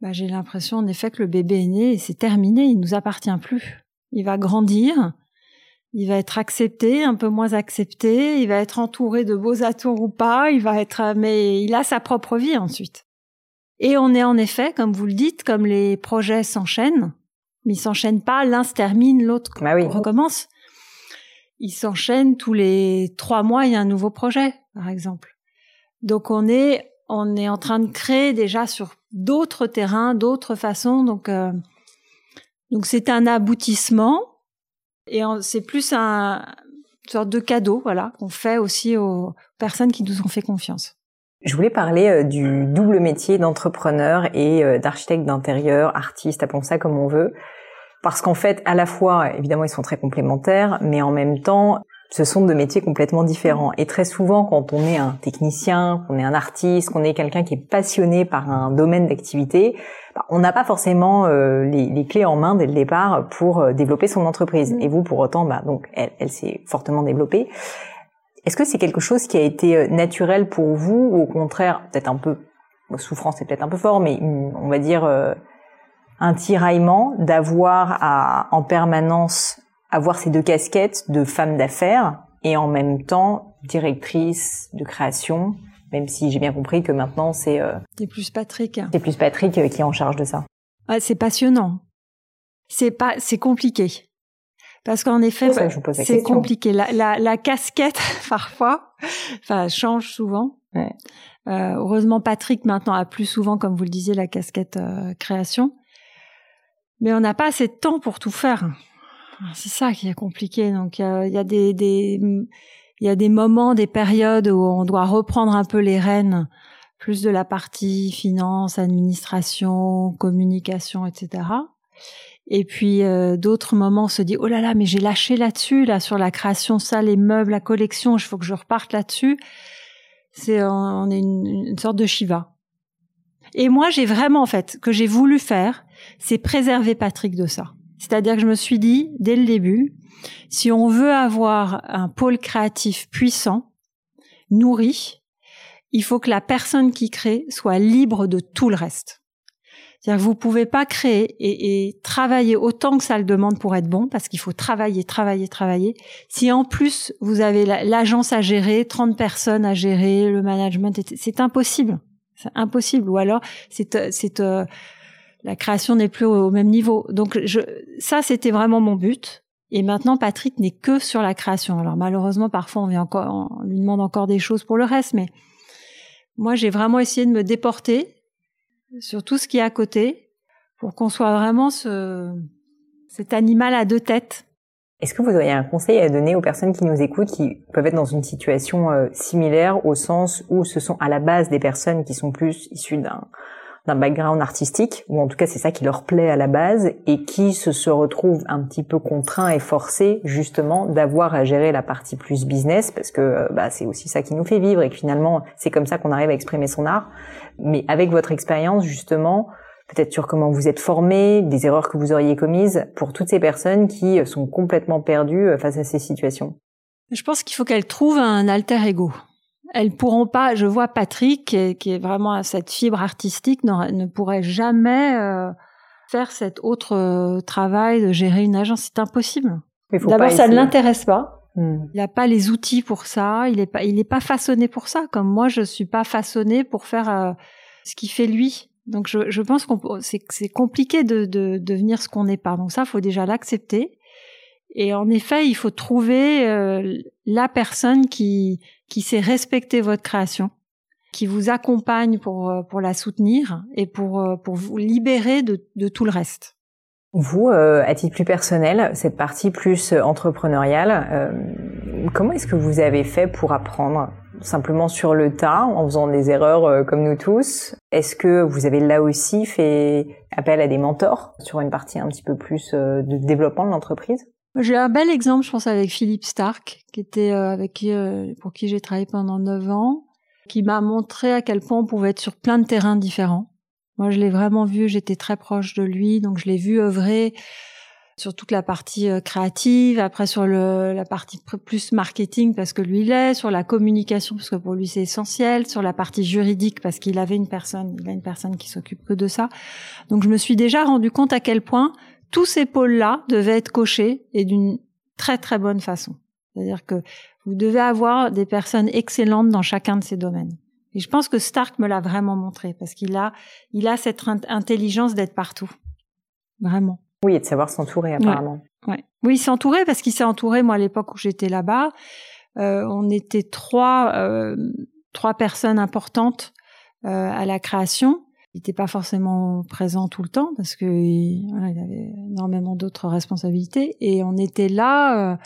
bah, 0.00 0.12
j'ai 0.12 0.28
l'impression 0.28 0.78
en 0.78 0.86
effet 0.86 1.10
que 1.10 1.22
le 1.22 1.28
bébé 1.28 1.62
est 1.62 1.68
né 1.68 1.92
et 1.92 1.98
c'est 1.98 2.18
terminé, 2.18 2.64
il 2.64 2.78
nous 2.78 2.94
appartient 2.94 3.36
plus. 3.40 3.86
Il 4.12 4.24
va 4.24 4.36
grandir, 4.36 5.12
il 5.92 6.08
va 6.08 6.16
être 6.16 6.36
accepté, 6.36 7.02
un 7.04 7.14
peu 7.14 7.28
moins 7.28 7.54
accepté, 7.54 8.42
il 8.42 8.48
va 8.48 8.56
être 8.56 8.78
entouré 8.78 9.24
de 9.24 9.34
beaux 9.34 9.62
atours 9.62 10.00
ou 10.02 10.08
pas, 10.08 10.50
il 10.50 10.60
va 10.60 10.80
être, 10.80 11.14
mais 11.16 11.62
il 11.62 11.74
a 11.74 11.84
sa 11.84 12.00
propre 12.00 12.36
vie 12.36 12.56
ensuite. 12.58 13.06
Et 13.78 13.96
on 13.96 14.14
est 14.14 14.24
en 14.24 14.36
effet, 14.36 14.72
comme 14.74 14.92
vous 14.92 15.06
le 15.06 15.14
dites, 15.14 15.42
comme 15.42 15.64
les 15.64 15.96
projets 15.96 16.42
s'enchaînent, 16.42 17.12
mais 17.64 17.74
ils 17.74 17.80
s'enchaînent 17.80 18.22
pas, 18.22 18.44
l'un 18.44 18.64
se 18.64 18.74
termine, 18.74 19.24
l'autre 19.24 19.52
bah 19.60 19.74
recommence. 19.74 20.48
Ils 21.58 21.70
s'enchaînent 21.70 22.36
tous 22.36 22.52
les 22.52 23.14
trois 23.16 23.42
mois, 23.42 23.66
il 23.66 23.72
y 23.72 23.76
a 23.76 23.80
un 23.80 23.86
nouveau 23.86 24.10
projet, 24.10 24.54
par 24.74 24.88
exemple. 24.88 25.36
Donc 26.02 26.30
on 26.30 26.46
est, 26.48 26.92
on 27.08 27.36
est 27.36 27.48
en 27.48 27.56
train 27.56 27.78
de 27.78 27.90
créer 27.90 28.32
déjà 28.32 28.66
sur 28.66 28.96
d'autres 29.12 29.66
terrains, 29.66 30.14
d'autres 30.14 30.54
façons, 30.54 31.04
donc 31.04 31.28
euh, 31.28 31.52
donc 32.70 32.84
c'est 32.84 33.08
un 33.08 33.26
aboutissement 33.26 34.20
et 35.06 35.22
c'est 35.40 35.64
plus 35.64 35.92
un 35.92 36.44
une 37.06 37.12
sorte 37.12 37.28
de 37.28 37.38
cadeau, 37.38 37.80
voilà, 37.82 38.12
qu'on 38.18 38.28
fait 38.28 38.58
aussi 38.58 38.96
aux 38.96 39.34
personnes 39.58 39.92
qui 39.92 40.02
nous 40.02 40.22
ont 40.22 40.28
fait 40.28 40.42
confiance. 40.42 40.96
Je 41.42 41.54
voulais 41.54 41.70
parler 41.70 42.08
euh, 42.08 42.22
du 42.24 42.64
double 42.66 42.98
métier 42.98 43.38
d'entrepreneur 43.38 44.28
et 44.34 44.64
euh, 44.64 44.78
d'architecte 44.78 45.24
d'intérieur, 45.24 45.96
artiste, 45.96 46.42
appelons 46.42 46.62
ça 46.62 46.78
comme 46.78 46.98
on 46.98 47.06
veut, 47.06 47.32
parce 48.06 48.22
qu'en 48.22 48.34
fait, 48.34 48.62
à 48.66 48.76
la 48.76 48.86
fois, 48.86 49.34
évidemment, 49.36 49.64
ils 49.64 49.68
sont 49.68 49.82
très 49.82 49.96
complémentaires, 49.96 50.78
mais 50.80 51.02
en 51.02 51.10
même 51.10 51.40
temps, 51.40 51.80
ce 52.10 52.22
sont 52.22 52.46
deux 52.46 52.54
métiers 52.54 52.80
complètement 52.80 53.24
différents. 53.24 53.72
Et 53.78 53.86
très 53.86 54.04
souvent, 54.04 54.44
quand 54.44 54.72
on 54.72 54.86
est 54.86 54.96
un 54.96 55.18
technicien, 55.20 56.04
qu'on 56.06 56.16
est 56.16 56.22
un 56.22 56.32
artiste, 56.32 56.90
qu'on 56.90 57.02
est 57.02 57.14
quelqu'un 57.14 57.42
qui 57.42 57.54
est 57.54 57.68
passionné 57.68 58.24
par 58.24 58.48
un 58.48 58.70
domaine 58.70 59.08
d'activité, 59.08 59.74
bah, 60.14 60.24
on 60.28 60.38
n'a 60.38 60.52
pas 60.52 60.62
forcément 60.62 61.26
euh, 61.26 61.64
les, 61.64 62.06
clés 62.06 62.24
en 62.24 62.36
main 62.36 62.54
dès 62.54 62.68
le 62.68 62.74
départ 62.74 63.26
pour 63.28 63.58
euh, 63.58 63.72
développer 63.72 64.06
son 64.06 64.24
entreprise. 64.24 64.72
Mm. 64.72 64.82
Et 64.82 64.86
vous, 64.86 65.02
pour 65.02 65.18
autant, 65.18 65.44
bah, 65.44 65.62
donc 65.66 65.88
elle, 65.92 66.12
elle 66.20 66.30
s'est 66.30 66.60
fortement 66.68 67.02
développée. 67.02 67.48
Est-ce 68.44 68.56
que 68.56 68.64
c'est 68.64 68.78
quelque 68.78 69.00
chose 69.00 69.26
qui 69.26 69.36
a 69.36 69.42
été 69.42 69.76
euh, 69.76 69.88
naturel 69.88 70.48
pour 70.48 70.76
vous 70.76 71.08
ou 71.10 71.22
au 71.22 71.26
contraire, 71.26 71.82
peut-être 71.90 72.08
un 72.08 72.18
peu 72.18 72.36
souffrance, 72.98 73.38
c'est 73.40 73.46
peut-être 73.46 73.64
un 73.64 73.68
peu 73.68 73.76
fort, 73.76 73.98
mais 73.98 74.16
on 74.22 74.68
va 74.68 74.78
dire 74.78 75.02
un 76.18 76.34
tiraillement 76.34 77.14
d'avoir 77.18 77.98
à 78.02 78.48
en 78.52 78.62
permanence 78.62 79.60
avoir 79.90 80.16
ces 80.16 80.30
deux 80.30 80.42
casquettes 80.42 81.10
de 81.10 81.24
femme 81.24 81.56
d'affaires 81.56 82.22
et 82.42 82.56
en 82.56 82.68
même 82.68 83.04
temps 83.04 83.56
directrice 83.64 84.68
de 84.72 84.84
création, 84.84 85.56
même 85.92 86.08
si 86.08 86.30
j'ai 86.30 86.38
bien 86.38 86.52
compris 86.52 86.82
que 86.82 86.92
maintenant 86.92 87.32
c'est 87.32 87.60
euh, 87.60 87.74
c'est 87.98 88.06
plus 88.06 88.30
Patrick. 88.30 88.80
C'est 88.92 89.00
plus 89.00 89.16
Patrick 89.16 89.56
euh, 89.58 89.68
qui 89.68 89.80
est 89.80 89.84
en 89.84 89.92
charge 89.92 90.16
de 90.16 90.24
ça. 90.24 90.44
Ah, 90.88 91.00
c'est 91.00 91.14
passionnant. 91.14 91.80
C'est 92.68 92.90
pas 92.90 93.14
c'est 93.18 93.38
compliqué. 93.38 94.06
Parce 94.86 95.02
qu'en 95.02 95.20
effet, 95.20 95.50
c'est 95.94 96.22
compliqué. 96.22 96.72
La, 96.72 96.92
la, 96.92 97.18
la, 97.18 97.36
casquette, 97.36 97.98
parfois, 98.28 98.94
enfin, 99.40 99.66
change 99.66 100.12
souvent. 100.12 100.60
Ouais. 100.74 100.92
Euh, 101.48 101.74
heureusement, 101.74 102.20
Patrick 102.20 102.64
maintenant 102.64 102.92
a 102.92 103.04
plus 103.04 103.24
souvent, 103.24 103.58
comme 103.58 103.74
vous 103.74 103.82
le 103.82 103.90
disiez, 103.90 104.14
la 104.14 104.28
casquette 104.28 104.76
euh, 104.76 105.12
création. 105.18 105.72
Mais 107.00 107.12
on 107.12 107.20
n'a 107.20 107.34
pas 107.34 107.48
assez 107.48 107.68
de 107.68 107.72
temps 107.72 108.00
pour 108.00 108.18
tout 108.18 108.30
faire. 108.30 108.68
C'est 109.54 109.68
ça 109.68 109.92
qui 109.92 110.08
est 110.08 110.14
compliqué. 110.14 110.72
Donc 110.72 110.98
il 110.98 111.02
y 111.02 111.38
a, 111.38 111.44
des, 111.44 111.74
il 112.20 113.06
y 113.06 113.08
a 113.08 113.16
des 113.16 113.28
moments, 113.28 113.74
des 113.74 113.86
périodes 113.86 114.48
où 114.48 114.60
on 114.60 114.84
doit 114.84 115.04
reprendre 115.04 115.54
un 115.54 115.64
peu 115.64 115.78
les 115.78 116.00
rênes, 116.00 116.48
plus 116.98 117.22
de 117.22 117.30
la 117.30 117.44
partie 117.44 118.10
finance, 118.12 118.78
administration, 118.78 120.14
communication, 120.18 121.06
etc. 121.06 121.44
Et 122.48 122.64
puis 122.64 123.02
euh, 123.02 123.36
d'autres 123.36 123.74
moments, 123.74 124.04
on 124.04 124.08
se 124.08 124.22
dit 124.22 124.36
oh 124.38 124.46
là 124.46 124.60
là, 124.60 124.74
mais 124.74 124.86
j'ai 124.86 125.00
lâché 125.00 125.36
là-dessus, 125.36 125.84
là 125.84 126.00
sur 126.00 126.16
la 126.16 126.30
création, 126.30 126.78
ça, 126.78 127.02
les 127.02 127.16
meubles, 127.16 127.50
la 127.50 127.60
collection, 127.60 128.16
il 128.16 128.20
faut 128.20 128.38
que 128.38 128.44
je 128.44 128.54
reparte 128.54 128.92
là-dessus. 128.92 129.38
C'est 130.32 130.62
on 130.62 131.10
est 131.10 131.18
une 131.18 131.78
sorte 131.78 131.96
de 131.96 132.06
Shiva. 132.06 132.55
Et 133.58 133.70
moi, 133.70 133.88
j'ai 133.88 134.04
vraiment 134.04 134.42
en 134.42 134.46
fait 134.46 134.78
que 134.80 134.92
j'ai 134.92 135.06
voulu 135.06 135.38
faire, 135.38 135.84
c'est 136.18 136.38
préserver 136.38 136.94
Patrick 136.94 137.34
de 137.34 137.46
ça. 137.46 137.72
C'est-à-dire 137.98 138.34
que 138.34 138.42
je 138.42 138.46
me 138.46 138.54
suis 138.54 138.78
dit, 138.78 139.10
dès 139.18 139.34
le 139.34 139.46
début, 139.46 139.94
si 140.50 140.70
on 140.70 140.88
veut 140.88 141.12
avoir 141.12 141.80
un 141.88 142.10
pôle 142.10 142.38
créatif 142.38 143.08
puissant, 143.10 143.72
nourri, 144.50 145.22
il 145.90 146.04
faut 146.04 146.18
que 146.18 146.28
la 146.28 146.42
personne 146.42 146.92
qui 146.92 147.08
crée 147.08 147.46
soit 147.48 147.78
libre 147.78 148.26
de 148.26 148.40
tout 148.40 148.68
le 148.68 148.76
reste. 148.76 149.22
C'est-à-dire 150.00 150.22
que 150.22 150.28
vous 150.28 150.34
pouvez 150.34 150.66
pas 150.66 150.84
créer 150.84 151.34
et, 151.40 151.88
et, 151.88 151.98
travailler 152.02 152.56
autant 152.56 152.98
que 152.98 153.04
ça 153.04 153.16
le 153.16 153.24
demande 153.24 153.58
pour 153.58 153.74
être 153.74 153.88
bon, 153.88 154.06
parce 154.06 154.28
qu'il 154.28 154.38
faut 154.38 154.52
travailler, 154.52 155.02
travailler, 155.04 155.48
travailler. 155.48 155.94
Si 156.28 156.52
en 156.52 156.64
plus 156.64 157.14
vous 157.20 157.40
avez 157.40 157.64
l'agence 157.64 158.34
à 158.34 158.42
gérer, 158.42 158.84
30 158.84 159.16
personnes 159.16 159.64
à 159.64 159.72
gérer, 159.72 160.30
le 160.30 160.42
management, 160.42 161.00
c'est 161.16 161.40
impossible. 161.40 161.98
C'est 162.36 162.50
impossible. 162.54 163.08
Ou 163.08 163.16
alors 163.18 163.40
c'est 163.70 164.12
c'est 164.12 164.40
euh, 164.40 164.64
la 165.42 165.56
création 165.56 165.94
n'est 165.94 166.08
plus 166.08 166.26
au, 166.26 166.50
même 166.50 166.68
niveau. 166.68 167.06
Donc 167.08 167.38
ça, 167.98 168.22
c'était 168.22 168.50
vraiment 168.50 168.80
mon 168.80 168.96
but. 168.96 169.44
Et 169.70 169.82
maintenant, 169.82 170.16
Patrick 170.16 170.58
n'est 170.58 170.70
que 170.70 170.98
sur 170.98 171.22
la 171.22 171.34
création. 171.34 171.78
Alors 171.78 171.96
malheureusement, 171.96 172.48
parfois, 172.48 172.82
on, 172.82 172.86
vient 172.86 173.02
encore, 173.02 173.50
on 173.58 173.62
lui 173.62 173.78
demande 173.78 174.00
encore 174.00 174.26
des 174.26 174.38
choses 174.38 174.64
pour 174.64 174.76
le 174.76 174.84
reste, 174.84 175.14
mais 175.14 175.26
moi, 176.36 176.54
j'ai 176.54 176.70
vraiment 176.70 176.98
essayé 176.98 177.26
de 177.26 177.32
me 177.32 177.42
déporter 177.42 178.14
sur 179.00 179.22
tout 179.22 179.38
ce 179.38 179.48
qui 179.48 179.58
est 179.58 179.62
à 179.62 179.70
côté, 179.70 180.30
pour 180.78 180.94
qu'on 180.94 181.08
soit 181.08 181.34
vraiment 181.36 181.70
ce, 181.70 182.32
cet 183.08 183.32
animal 183.32 183.74
à 183.74 183.84
deux 183.84 184.00
têtes. 184.00 184.46
Est-ce 185.02 185.12
que 185.12 185.20
vous 185.20 185.34
auriez 185.34 185.52
un 185.52 185.62
conseil 185.62 185.98
à 185.98 186.08
donner 186.08 186.34
aux 186.36 186.40
personnes 186.40 186.72
qui 186.72 186.84
nous 186.84 187.02
écoutent, 187.02 187.30
qui 187.30 187.62
peuvent 187.74 187.86
être 187.86 187.94
dans 187.94 188.06
une 188.06 188.22
situation 188.22 188.90
euh, 188.90 189.08
similaire, 189.12 189.84
au 189.84 189.94
sens 189.94 190.42
où 190.48 190.64
ce 190.64 190.80
sont 190.80 190.96
à 191.00 191.10
la 191.10 191.20
base 191.20 191.50
des 191.50 191.58
personnes 191.58 192.02
qui 192.04 192.14
sont 192.14 192.32
plus 192.32 192.68
issues 192.72 192.96
d'un 192.96 193.28
d'un 193.86 193.94
background 193.94 194.42
artistique, 194.42 195.04
ou 195.08 195.20
en 195.20 195.28
tout 195.28 195.36
cas 195.36 195.46
c'est 195.46 195.60
ça 195.60 195.70
qui 195.70 195.84
leur 195.84 196.02
plaît 196.02 196.28
à 196.28 196.36
la 196.36 196.48
base, 196.48 196.90
et 197.06 197.24
qui 197.24 197.52
se, 197.52 197.70
se 197.70 197.88
retrouvent 197.88 198.42
un 198.48 198.62
petit 198.64 198.82
peu 198.82 198.98
contraints 198.98 199.50
et 199.50 199.60
forcés 199.60 200.20
justement 200.24 200.86
d'avoir 200.86 201.34
à 201.34 201.44
gérer 201.44 201.70
la 201.70 201.82
partie 201.82 202.16
plus 202.16 202.46
business, 202.46 202.90
parce 202.90 203.12
que 203.12 203.20
euh, 203.20 203.48
bah, 203.52 203.70
c'est 203.70 203.86
aussi 203.86 204.08
ça 204.08 204.22
qui 204.22 204.34
nous 204.34 204.44
fait 204.44 204.58
vivre, 204.58 204.82
et 204.82 204.90
que 204.90 204.96
finalement 204.96 205.42
c'est 205.56 205.70
comme 205.70 205.86
ça 205.86 205.98
qu'on 205.98 206.10
arrive 206.10 206.30
à 206.30 206.32
exprimer 206.32 206.66
son 206.66 206.84
art. 206.84 207.10
Mais 207.58 207.84
avec 207.86 208.10
votre 208.10 208.32
expérience 208.32 208.84
justement, 208.84 209.48
peut-être 209.88 210.12
sur 210.12 210.26
comment 210.26 210.50
vous 210.50 210.68
êtes 210.68 210.80
formé, 210.80 211.42
des 211.42 211.66
erreurs 211.66 211.88
que 211.88 211.96
vous 211.96 212.12
auriez 212.12 212.36
commises, 212.36 212.86
pour 212.96 213.12
toutes 213.12 213.28
ces 213.28 213.40
personnes 213.40 213.88
qui 213.88 214.24
sont 214.26 214.46
complètement 214.46 215.00
perdues 215.00 215.48
euh, 215.48 215.58
face 215.58 215.78
à 215.78 215.84
ces 215.84 215.98
situations 215.98 216.58
Je 217.10 217.22
pense 217.22 217.42
qu'il 217.42 217.56
faut 217.56 217.64
qu'elles 217.64 217.86
trouvent 217.86 218.18
un 218.18 218.48
alter 218.48 218.86
ego 218.86 219.12
elles 219.76 219.92
pourront 219.92 220.26
pas. 220.26 220.54
Je 220.54 220.66
vois 220.66 220.88
Patrick, 220.88 221.44
qui 221.46 221.56
est, 221.56 221.74
qui 221.74 221.92
est 221.92 221.98
vraiment 221.98 222.42
cette 222.42 222.70
fibre 222.70 223.02
artistique, 223.02 223.62
ne 223.64 224.06
pourrait 224.06 224.42
jamais 224.42 225.14
euh, 225.14 225.50
faire 226.08 226.30
cet 226.30 226.60
autre 226.62 226.94
euh, 226.96 227.40
travail 227.40 228.02
de 228.02 228.12
gérer 228.12 228.42
une 228.42 228.56
agence. 228.56 228.82
C'est 228.82 228.98
impossible. 228.98 229.60
D'abord, 229.92 230.30
ça 230.30 230.48
ne 230.48 230.54
l'intéresse 230.54 231.04
pas. 231.04 231.42
Hmm. 231.56 231.86
Il 231.94 231.98
n'a 231.98 232.08
pas 232.08 232.26
les 232.26 232.50
outils 232.50 232.82
pour 232.82 233.06
ça. 233.06 233.48
Il 233.48 233.56
n'est 233.56 233.66
pas, 233.66 233.82
il 233.84 233.94
n'est 233.94 234.04
pas 234.04 234.20
façonné 234.20 234.68
pour 234.68 234.88
ça. 234.88 235.06
Comme 235.12 235.28
moi, 235.28 235.48
je 235.48 235.62
suis 235.62 235.86
pas 235.86 236.04
façonnée 236.04 236.64
pour 236.64 236.86
faire 236.86 237.08
euh, 237.08 237.32
ce 237.84 237.94
qu'il 237.94 238.10
fait 238.10 238.26
lui. 238.26 238.70
Donc, 238.86 239.08
je, 239.08 239.30
je 239.30 239.42
pense 239.42 239.66
qu'on 239.66 240.00
c'est, 240.00 240.22
c'est 240.30 240.48
compliqué 240.48 241.04
de, 241.04 241.24
de, 241.24 241.58
devenir 241.58 242.00
ce 242.00 242.08
qu'on 242.08 242.24
n'est 242.24 242.36
pas. 242.36 242.56
Donc 242.56 242.72
ça, 242.72 242.84
faut 242.84 243.00
déjà 243.00 243.26
l'accepter. 243.26 243.98
Et 244.74 244.92
en 244.94 245.08
effet, 245.08 245.46
il 245.46 245.54
faut 245.54 245.70
trouver 245.70 246.46
la 247.24 247.48
personne 247.48 248.08
qui 248.08 248.60
qui 248.88 249.00
sait 249.00 249.20
respecter 249.20 249.80
votre 249.80 250.02
création, 250.02 250.50
qui 251.12 251.26
vous 251.26 251.50
accompagne 251.50 252.18
pour 252.18 252.50
euh, 252.50 252.62
pour 252.62 252.80
la 252.80 252.94
soutenir 252.94 253.64
et 253.74 253.86
pour 253.86 254.20
euh, 254.20 254.36
pour 254.36 254.54
vous 254.54 254.76
libérer 254.76 255.42
de, 255.42 255.64
de 255.76 255.88
tout 255.88 256.04
le 256.04 256.10
reste. 256.10 256.55
Vous, 257.18 257.48
euh, 257.48 257.82
à 257.86 257.94
titre 257.94 258.14
plus 258.14 258.26
personnel, 258.26 258.90
cette 258.94 259.16
partie 259.16 259.50
plus 259.50 259.92
entrepreneuriale, 259.94 261.32
comment 262.12 262.32
est-ce 262.32 262.46
que 262.46 262.56
vous 262.56 262.78
avez 262.78 263.04
fait 263.04 263.26
pour 263.26 263.52
apprendre? 263.52 264.10
Simplement 264.42 264.88
sur 264.88 265.14
le 265.14 265.34
tas, 265.34 265.64
en 265.64 265.86
faisant 265.86 266.08
des 266.08 266.30
erreurs 266.30 266.84
comme 266.84 267.02
nous 267.02 267.16
tous. 267.16 267.74
Est-ce 267.90 268.14
que 268.14 268.42
vous 268.42 268.66
avez 268.66 268.80
là 268.80 269.00
aussi 269.00 269.46
fait 269.46 270.06
appel 270.36 270.60
à 270.60 270.68
des 270.68 270.76
mentors 270.76 271.32
sur 271.38 271.60
une 271.60 271.70
partie 271.70 271.98
un 271.98 272.08
petit 272.08 272.22
peu 272.22 272.36
plus 272.36 272.72
de 272.72 273.26
développement 273.26 273.64
de 273.64 273.70
l'entreprise? 273.70 274.26
J'ai 274.58 274.76
un 274.76 274.88
bel 274.88 275.10
exemple, 275.10 275.44
je 275.44 275.50
pense, 275.50 275.66
avec 275.66 275.90
Philippe 275.90 276.24
Stark, 276.24 276.80
qui 276.90 277.00
était 277.00 277.32
euh, 277.32 277.50
avec 277.50 277.82
euh, 277.84 278.32
pour 278.40 278.54
qui 278.54 278.68
j'ai 278.68 278.80
travaillé 278.80 279.04
pendant 279.04 279.38
neuf 279.38 279.68
ans, 279.68 280.04
qui 280.48 280.62
m'a 280.62 280.80
montré 280.80 281.32
à 281.32 281.42
quel 281.42 281.60
point 281.60 281.78
on 281.78 281.84
pouvait 281.84 282.10
être 282.10 282.20
sur 282.20 282.36
plein 282.36 282.58
de 282.58 282.64
terrains 282.64 282.96
différents. 282.96 283.50
Moi, 283.98 284.10
je 284.10 284.18
l'ai 284.18 284.30
vraiment 284.30 284.64
vu, 284.64 284.88
j'étais 284.88 285.16
très 285.16 285.36
proche 285.36 285.74
de 285.74 285.82
lui, 285.82 286.20
donc 286.20 286.38
je 286.38 286.44
l'ai 286.44 286.56
vu 286.56 286.80
œuvrer 286.80 287.34
sur 288.18 288.34
toute 288.34 288.50
la 288.50 288.62
partie 288.62 289.10
euh, 289.10 289.20
créative, 289.20 289.98
après 289.98 290.26
sur 290.26 290.46
le, 290.46 290.94
la 290.94 291.04
partie 291.04 291.38
plus 291.64 291.92
marketing 291.92 292.54
parce 292.54 292.72
que 292.72 292.80
lui 292.80 293.00
il 293.02 293.12
est, 293.12 293.34
sur 293.34 293.50
la 293.50 293.62
communication 293.62 294.36
parce 294.36 294.48
que 294.48 294.56
pour 294.56 294.74
lui 294.74 294.86
c'est 294.86 295.02
essentiel, 295.02 295.66
sur 295.66 295.82
la 295.82 295.92
partie 295.92 296.24
juridique 296.24 296.80
parce 296.80 296.98
qu'il 296.98 297.18
avait 297.18 297.36
une 297.36 297.48
personne, 297.48 297.94
il 298.00 298.08
a 298.08 298.12
une 298.12 298.22
personne 298.22 298.56
qui 298.56 298.70
s'occupe 298.70 299.04
que 299.04 299.12
de 299.12 299.26
ça. 299.26 299.50
Donc 300.08 300.22
je 300.22 300.30
me 300.30 300.38
suis 300.38 300.56
déjà 300.56 300.84
rendu 300.84 301.10
compte 301.10 301.34
à 301.34 301.40
quel 301.40 301.60
point 301.60 301.92
tous 302.30 302.46
ces 302.46 302.64
pôles-là 302.64 303.22
devaient 303.28 303.58
être 303.58 303.70
cochés 303.70 304.24
et 304.32 304.46
d'une 304.46 304.78
très 305.18 305.36
très 305.36 305.58
bonne 305.58 305.80
façon. 305.80 306.16
C'est-à-dire 306.54 306.86
que 306.86 307.02
vous 307.44 307.54
devez 307.54 307.80
avoir 307.80 308.30
des 308.30 308.46
personnes 308.46 308.88
excellentes 308.88 309.50
dans 309.50 309.62
chacun 309.62 309.98
de 309.98 310.04
ces 310.04 310.16
domaines. 310.16 310.56
Et 310.96 310.98
je 310.98 311.10
pense 311.10 311.28
que 311.28 311.38
Stark 311.38 311.78
me 311.78 311.86
l'a 311.86 312.00
vraiment 312.00 312.36
montré 312.36 312.72
parce 312.72 312.94
qu'il 312.94 313.14
a, 313.18 313.34
il 313.72 313.86
a 313.86 313.98
cette 313.98 314.24
intelligence 314.48 315.14
d'être 315.14 315.34
partout. 315.34 315.70
Vraiment. 316.58 317.00
Oui, 317.22 317.34
et 317.34 317.38
de 317.38 317.44
savoir 317.44 317.68
s'entourer 317.68 318.14
apparemment. 318.14 318.62
Ouais. 318.86 319.04
Oui, 319.22 319.36
s'entourer 319.36 319.84
parce 319.84 320.00
qu'il 320.00 320.14
s'est 320.14 320.24
entouré. 320.24 320.62
Moi, 320.62 320.76
à 320.76 320.78
l'époque 320.78 321.12
où 321.12 321.18
j'étais 321.18 321.50
là-bas, 321.50 321.90
euh, 322.56 322.86
on 322.88 323.10
était 323.10 323.42
trois, 323.42 324.12
euh, 324.14 324.56
trois 325.12 325.34
personnes 325.34 325.78
importantes 325.78 326.54
euh, 327.04 327.30
à 327.30 327.44
la 327.44 327.60
création 327.60 328.22
il 328.54 328.60
n'était 328.60 328.72
pas 328.72 328.86
forcément 328.86 329.64
présent 329.68 330.08
tout 330.08 330.22
le 330.22 330.30
temps 330.30 330.52
parce 330.56 330.76
que 330.76 330.86
voilà, 331.50 331.68
il 331.68 331.78
avait 331.78 332.10
énormément 332.30 332.74
d'autres 332.74 333.06
responsabilités 333.06 333.98
et 334.00 334.24
on 334.24 334.38
était 334.38 334.70
là, 334.70 335.38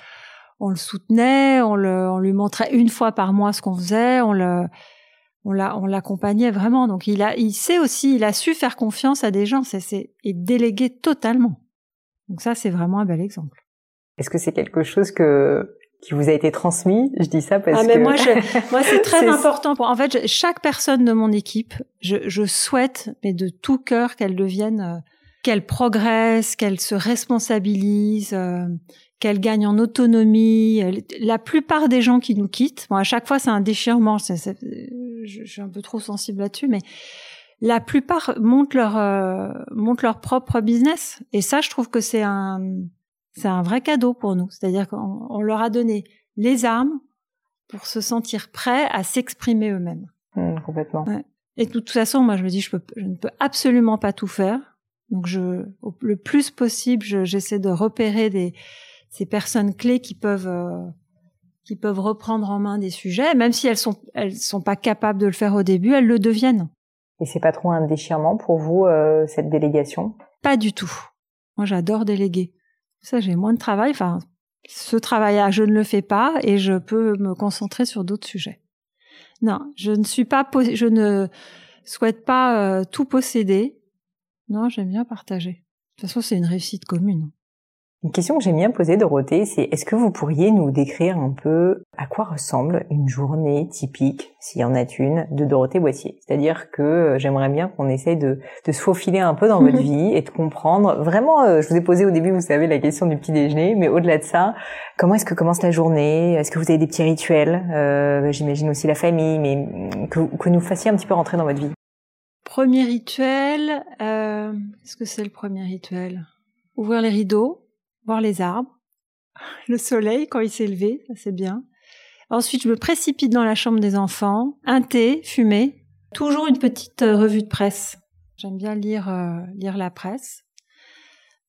on 0.60 0.68
le 0.68 0.76
soutenait, 0.76 1.60
on, 1.60 1.74
le, 1.74 2.08
on 2.08 2.18
lui 2.18 2.32
montrait 2.32 2.72
une 2.72 2.88
fois 2.88 3.10
par 3.10 3.32
mois 3.32 3.52
ce 3.52 3.62
qu'on 3.62 3.74
faisait, 3.74 4.20
on 4.20 4.32
le 4.32 4.68
on 5.44 5.52
l'a 5.52 5.76
on 5.78 5.86
l'accompagnait 5.86 6.50
vraiment 6.50 6.86
donc 6.86 7.06
il 7.06 7.22
a 7.22 7.36
il 7.36 7.52
sait 7.52 7.78
aussi 7.78 8.14
il 8.14 8.24
a 8.24 8.32
su 8.32 8.54
faire 8.54 8.76
confiance 8.76 9.24
à 9.24 9.30
des 9.30 9.46
gens 9.46 9.62
c'est 9.62 9.80
c'est 9.80 10.10
et 10.24 10.32
déléguer 10.32 10.90
totalement 10.90 11.60
donc 12.28 12.40
ça 12.40 12.54
c'est 12.54 12.70
vraiment 12.70 13.00
un 13.00 13.06
bel 13.06 13.20
exemple 13.20 13.64
est-ce 14.18 14.28
que 14.28 14.38
c'est 14.38 14.52
quelque 14.52 14.82
chose 14.82 15.12
que 15.12 15.76
qui 16.02 16.14
vous 16.14 16.28
a 16.28 16.32
été 16.32 16.50
transmis? 16.50 17.12
Je 17.18 17.26
dis 17.26 17.42
ça 17.42 17.60
parce 17.60 17.80
ah, 17.80 17.84
mais 17.86 17.98
moi, 17.98 18.16
je, 18.16 18.30
moi, 18.70 18.82
c'est 18.82 19.00
très 19.00 19.26
important. 19.26 19.74
Pour, 19.76 19.86
en 19.86 19.96
fait, 19.96 20.26
chaque 20.26 20.60
personne 20.62 21.04
de 21.04 21.12
mon 21.12 21.30
équipe, 21.30 21.74
je, 22.00 22.16
je 22.26 22.44
souhaite, 22.44 23.10
mais 23.22 23.32
de 23.32 23.48
tout 23.48 23.78
cœur, 23.78 24.16
qu'elle 24.16 24.34
devienne, 24.34 24.80
euh, 24.80 24.98
qu'elle 25.42 25.64
progresse, 25.64 26.56
qu'elle 26.56 26.80
se 26.80 26.94
responsabilise, 26.94 28.32
euh, 28.32 28.66
qu'elle 29.20 29.38
gagne 29.38 29.66
en 29.66 29.78
autonomie. 29.78 30.82
La 31.20 31.38
plupart 31.38 31.88
des 31.88 32.02
gens 32.02 32.18
qui 32.18 32.34
nous 32.34 32.48
quittent, 32.48 32.86
bon, 32.90 32.96
à 32.96 33.04
chaque 33.04 33.28
fois, 33.28 33.38
c'est 33.38 33.50
un 33.50 33.60
déchirement. 33.60 34.18
je, 34.18 34.34
je, 35.24 35.44
suis 35.44 35.62
un 35.62 35.68
peu 35.68 35.82
trop 35.82 36.00
sensible 36.00 36.40
là-dessus, 36.40 36.68
mais 36.68 36.80
la 37.60 37.80
plupart 37.80 38.34
montent 38.40 38.74
leur 38.74 38.96
euh, 38.96 39.52
montent 39.70 40.02
leur 40.02 40.20
propre 40.20 40.60
business. 40.60 41.22
Et 41.32 41.42
ça, 41.42 41.60
je 41.60 41.68
trouve 41.68 41.90
que 41.90 42.00
c'est 42.00 42.22
un 42.22 42.60
c'est 43.32 43.48
un 43.48 43.62
vrai 43.62 43.82
cadeau 43.82 44.14
pour 44.14 44.34
nous. 44.34 44.48
C'est-à-dire 44.50 44.88
qu'on 44.88 45.40
leur 45.42 45.60
a 45.60 45.70
donné 45.70 46.04
les 46.36 46.64
armes 46.64 47.00
pour 47.68 47.86
se 47.86 48.00
sentir 48.00 48.48
prêts 48.50 48.88
à 48.90 49.04
s'exprimer 49.04 49.70
eux-mêmes. 49.70 50.06
Mmh, 50.34 50.60
complètement. 50.64 51.04
Et 51.56 51.66
de 51.66 51.70
toute 51.70 51.90
façon, 51.90 52.22
moi, 52.22 52.36
je 52.36 52.42
me 52.42 52.48
dis, 52.48 52.60
je, 52.60 52.70
peux, 52.70 52.82
je 52.96 53.04
ne 53.04 53.14
peux 53.14 53.30
absolument 53.38 53.98
pas 53.98 54.12
tout 54.12 54.26
faire. 54.26 54.78
Donc, 55.10 55.26
je, 55.26 55.64
le 56.00 56.16
plus 56.16 56.50
possible, 56.50 57.04
j'essaie 57.04 57.58
de 57.58 57.68
repérer 57.68 58.30
des, 58.30 58.54
ces 59.10 59.26
personnes 59.26 59.74
clés 59.74 60.00
qui 60.00 60.14
peuvent, 60.14 60.48
euh, 60.48 60.86
qui 61.64 61.76
peuvent 61.76 62.00
reprendre 62.00 62.50
en 62.50 62.58
main 62.58 62.78
des 62.78 62.90
sujets, 62.90 63.34
même 63.34 63.52
si 63.52 63.66
elles 63.66 63.76
sont, 63.76 63.96
elles 64.14 64.36
sont 64.36 64.62
pas 64.62 64.76
capables 64.76 65.20
de 65.20 65.26
le 65.26 65.32
faire 65.32 65.54
au 65.54 65.62
début, 65.62 65.92
elles 65.92 66.06
le 66.06 66.18
deviennent. 66.18 66.68
Et 67.20 67.26
c'est 67.26 67.40
pas 67.40 67.52
trop 67.52 67.70
un 67.70 67.86
déchirement 67.86 68.36
pour 68.36 68.58
vous 68.58 68.86
euh, 68.86 69.26
cette 69.26 69.50
délégation? 69.50 70.14
Pas 70.42 70.56
du 70.56 70.72
tout. 70.72 70.90
Moi, 71.58 71.66
j'adore 71.66 72.06
déléguer. 72.06 72.54
Ça, 73.02 73.20
j'ai 73.20 73.36
moins 73.36 73.52
de 73.52 73.58
travail. 73.58 73.90
Enfin, 73.90 74.20
ce 74.66 74.96
travail-là, 74.96 75.50
je 75.50 75.62
ne 75.62 75.72
le 75.72 75.84
fais 75.84 76.02
pas 76.02 76.34
et 76.42 76.56
je 76.56 76.78
peux 76.78 77.16
me 77.18 77.34
concentrer 77.34 77.84
sur 77.84 78.04
d'autres 78.04 78.26
sujets. 78.26 78.62
Non, 79.42 79.72
je 79.76 79.92
ne 79.92 80.04
suis 80.04 80.24
pas, 80.24 80.48
je 80.72 80.86
ne 80.86 81.26
souhaite 81.84 82.24
pas 82.24 82.62
euh, 82.62 82.84
tout 82.84 83.04
posséder. 83.04 83.78
Non, 84.48 84.68
j'aime 84.68 84.88
bien 84.88 85.04
partager. 85.04 85.50
De 85.52 86.02
toute 86.02 86.08
façon, 86.08 86.20
c'est 86.20 86.36
une 86.36 86.46
réussite 86.46 86.84
commune. 86.84 87.30
Une 88.02 88.12
question 88.12 88.38
que 88.38 88.44
j'aime 88.44 88.56
bien 88.56 88.70
poser, 88.70 88.96
Dorothée, 88.96 89.44
c'est 89.44 89.64
est-ce 89.64 89.84
que 89.84 89.94
vous 89.94 90.10
pourriez 90.10 90.50
nous 90.50 90.70
décrire 90.70 91.18
un 91.18 91.34
peu 91.34 91.82
à 91.98 92.06
quoi 92.06 92.24
ressemble 92.24 92.86
une 92.90 93.06
journée 93.06 93.68
typique, 93.68 94.32
s'il 94.40 94.62
y 94.62 94.64
en 94.64 94.74
a 94.74 94.84
une, 94.98 95.26
de 95.30 95.44
Dorothée 95.44 95.80
Boissier? 95.80 96.18
C'est-à-dire 96.20 96.70
que 96.70 96.80
euh, 96.80 97.18
j'aimerais 97.18 97.50
bien 97.50 97.68
qu'on 97.68 97.90
essaye 97.90 98.16
de, 98.16 98.40
de, 98.64 98.72
se 98.72 98.80
faufiler 98.80 99.18
un 99.18 99.34
peu 99.34 99.48
dans 99.48 99.60
votre 99.60 99.76
vie 99.82 100.14
et 100.14 100.22
de 100.22 100.30
comprendre 100.30 101.02
vraiment, 101.02 101.44
euh, 101.44 101.60
je 101.60 101.68
vous 101.68 101.76
ai 101.76 101.82
posé 101.82 102.06
au 102.06 102.10
début, 102.10 102.30
vous 102.30 102.40
savez, 102.40 102.66
la 102.66 102.78
question 102.78 103.04
du 103.04 103.18
petit 103.18 103.32
déjeuner, 103.32 103.74
mais 103.74 103.88
au-delà 103.88 104.16
de 104.16 104.24
ça, 104.24 104.54
comment 104.96 105.16
est-ce 105.16 105.26
que 105.26 105.34
commence 105.34 105.60
la 105.60 105.70
journée? 105.70 106.36
Est-ce 106.36 106.50
que 106.50 106.58
vous 106.58 106.70
avez 106.70 106.78
des 106.78 106.86
petits 106.86 107.02
rituels? 107.02 107.66
Euh, 107.70 108.32
J'imagine 108.32 108.70
aussi 108.70 108.86
la 108.86 108.94
famille, 108.94 109.38
mais 109.38 109.56
mm, 109.56 110.08
que, 110.08 110.20
que 110.20 110.48
nous 110.48 110.60
fassiez 110.60 110.90
un 110.90 110.96
petit 110.96 111.06
peu 111.06 111.12
rentrer 111.12 111.36
dans 111.36 111.44
votre 111.44 111.60
vie. 111.60 111.70
Premier 112.46 112.84
rituel, 112.84 113.84
euh, 114.00 114.54
est-ce 114.84 114.96
que 114.96 115.04
c'est 115.04 115.22
le 115.22 115.28
premier 115.28 115.64
rituel? 115.64 116.24
Ouvrir 116.78 117.02
les 117.02 117.10
rideaux 117.10 117.60
voir 118.04 118.20
les 118.20 118.40
arbres, 118.40 118.78
le 119.68 119.78
soleil 119.78 120.28
quand 120.28 120.40
il 120.40 120.50
s'est 120.50 120.66
levé, 120.66 121.04
ça 121.06 121.14
c'est 121.16 121.34
bien. 121.34 121.64
Ensuite, 122.30 122.62
je 122.62 122.68
me 122.68 122.76
précipite 122.76 123.32
dans 123.32 123.42
la 123.42 123.56
chambre 123.56 123.80
des 123.80 123.96
enfants, 123.96 124.58
un 124.64 124.82
thé, 124.82 125.20
fumer, 125.24 125.84
toujours 126.14 126.46
une 126.46 126.58
petite 126.58 127.02
euh, 127.02 127.16
revue 127.16 127.42
de 127.42 127.48
presse. 127.48 127.98
J'aime 128.36 128.56
bien 128.56 128.74
lire 128.74 129.08
euh, 129.08 129.40
lire 129.54 129.76
la 129.76 129.90
presse. 129.90 130.44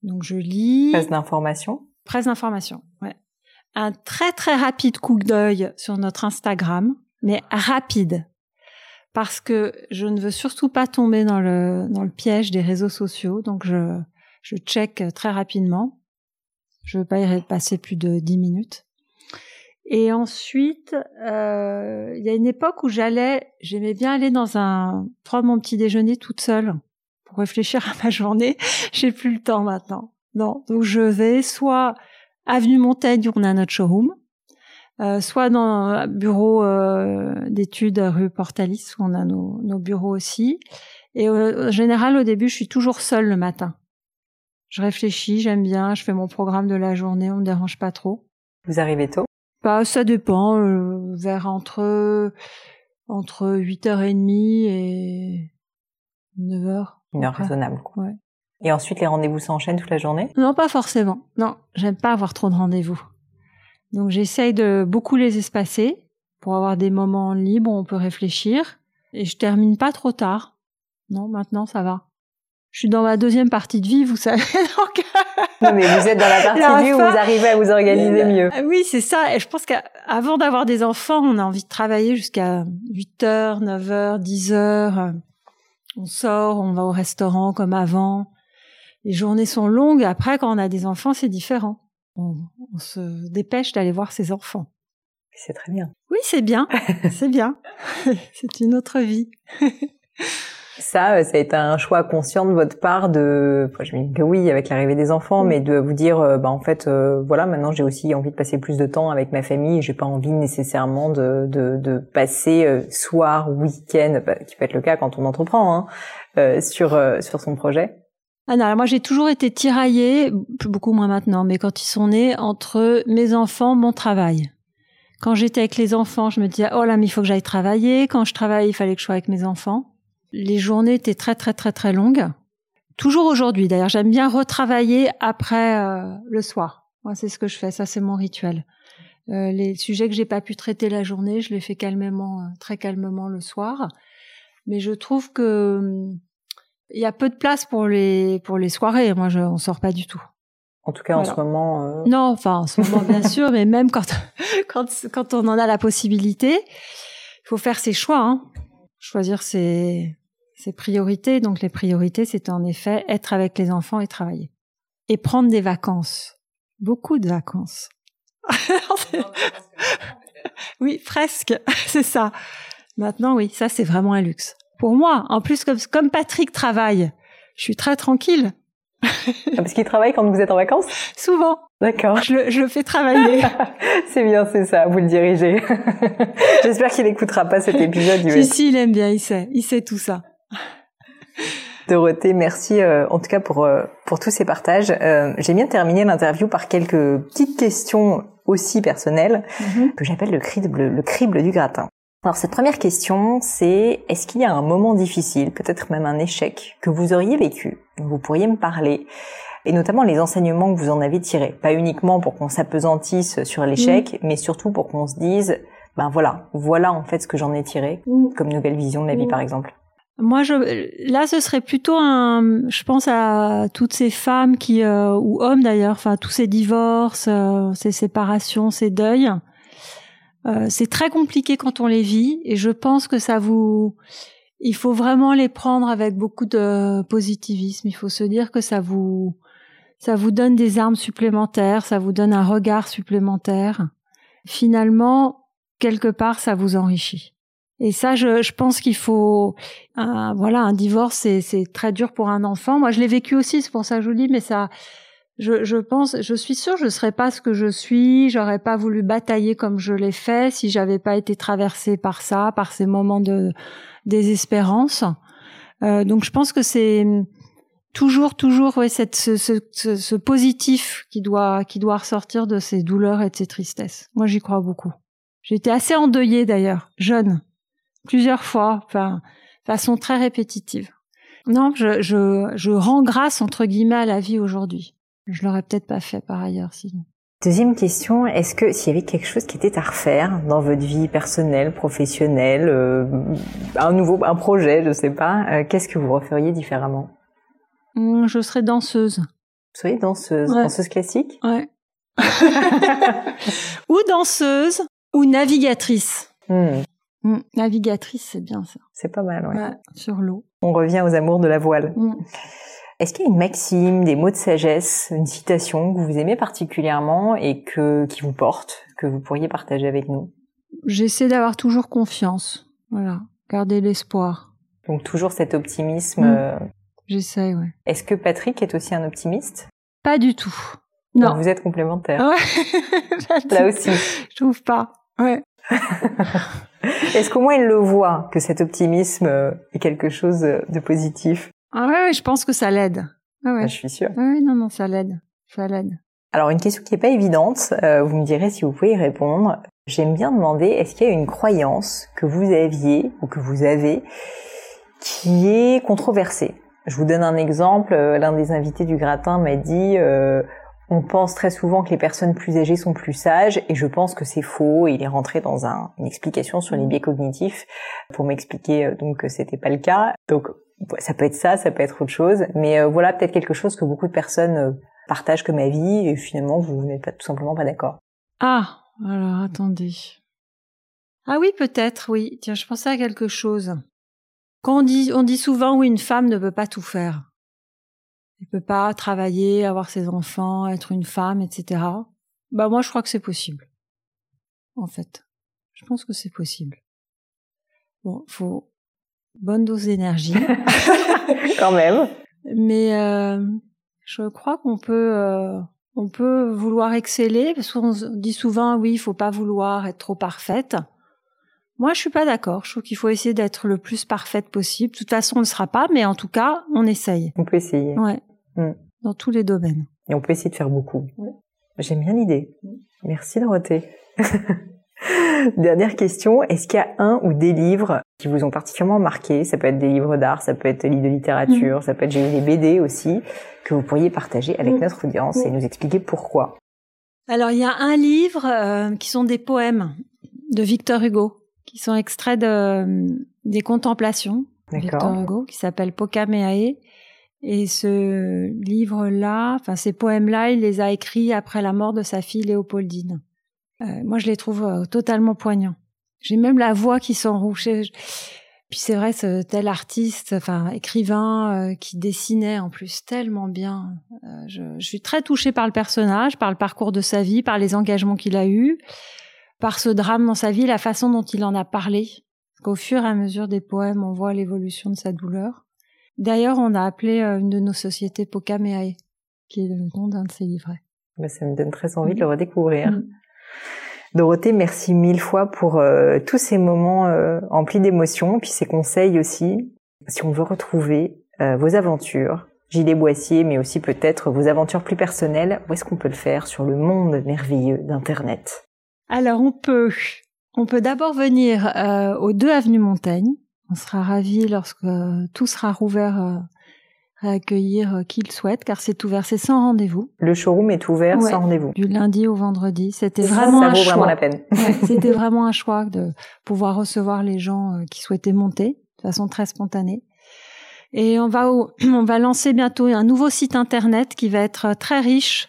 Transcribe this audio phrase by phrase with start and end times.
[0.03, 0.91] Donc je lis.
[0.91, 1.87] Presse d'information.
[2.03, 3.15] Presse d'information, ouais.
[3.75, 8.27] Un très très rapide coup d'œil sur notre Instagram, mais rapide,
[9.13, 12.89] parce que je ne veux surtout pas tomber dans le dans le piège des réseaux
[12.89, 13.99] sociaux, donc je
[14.41, 16.00] je check très rapidement.
[16.83, 18.85] Je veux pas y passer plus de dix minutes.
[19.85, 25.07] Et ensuite, euh, il y a une époque où j'allais, j'aimais bien aller dans un
[25.23, 26.75] prendre mon petit déjeuner toute seule
[27.25, 28.57] pour réfléchir à ma journée.
[28.93, 30.13] J'ai plus le temps maintenant.
[30.33, 31.95] Non, donc je vais soit
[32.45, 34.15] avenue Montaigne où on a notre showroom,
[35.01, 40.15] euh, soit dans un bureau euh, d'études rue Portalis où on a nos, nos bureaux
[40.15, 40.59] aussi.
[41.15, 43.75] Et euh, en général, au début, je suis toujours seule le matin.
[44.71, 47.91] Je réfléchis, j'aime bien, je fais mon programme de la journée, on me dérange pas
[47.91, 48.25] trop.
[48.67, 49.25] Vous arrivez tôt?
[49.63, 52.33] Bah, ça dépend, euh, vers entre
[53.09, 55.51] entre 8h30 et
[56.39, 56.87] 9h.
[57.13, 57.81] Une heure raisonnable.
[57.83, 58.03] Quoi.
[58.03, 58.15] Ouais.
[58.61, 60.29] Et ensuite, les rendez-vous s'enchaînent toute la journée?
[60.37, 61.27] Non, pas forcément.
[61.37, 63.01] Non, j'aime pas avoir trop de rendez-vous.
[63.91, 66.07] Donc j'essaye de beaucoup les espacer
[66.39, 68.79] pour avoir des moments libres où on peut réfléchir.
[69.11, 70.57] Et je termine pas trop tard.
[71.09, 72.07] Non, maintenant ça va.
[72.71, 74.41] Je suis dans ma deuxième partie de vie, vous savez.
[74.77, 75.05] Donc...
[75.61, 78.23] non, mais vous êtes dans la partie de vie où vous arrivez à vous organiser
[78.23, 78.49] mieux.
[78.65, 79.35] Oui, c'est ça.
[79.35, 83.59] Et je pense qu'avant d'avoir des enfants, on a envie de travailler jusqu'à 8 heures,
[83.59, 85.13] 9 heures, 10 heures.
[85.97, 88.31] On sort, on va au restaurant comme avant.
[89.03, 90.03] Les journées sont longues.
[90.03, 91.81] Après, quand on a des enfants, c'est différent.
[92.15, 92.35] On,
[92.73, 94.67] on se dépêche d'aller voir ses enfants.
[95.33, 95.93] C'est très bien.
[96.09, 96.67] Oui, c'est bien.
[97.11, 97.57] c'est bien.
[98.33, 99.29] c'est une autre vie.
[100.81, 104.13] Ça, ça a été un choix conscient de votre part de, enfin, je me dis
[104.13, 107.45] que oui, avec l'arrivée des enfants, mais de vous dire, bah en fait, euh, voilà,
[107.45, 109.81] maintenant j'ai aussi envie de passer plus de temps avec ma famille.
[109.81, 114.73] J'ai pas envie nécessairement de de, de passer euh, soir, week-end, bah, qui peut être
[114.73, 115.85] le cas quand on entreprend, hein,
[116.37, 117.97] euh, sur sur son projet.
[118.47, 120.31] Ah non, moi j'ai toujours été tiraillée,
[120.65, 124.51] beaucoup moins maintenant, mais quand ils sont nés, entre mes enfants, mon travail.
[125.21, 127.43] Quand j'étais avec les enfants, je me disais oh là mais il faut que j'aille
[127.43, 128.07] travailler.
[128.07, 129.90] Quand je travaillais, il fallait que je sois avec mes enfants.
[130.31, 132.29] Les journées étaient très très très très longues.
[132.97, 136.89] Toujours aujourd'hui, d'ailleurs, j'aime bien retravailler après euh, le soir.
[137.03, 137.71] Moi, c'est ce que je fais.
[137.71, 138.65] Ça, c'est mon rituel.
[139.29, 142.47] Euh, les sujets que j'ai pas pu traiter la journée, je les fais calmement, euh,
[142.59, 143.87] très calmement le soir.
[144.67, 146.09] Mais je trouve que
[146.91, 149.13] il y a peu de place pour les pour les soirées.
[149.13, 150.21] Moi, je, on sort pas du tout.
[150.83, 151.29] En tout cas, voilà.
[151.29, 151.83] en ce moment.
[151.85, 152.03] Euh...
[152.05, 154.13] Non, enfin, en ce moment, bien sûr, mais même quand
[154.67, 158.19] quand quand on en a la possibilité, il faut faire ses choix.
[158.19, 158.43] Hein.
[158.99, 160.15] Choisir ses
[160.61, 161.39] ses priorités.
[161.39, 164.51] Donc, les priorités, c'est en effet être avec les enfants et travailler
[165.09, 166.37] et prendre des vacances.
[166.79, 167.89] Beaucoup de vacances.
[170.79, 171.53] oui, presque.
[171.87, 172.31] C'est ça.
[172.97, 175.25] Maintenant, oui, ça, c'est vraiment un luxe pour moi.
[175.29, 177.11] En plus, comme, comme Patrick travaille,
[177.55, 178.51] je suis très tranquille.
[179.55, 180.85] Parce qu'il travaille quand vous êtes en vacances?
[181.17, 181.59] Souvent.
[181.79, 182.21] D'accord.
[182.21, 183.41] Je le, je le fais travailler.
[184.07, 185.61] c'est bien, c'est ça, vous le dirigez.
[186.63, 188.29] J'espère qu'il n'écoutera pas cet épisode.
[188.29, 190.21] Si, si, il aime bien, il sait, il sait tout ça.
[191.87, 194.93] Dorothée, merci euh, en tout cas pour euh, pour tous ces partages.
[195.01, 199.95] Euh, J'ai bien terminé l'interview par quelques petites questions aussi personnelles mm -hmm.
[199.95, 201.87] que j'appelle le crible, le crible du gratin.
[202.23, 206.19] Alors cette première question, c'est est-ce qu'il y a un moment difficile, peut-être même un
[206.19, 209.07] échec, que vous auriez vécu, dont vous pourriez me parler,
[209.65, 213.65] et notamment les enseignements que vous en avez tirés, pas uniquement pour qu'on s'apesantisse sur
[213.65, 214.17] l'échec, mmh.
[214.27, 215.59] mais surtout pour qu'on se dise,
[215.97, 218.33] ben voilà, voilà en fait ce que j'en ai tiré, mmh.
[218.37, 219.29] comme nouvelle vision de la vie mmh.
[219.29, 219.73] par exemple.
[220.17, 222.69] Moi, je, là, ce serait plutôt un.
[222.69, 227.25] Je pense à toutes ces femmes qui, euh, ou hommes d'ailleurs, enfin tous ces divorces,
[227.27, 229.31] euh, ces séparations, ces deuils.
[230.47, 233.95] Euh, c'est très compliqué quand on les vit et je pense que ça vous
[234.59, 238.79] il faut vraiment les prendre avec beaucoup de positivisme il faut se dire que ça
[238.79, 239.37] vous
[239.99, 243.89] ça vous donne des armes supplémentaires ça vous donne un regard supplémentaire
[244.47, 245.45] finalement
[245.77, 247.35] quelque part ça vous enrichit
[247.81, 249.55] et ça je, je pense qu'il faut
[249.95, 253.61] un, voilà un divorce c'est très dur pour un enfant moi je l'ai vécu aussi
[253.61, 254.69] c'est pour ça que je vous dis mais ça
[255.41, 258.29] je, je, pense, je suis sûre, je serais pas ce que je suis.
[258.29, 262.51] J'aurais pas voulu batailler comme je l'ai fait si j'avais pas été traversée par ça,
[262.55, 263.51] par ces moments de
[264.05, 265.03] désespérance.
[265.81, 267.07] Euh, donc, je pense que c'est
[267.91, 272.83] toujours, toujours, ouais, cette, ce, ce, ce, positif qui doit, qui doit ressortir de ces
[272.83, 274.09] douleurs et de ces tristesses.
[274.13, 274.93] Moi, j'y crois beaucoup.
[275.49, 277.41] Été assez endeuillée d'ailleurs, jeune,
[278.07, 279.21] plusieurs fois, enfin,
[279.65, 280.89] façon très répétitive.
[281.47, 284.95] Non, je, je, je rends grâce entre guillemets à la vie aujourd'hui.
[285.27, 287.03] Je l'aurais peut-être pas fait par ailleurs sinon.
[287.43, 290.81] Deuxième question, est-ce que s'il y avait quelque chose qui était à refaire dans votre
[290.81, 293.05] vie personnelle, professionnelle, euh,
[293.77, 297.09] un nouveau un projet, je sais pas, euh, qu'est-ce que vous referiez différemment?
[297.95, 299.17] Mmh, Je serais danseuse.
[299.17, 299.25] Vous
[299.73, 300.63] seriez danseuse, ouais.
[300.63, 301.39] danseuse classique?
[301.43, 301.67] Ouais.
[303.89, 304.83] ou danseuse
[305.15, 306.31] ou navigatrice.
[306.47, 306.83] Mmh.
[307.23, 307.37] Mm.
[307.55, 308.79] Navigatrice, c'est bien ça.
[308.93, 309.55] C'est pas mal, ouais.
[309.55, 310.45] Ouais, sur l'eau.
[310.61, 311.93] On revient aux amours de la voile.
[311.95, 312.13] Mm.
[312.99, 316.35] Est-ce qu'il y a une maxime, des mots de sagesse, une citation que vous aimez
[316.35, 320.31] particulièrement et que qui vous porte, que vous pourriez partager avec nous?
[320.85, 322.67] J'essaie d'avoir toujours confiance.
[322.91, 324.53] Voilà, garder l'espoir.
[324.87, 326.21] Donc toujours cet optimisme.
[326.21, 326.35] Mm.
[326.37, 326.59] euh,
[327.07, 327.73] J'essaie, ouais.
[327.85, 329.67] Est-ce que Patrick est aussi un optimiste?
[330.03, 330.53] Pas du tout.
[331.13, 331.35] Donc Non.
[331.35, 332.21] Vous êtes complémentaires.
[332.21, 333.49] Ouais.
[333.51, 333.91] Là aussi.
[334.29, 334.93] Je trouve pas.
[335.19, 335.43] Ouais.
[337.15, 341.49] Est-ce qu'au moins il le voit que cet optimisme euh, est quelque chose de positif?
[341.73, 343.05] Ah ouais, ouais, je pense que ça l'aide.
[343.45, 343.61] Ah ouais.
[343.63, 344.09] Ah, Je suis sûre.
[344.17, 345.19] Ouais, non, non, ça l'aide.
[345.47, 345.97] Ça l'aide.
[346.33, 348.97] Alors une question qui n'est pas évidente, euh, vous me direz si vous pouvez y
[348.97, 349.61] répondre.
[349.87, 353.63] J'aime bien demander, est-ce qu'il y a une croyance que vous aviez ou que vous
[353.63, 354.03] avez
[355.01, 356.55] qui est controversée?
[356.87, 357.93] Je vous donne un exemple.
[357.93, 360.41] Euh, L'un des invités du gratin m'a dit euh,
[360.91, 364.13] on pense très souvent que les personnes plus âgées sont plus sages et je pense
[364.13, 364.87] que c'est faux.
[364.87, 367.65] Il est rentré dans un- une explication sur les biais cognitifs
[368.13, 370.13] pour m'expliquer euh, donc que c'était pas le cas.
[370.27, 370.49] Donc
[370.99, 373.75] ça peut être ça, ça peut être autre chose, mais euh, voilà peut-être quelque chose
[373.75, 374.71] que beaucoup de personnes euh,
[375.07, 377.97] partagent comme avis et finalement vous n'êtes pas tout simplement pas d'accord.
[378.39, 379.91] Ah, alors attendez.
[381.27, 382.39] Ah oui, peut-être, oui.
[382.41, 383.75] Tiens, je pensais à quelque chose.
[384.63, 387.30] Quand on dit, on dit souvent, oui, une femme ne peut pas tout faire.
[388.41, 391.81] Elle peut pas travailler, avoir ses enfants, être une femme, etc.
[392.51, 393.69] Bah moi, je crois que c'est possible.
[394.75, 395.25] En fait,
[395.73, 396.77] je pense que c'est possible.
[398.03, 398.71] Bon, faut
[399.39, 400.33] bonne dose d'énergie.
[401.59, 402.09] Quand même.
[402.43, 403.45] Mais euh,
[404.05, 405.59] je crois qu'on peut euh,
[405.95, 409.99] on peut vouloir exceller parce qu'on se dit souvent oui, il faut pas vouloir être
[409.99, 410.75] trop parfaite.
[411.77, 412.63] Moi, je suis pas d'accord.
[412.65, 414.93] Je trouve qu'il faut essayer d'être le plus parfaite possible.
[414.93, 417.33] De toute façon, on ne le sera pas, mais en tout cas, on essaye.
[417.35, 417.97] On peut essayer.
[417.97, 418.21] Ouais.
[418.55, 418.71] Mm.
[419.03, 419.87] Dans tous les domaines.
[420.09, 421.07] Et on peut essayer de faire beaucoup.
[421.77, 422.55] J'aime bien l'idée.
[423.03, 423.89] Merci Dorothée.
[425.57, 429.43] Dernière question, est-ce qu'il y a un ou des livres qui vous ont particulièrement marqué?
[429.43, 432.05] Ça peut être des livres d'art, ça peut être des livres de littérature, ça peut
[432.05, 433.21] être j'ai eu des BD aussi,
[433.63, 434.79] que vous pourriez partager avec Mm.
[434.81, 436.57] notre audience et nous expliquer pourquoi.
[437.27, 439.95] Alors, il y a un livre euh, qui sont des poèmes
[440.51, 443.07] de Victor Hugo, qui sont extraits de,
[443.45, 444.45] des Contemplations.
[444.71, 446.77] Victor D'accord Hugo, qui s'appelle Pokameae.
[447.43, 452.21] Et ce livre-là, enfin ces poèmes-là, il les a écrits après la mort de sa
[452.21, 453.21] fille Léopoldine.
[453.81, 455.75] Euh, moi, je les trouve euh, totalement poignants.
[456.19, 457.67] J'ai même la voix qui s'enrouge.
[458.71, 463.95] Puis c'est vrai, ce tel artiste, enfin écrivain, euh, qui dessinait en plus tellement bien.
[464.23, 467.43] Euh, je, je suis très touchée par le personnage, par le parcours de sa vie,
[467.43, 468.77] par les engagements qu'il a eus,
[469.59, 472.07] par ce drame dans sa vie, la façon dont il en a parlé.
[472.63, 475.65] Qu'au fur et à mesure des poèmes, on voit l'évolution de sa douleur.
[476.17, 478.95] D'ailleurs, on a appelé euh, une de nos sociétés Pokameae,
[479.49, 480.83] qui est le nom d'un de ses livrets.
[481.17, 482.91] Bah, Ça me donne très envie de le redécouvrir.
[482.91, 483.03] Mm.
[484.13, 489.17] Dorothée, merci mille fois pour euh, tous ces moments euh, emplis d'émotions, puis ces conseils
[489.17, 489.73] aussi.
[490.07, 494.97] Si on veut retrouver euh, vos aventures, Gilet Boissier, mais aussi peut-être vos aventures plus
[494.97, 498.67] personnelles, où est-ce qu'on peut le faire sur le monde merveilleux d'Internet?
[499.07, 499.91] Alors, on peut,
[500.55, 501.71] on peut d'abord venir
[502.21, 503.33] aux deux avenues Montaigne.
[503.71, 504.85] On sera ravis lorsque
[505.33, 506.35] tout sera rouvert euh,
[507.21, 510.89] à accueillir euh, qui le souhaite, car c'est ouvert, c'est sans rendez-vous, Le showroom est
[510.89, 511.29] ouvert Ouais.
[511.31, 511.71] sans rendez-vous.
[511.75, 512.91] du lundi au vendredi.
[512.91, 513.83] C'était vraiment Ça un vaut choix.
[513.93, 514.41] vraiment la peine.
[514.51, 516.11] Ouais, C'était vraiment un choix de
[516.45, 520.03] pouvoir recevoir les gens euh, qui souhaitaient monter de façon très spontanée.
[520.93, 524.73] Et on va, au- on va lancer bientôt un nouveau site internet qui va être
[524.77, 525.47] très riche,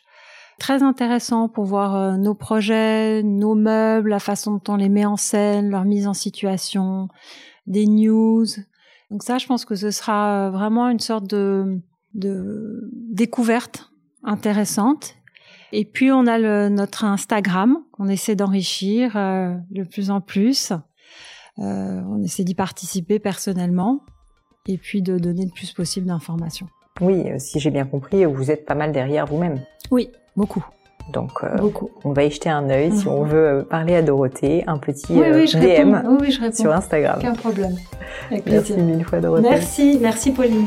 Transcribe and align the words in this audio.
très 0.60 0.82
intéressant 0.84 1.48
pour 1.48 1.64
voir 1.64 2.16
nos 2.18 2.34
projets, 2.34 3.22
nos 3.24 3.56
meubles, 3.56 4.10
la 4.10 4.20
façon 4.20 4.52
dont 4.52 4.74
on 4.74 4.76
les 4.76 4.88
met 4.90 5.06
en 5.06 5.16
scène, 5.16 5.70
leur 5.70 5.84
mise 5.84 6.06
en 6.06 6.14
situation, 6.14 7.08
des 7.66 7.86
news. 7.86 8.46
Donc 9.10 9.22
ça, 9.22 9.38
je 9.38 9.46
pense 9.46 9.64
que 9.64 9.74
ce 9.74 9.90
sera 9.90 10.46
euh, 10.46 10.50
vraiment 10.50 10.88
une 10.88 11.00
sorte 11.00 11.28
de, 11.28 11.80
de 12.14 12.90
découverte 12.92 13.90
intéressante. 14.24 15.16
Et 15.72 15.84
puis 15.84 16.10
on 16.10 16.26
a 16.26 16.38
le, 16.38 16.68
notre 16.68 17.04
Instagram 17.04 17.78
qu'on 17.92 18.08
essaie 18.08 18.36
d'enrichir 18.36 19.16
euh, 19.16 19.54
de 19.70 19.84
plus 19.84 20.10
en 20.10 20.20
plus. 20.20 20.72
Euh, 21.58 22.00
on 22.08 22.22
essaie 22.22 22.44
d'y 22.44 22.54
participer 22.54 23.18
personnellement 23.18 24.00
et 24.66 24.78
puis 24.78 25.02
de 25.02 25.18
donner 25.18 25.44
le 25.44 25.50
plus 25.50 25.72
possible 25.72 26.06
d'informations. 26.06 26.68
Oui, 27.00 27.24
si 27.38 27.58
j'ai 27.58 27.70
bien 27.70 27.86
compris, 27.86 28.24
vous 28.24 28.50
êtes 28.50 28.64
pas 28.64 28.74
mal 28.74 28.92
derrière 28.92 29.26
vous-même. 29.26 29.60
Oui, 29.90 30.10
beaucoup, 30.36 30.64
Donc, 31.10 31.30
euh, 31.42 31.48
on 32.04 32.12
va 32.12 32.24
y 32.24 32.30
jeter 32.30 32.48
un 32.48 32.68
œil 32.70 32.92
si 32.92 33.06
Mhm. 33.06 33.12
on 33.14 33.22
veut 33.24 33.46
euh, 33.46 33.62
parler 33.62 33.94
à 33.96 34.02
Dorothée, 34.02 34.64
un 34.66 34.78
petit 34.78 35.06
Oui, 35.10 35.22
euh, 35.24 35.36
oui, 35.40 35.46
je 35.46 35.58
DM 35.58 35.94
réponds. 35.94 36.08
Oui, 36.12 36.16
oui, 36.22 36.30
je 36.30 36.40
réponds. 36.40 36.56
sur 36.56 36.72
Instagram. 36.72 37.16
Aucun 37.18 37.34
problème. 37.34 37.74
Avec 38.30 38.46
Merci 38.46 38.74
mille 38.74 39.04
fois, 39.04 39.20
Dorothée. 39.20 39.48
Merci, 39.48 39.98
merci 40.00 40.30
Pauline. 40.32 40.66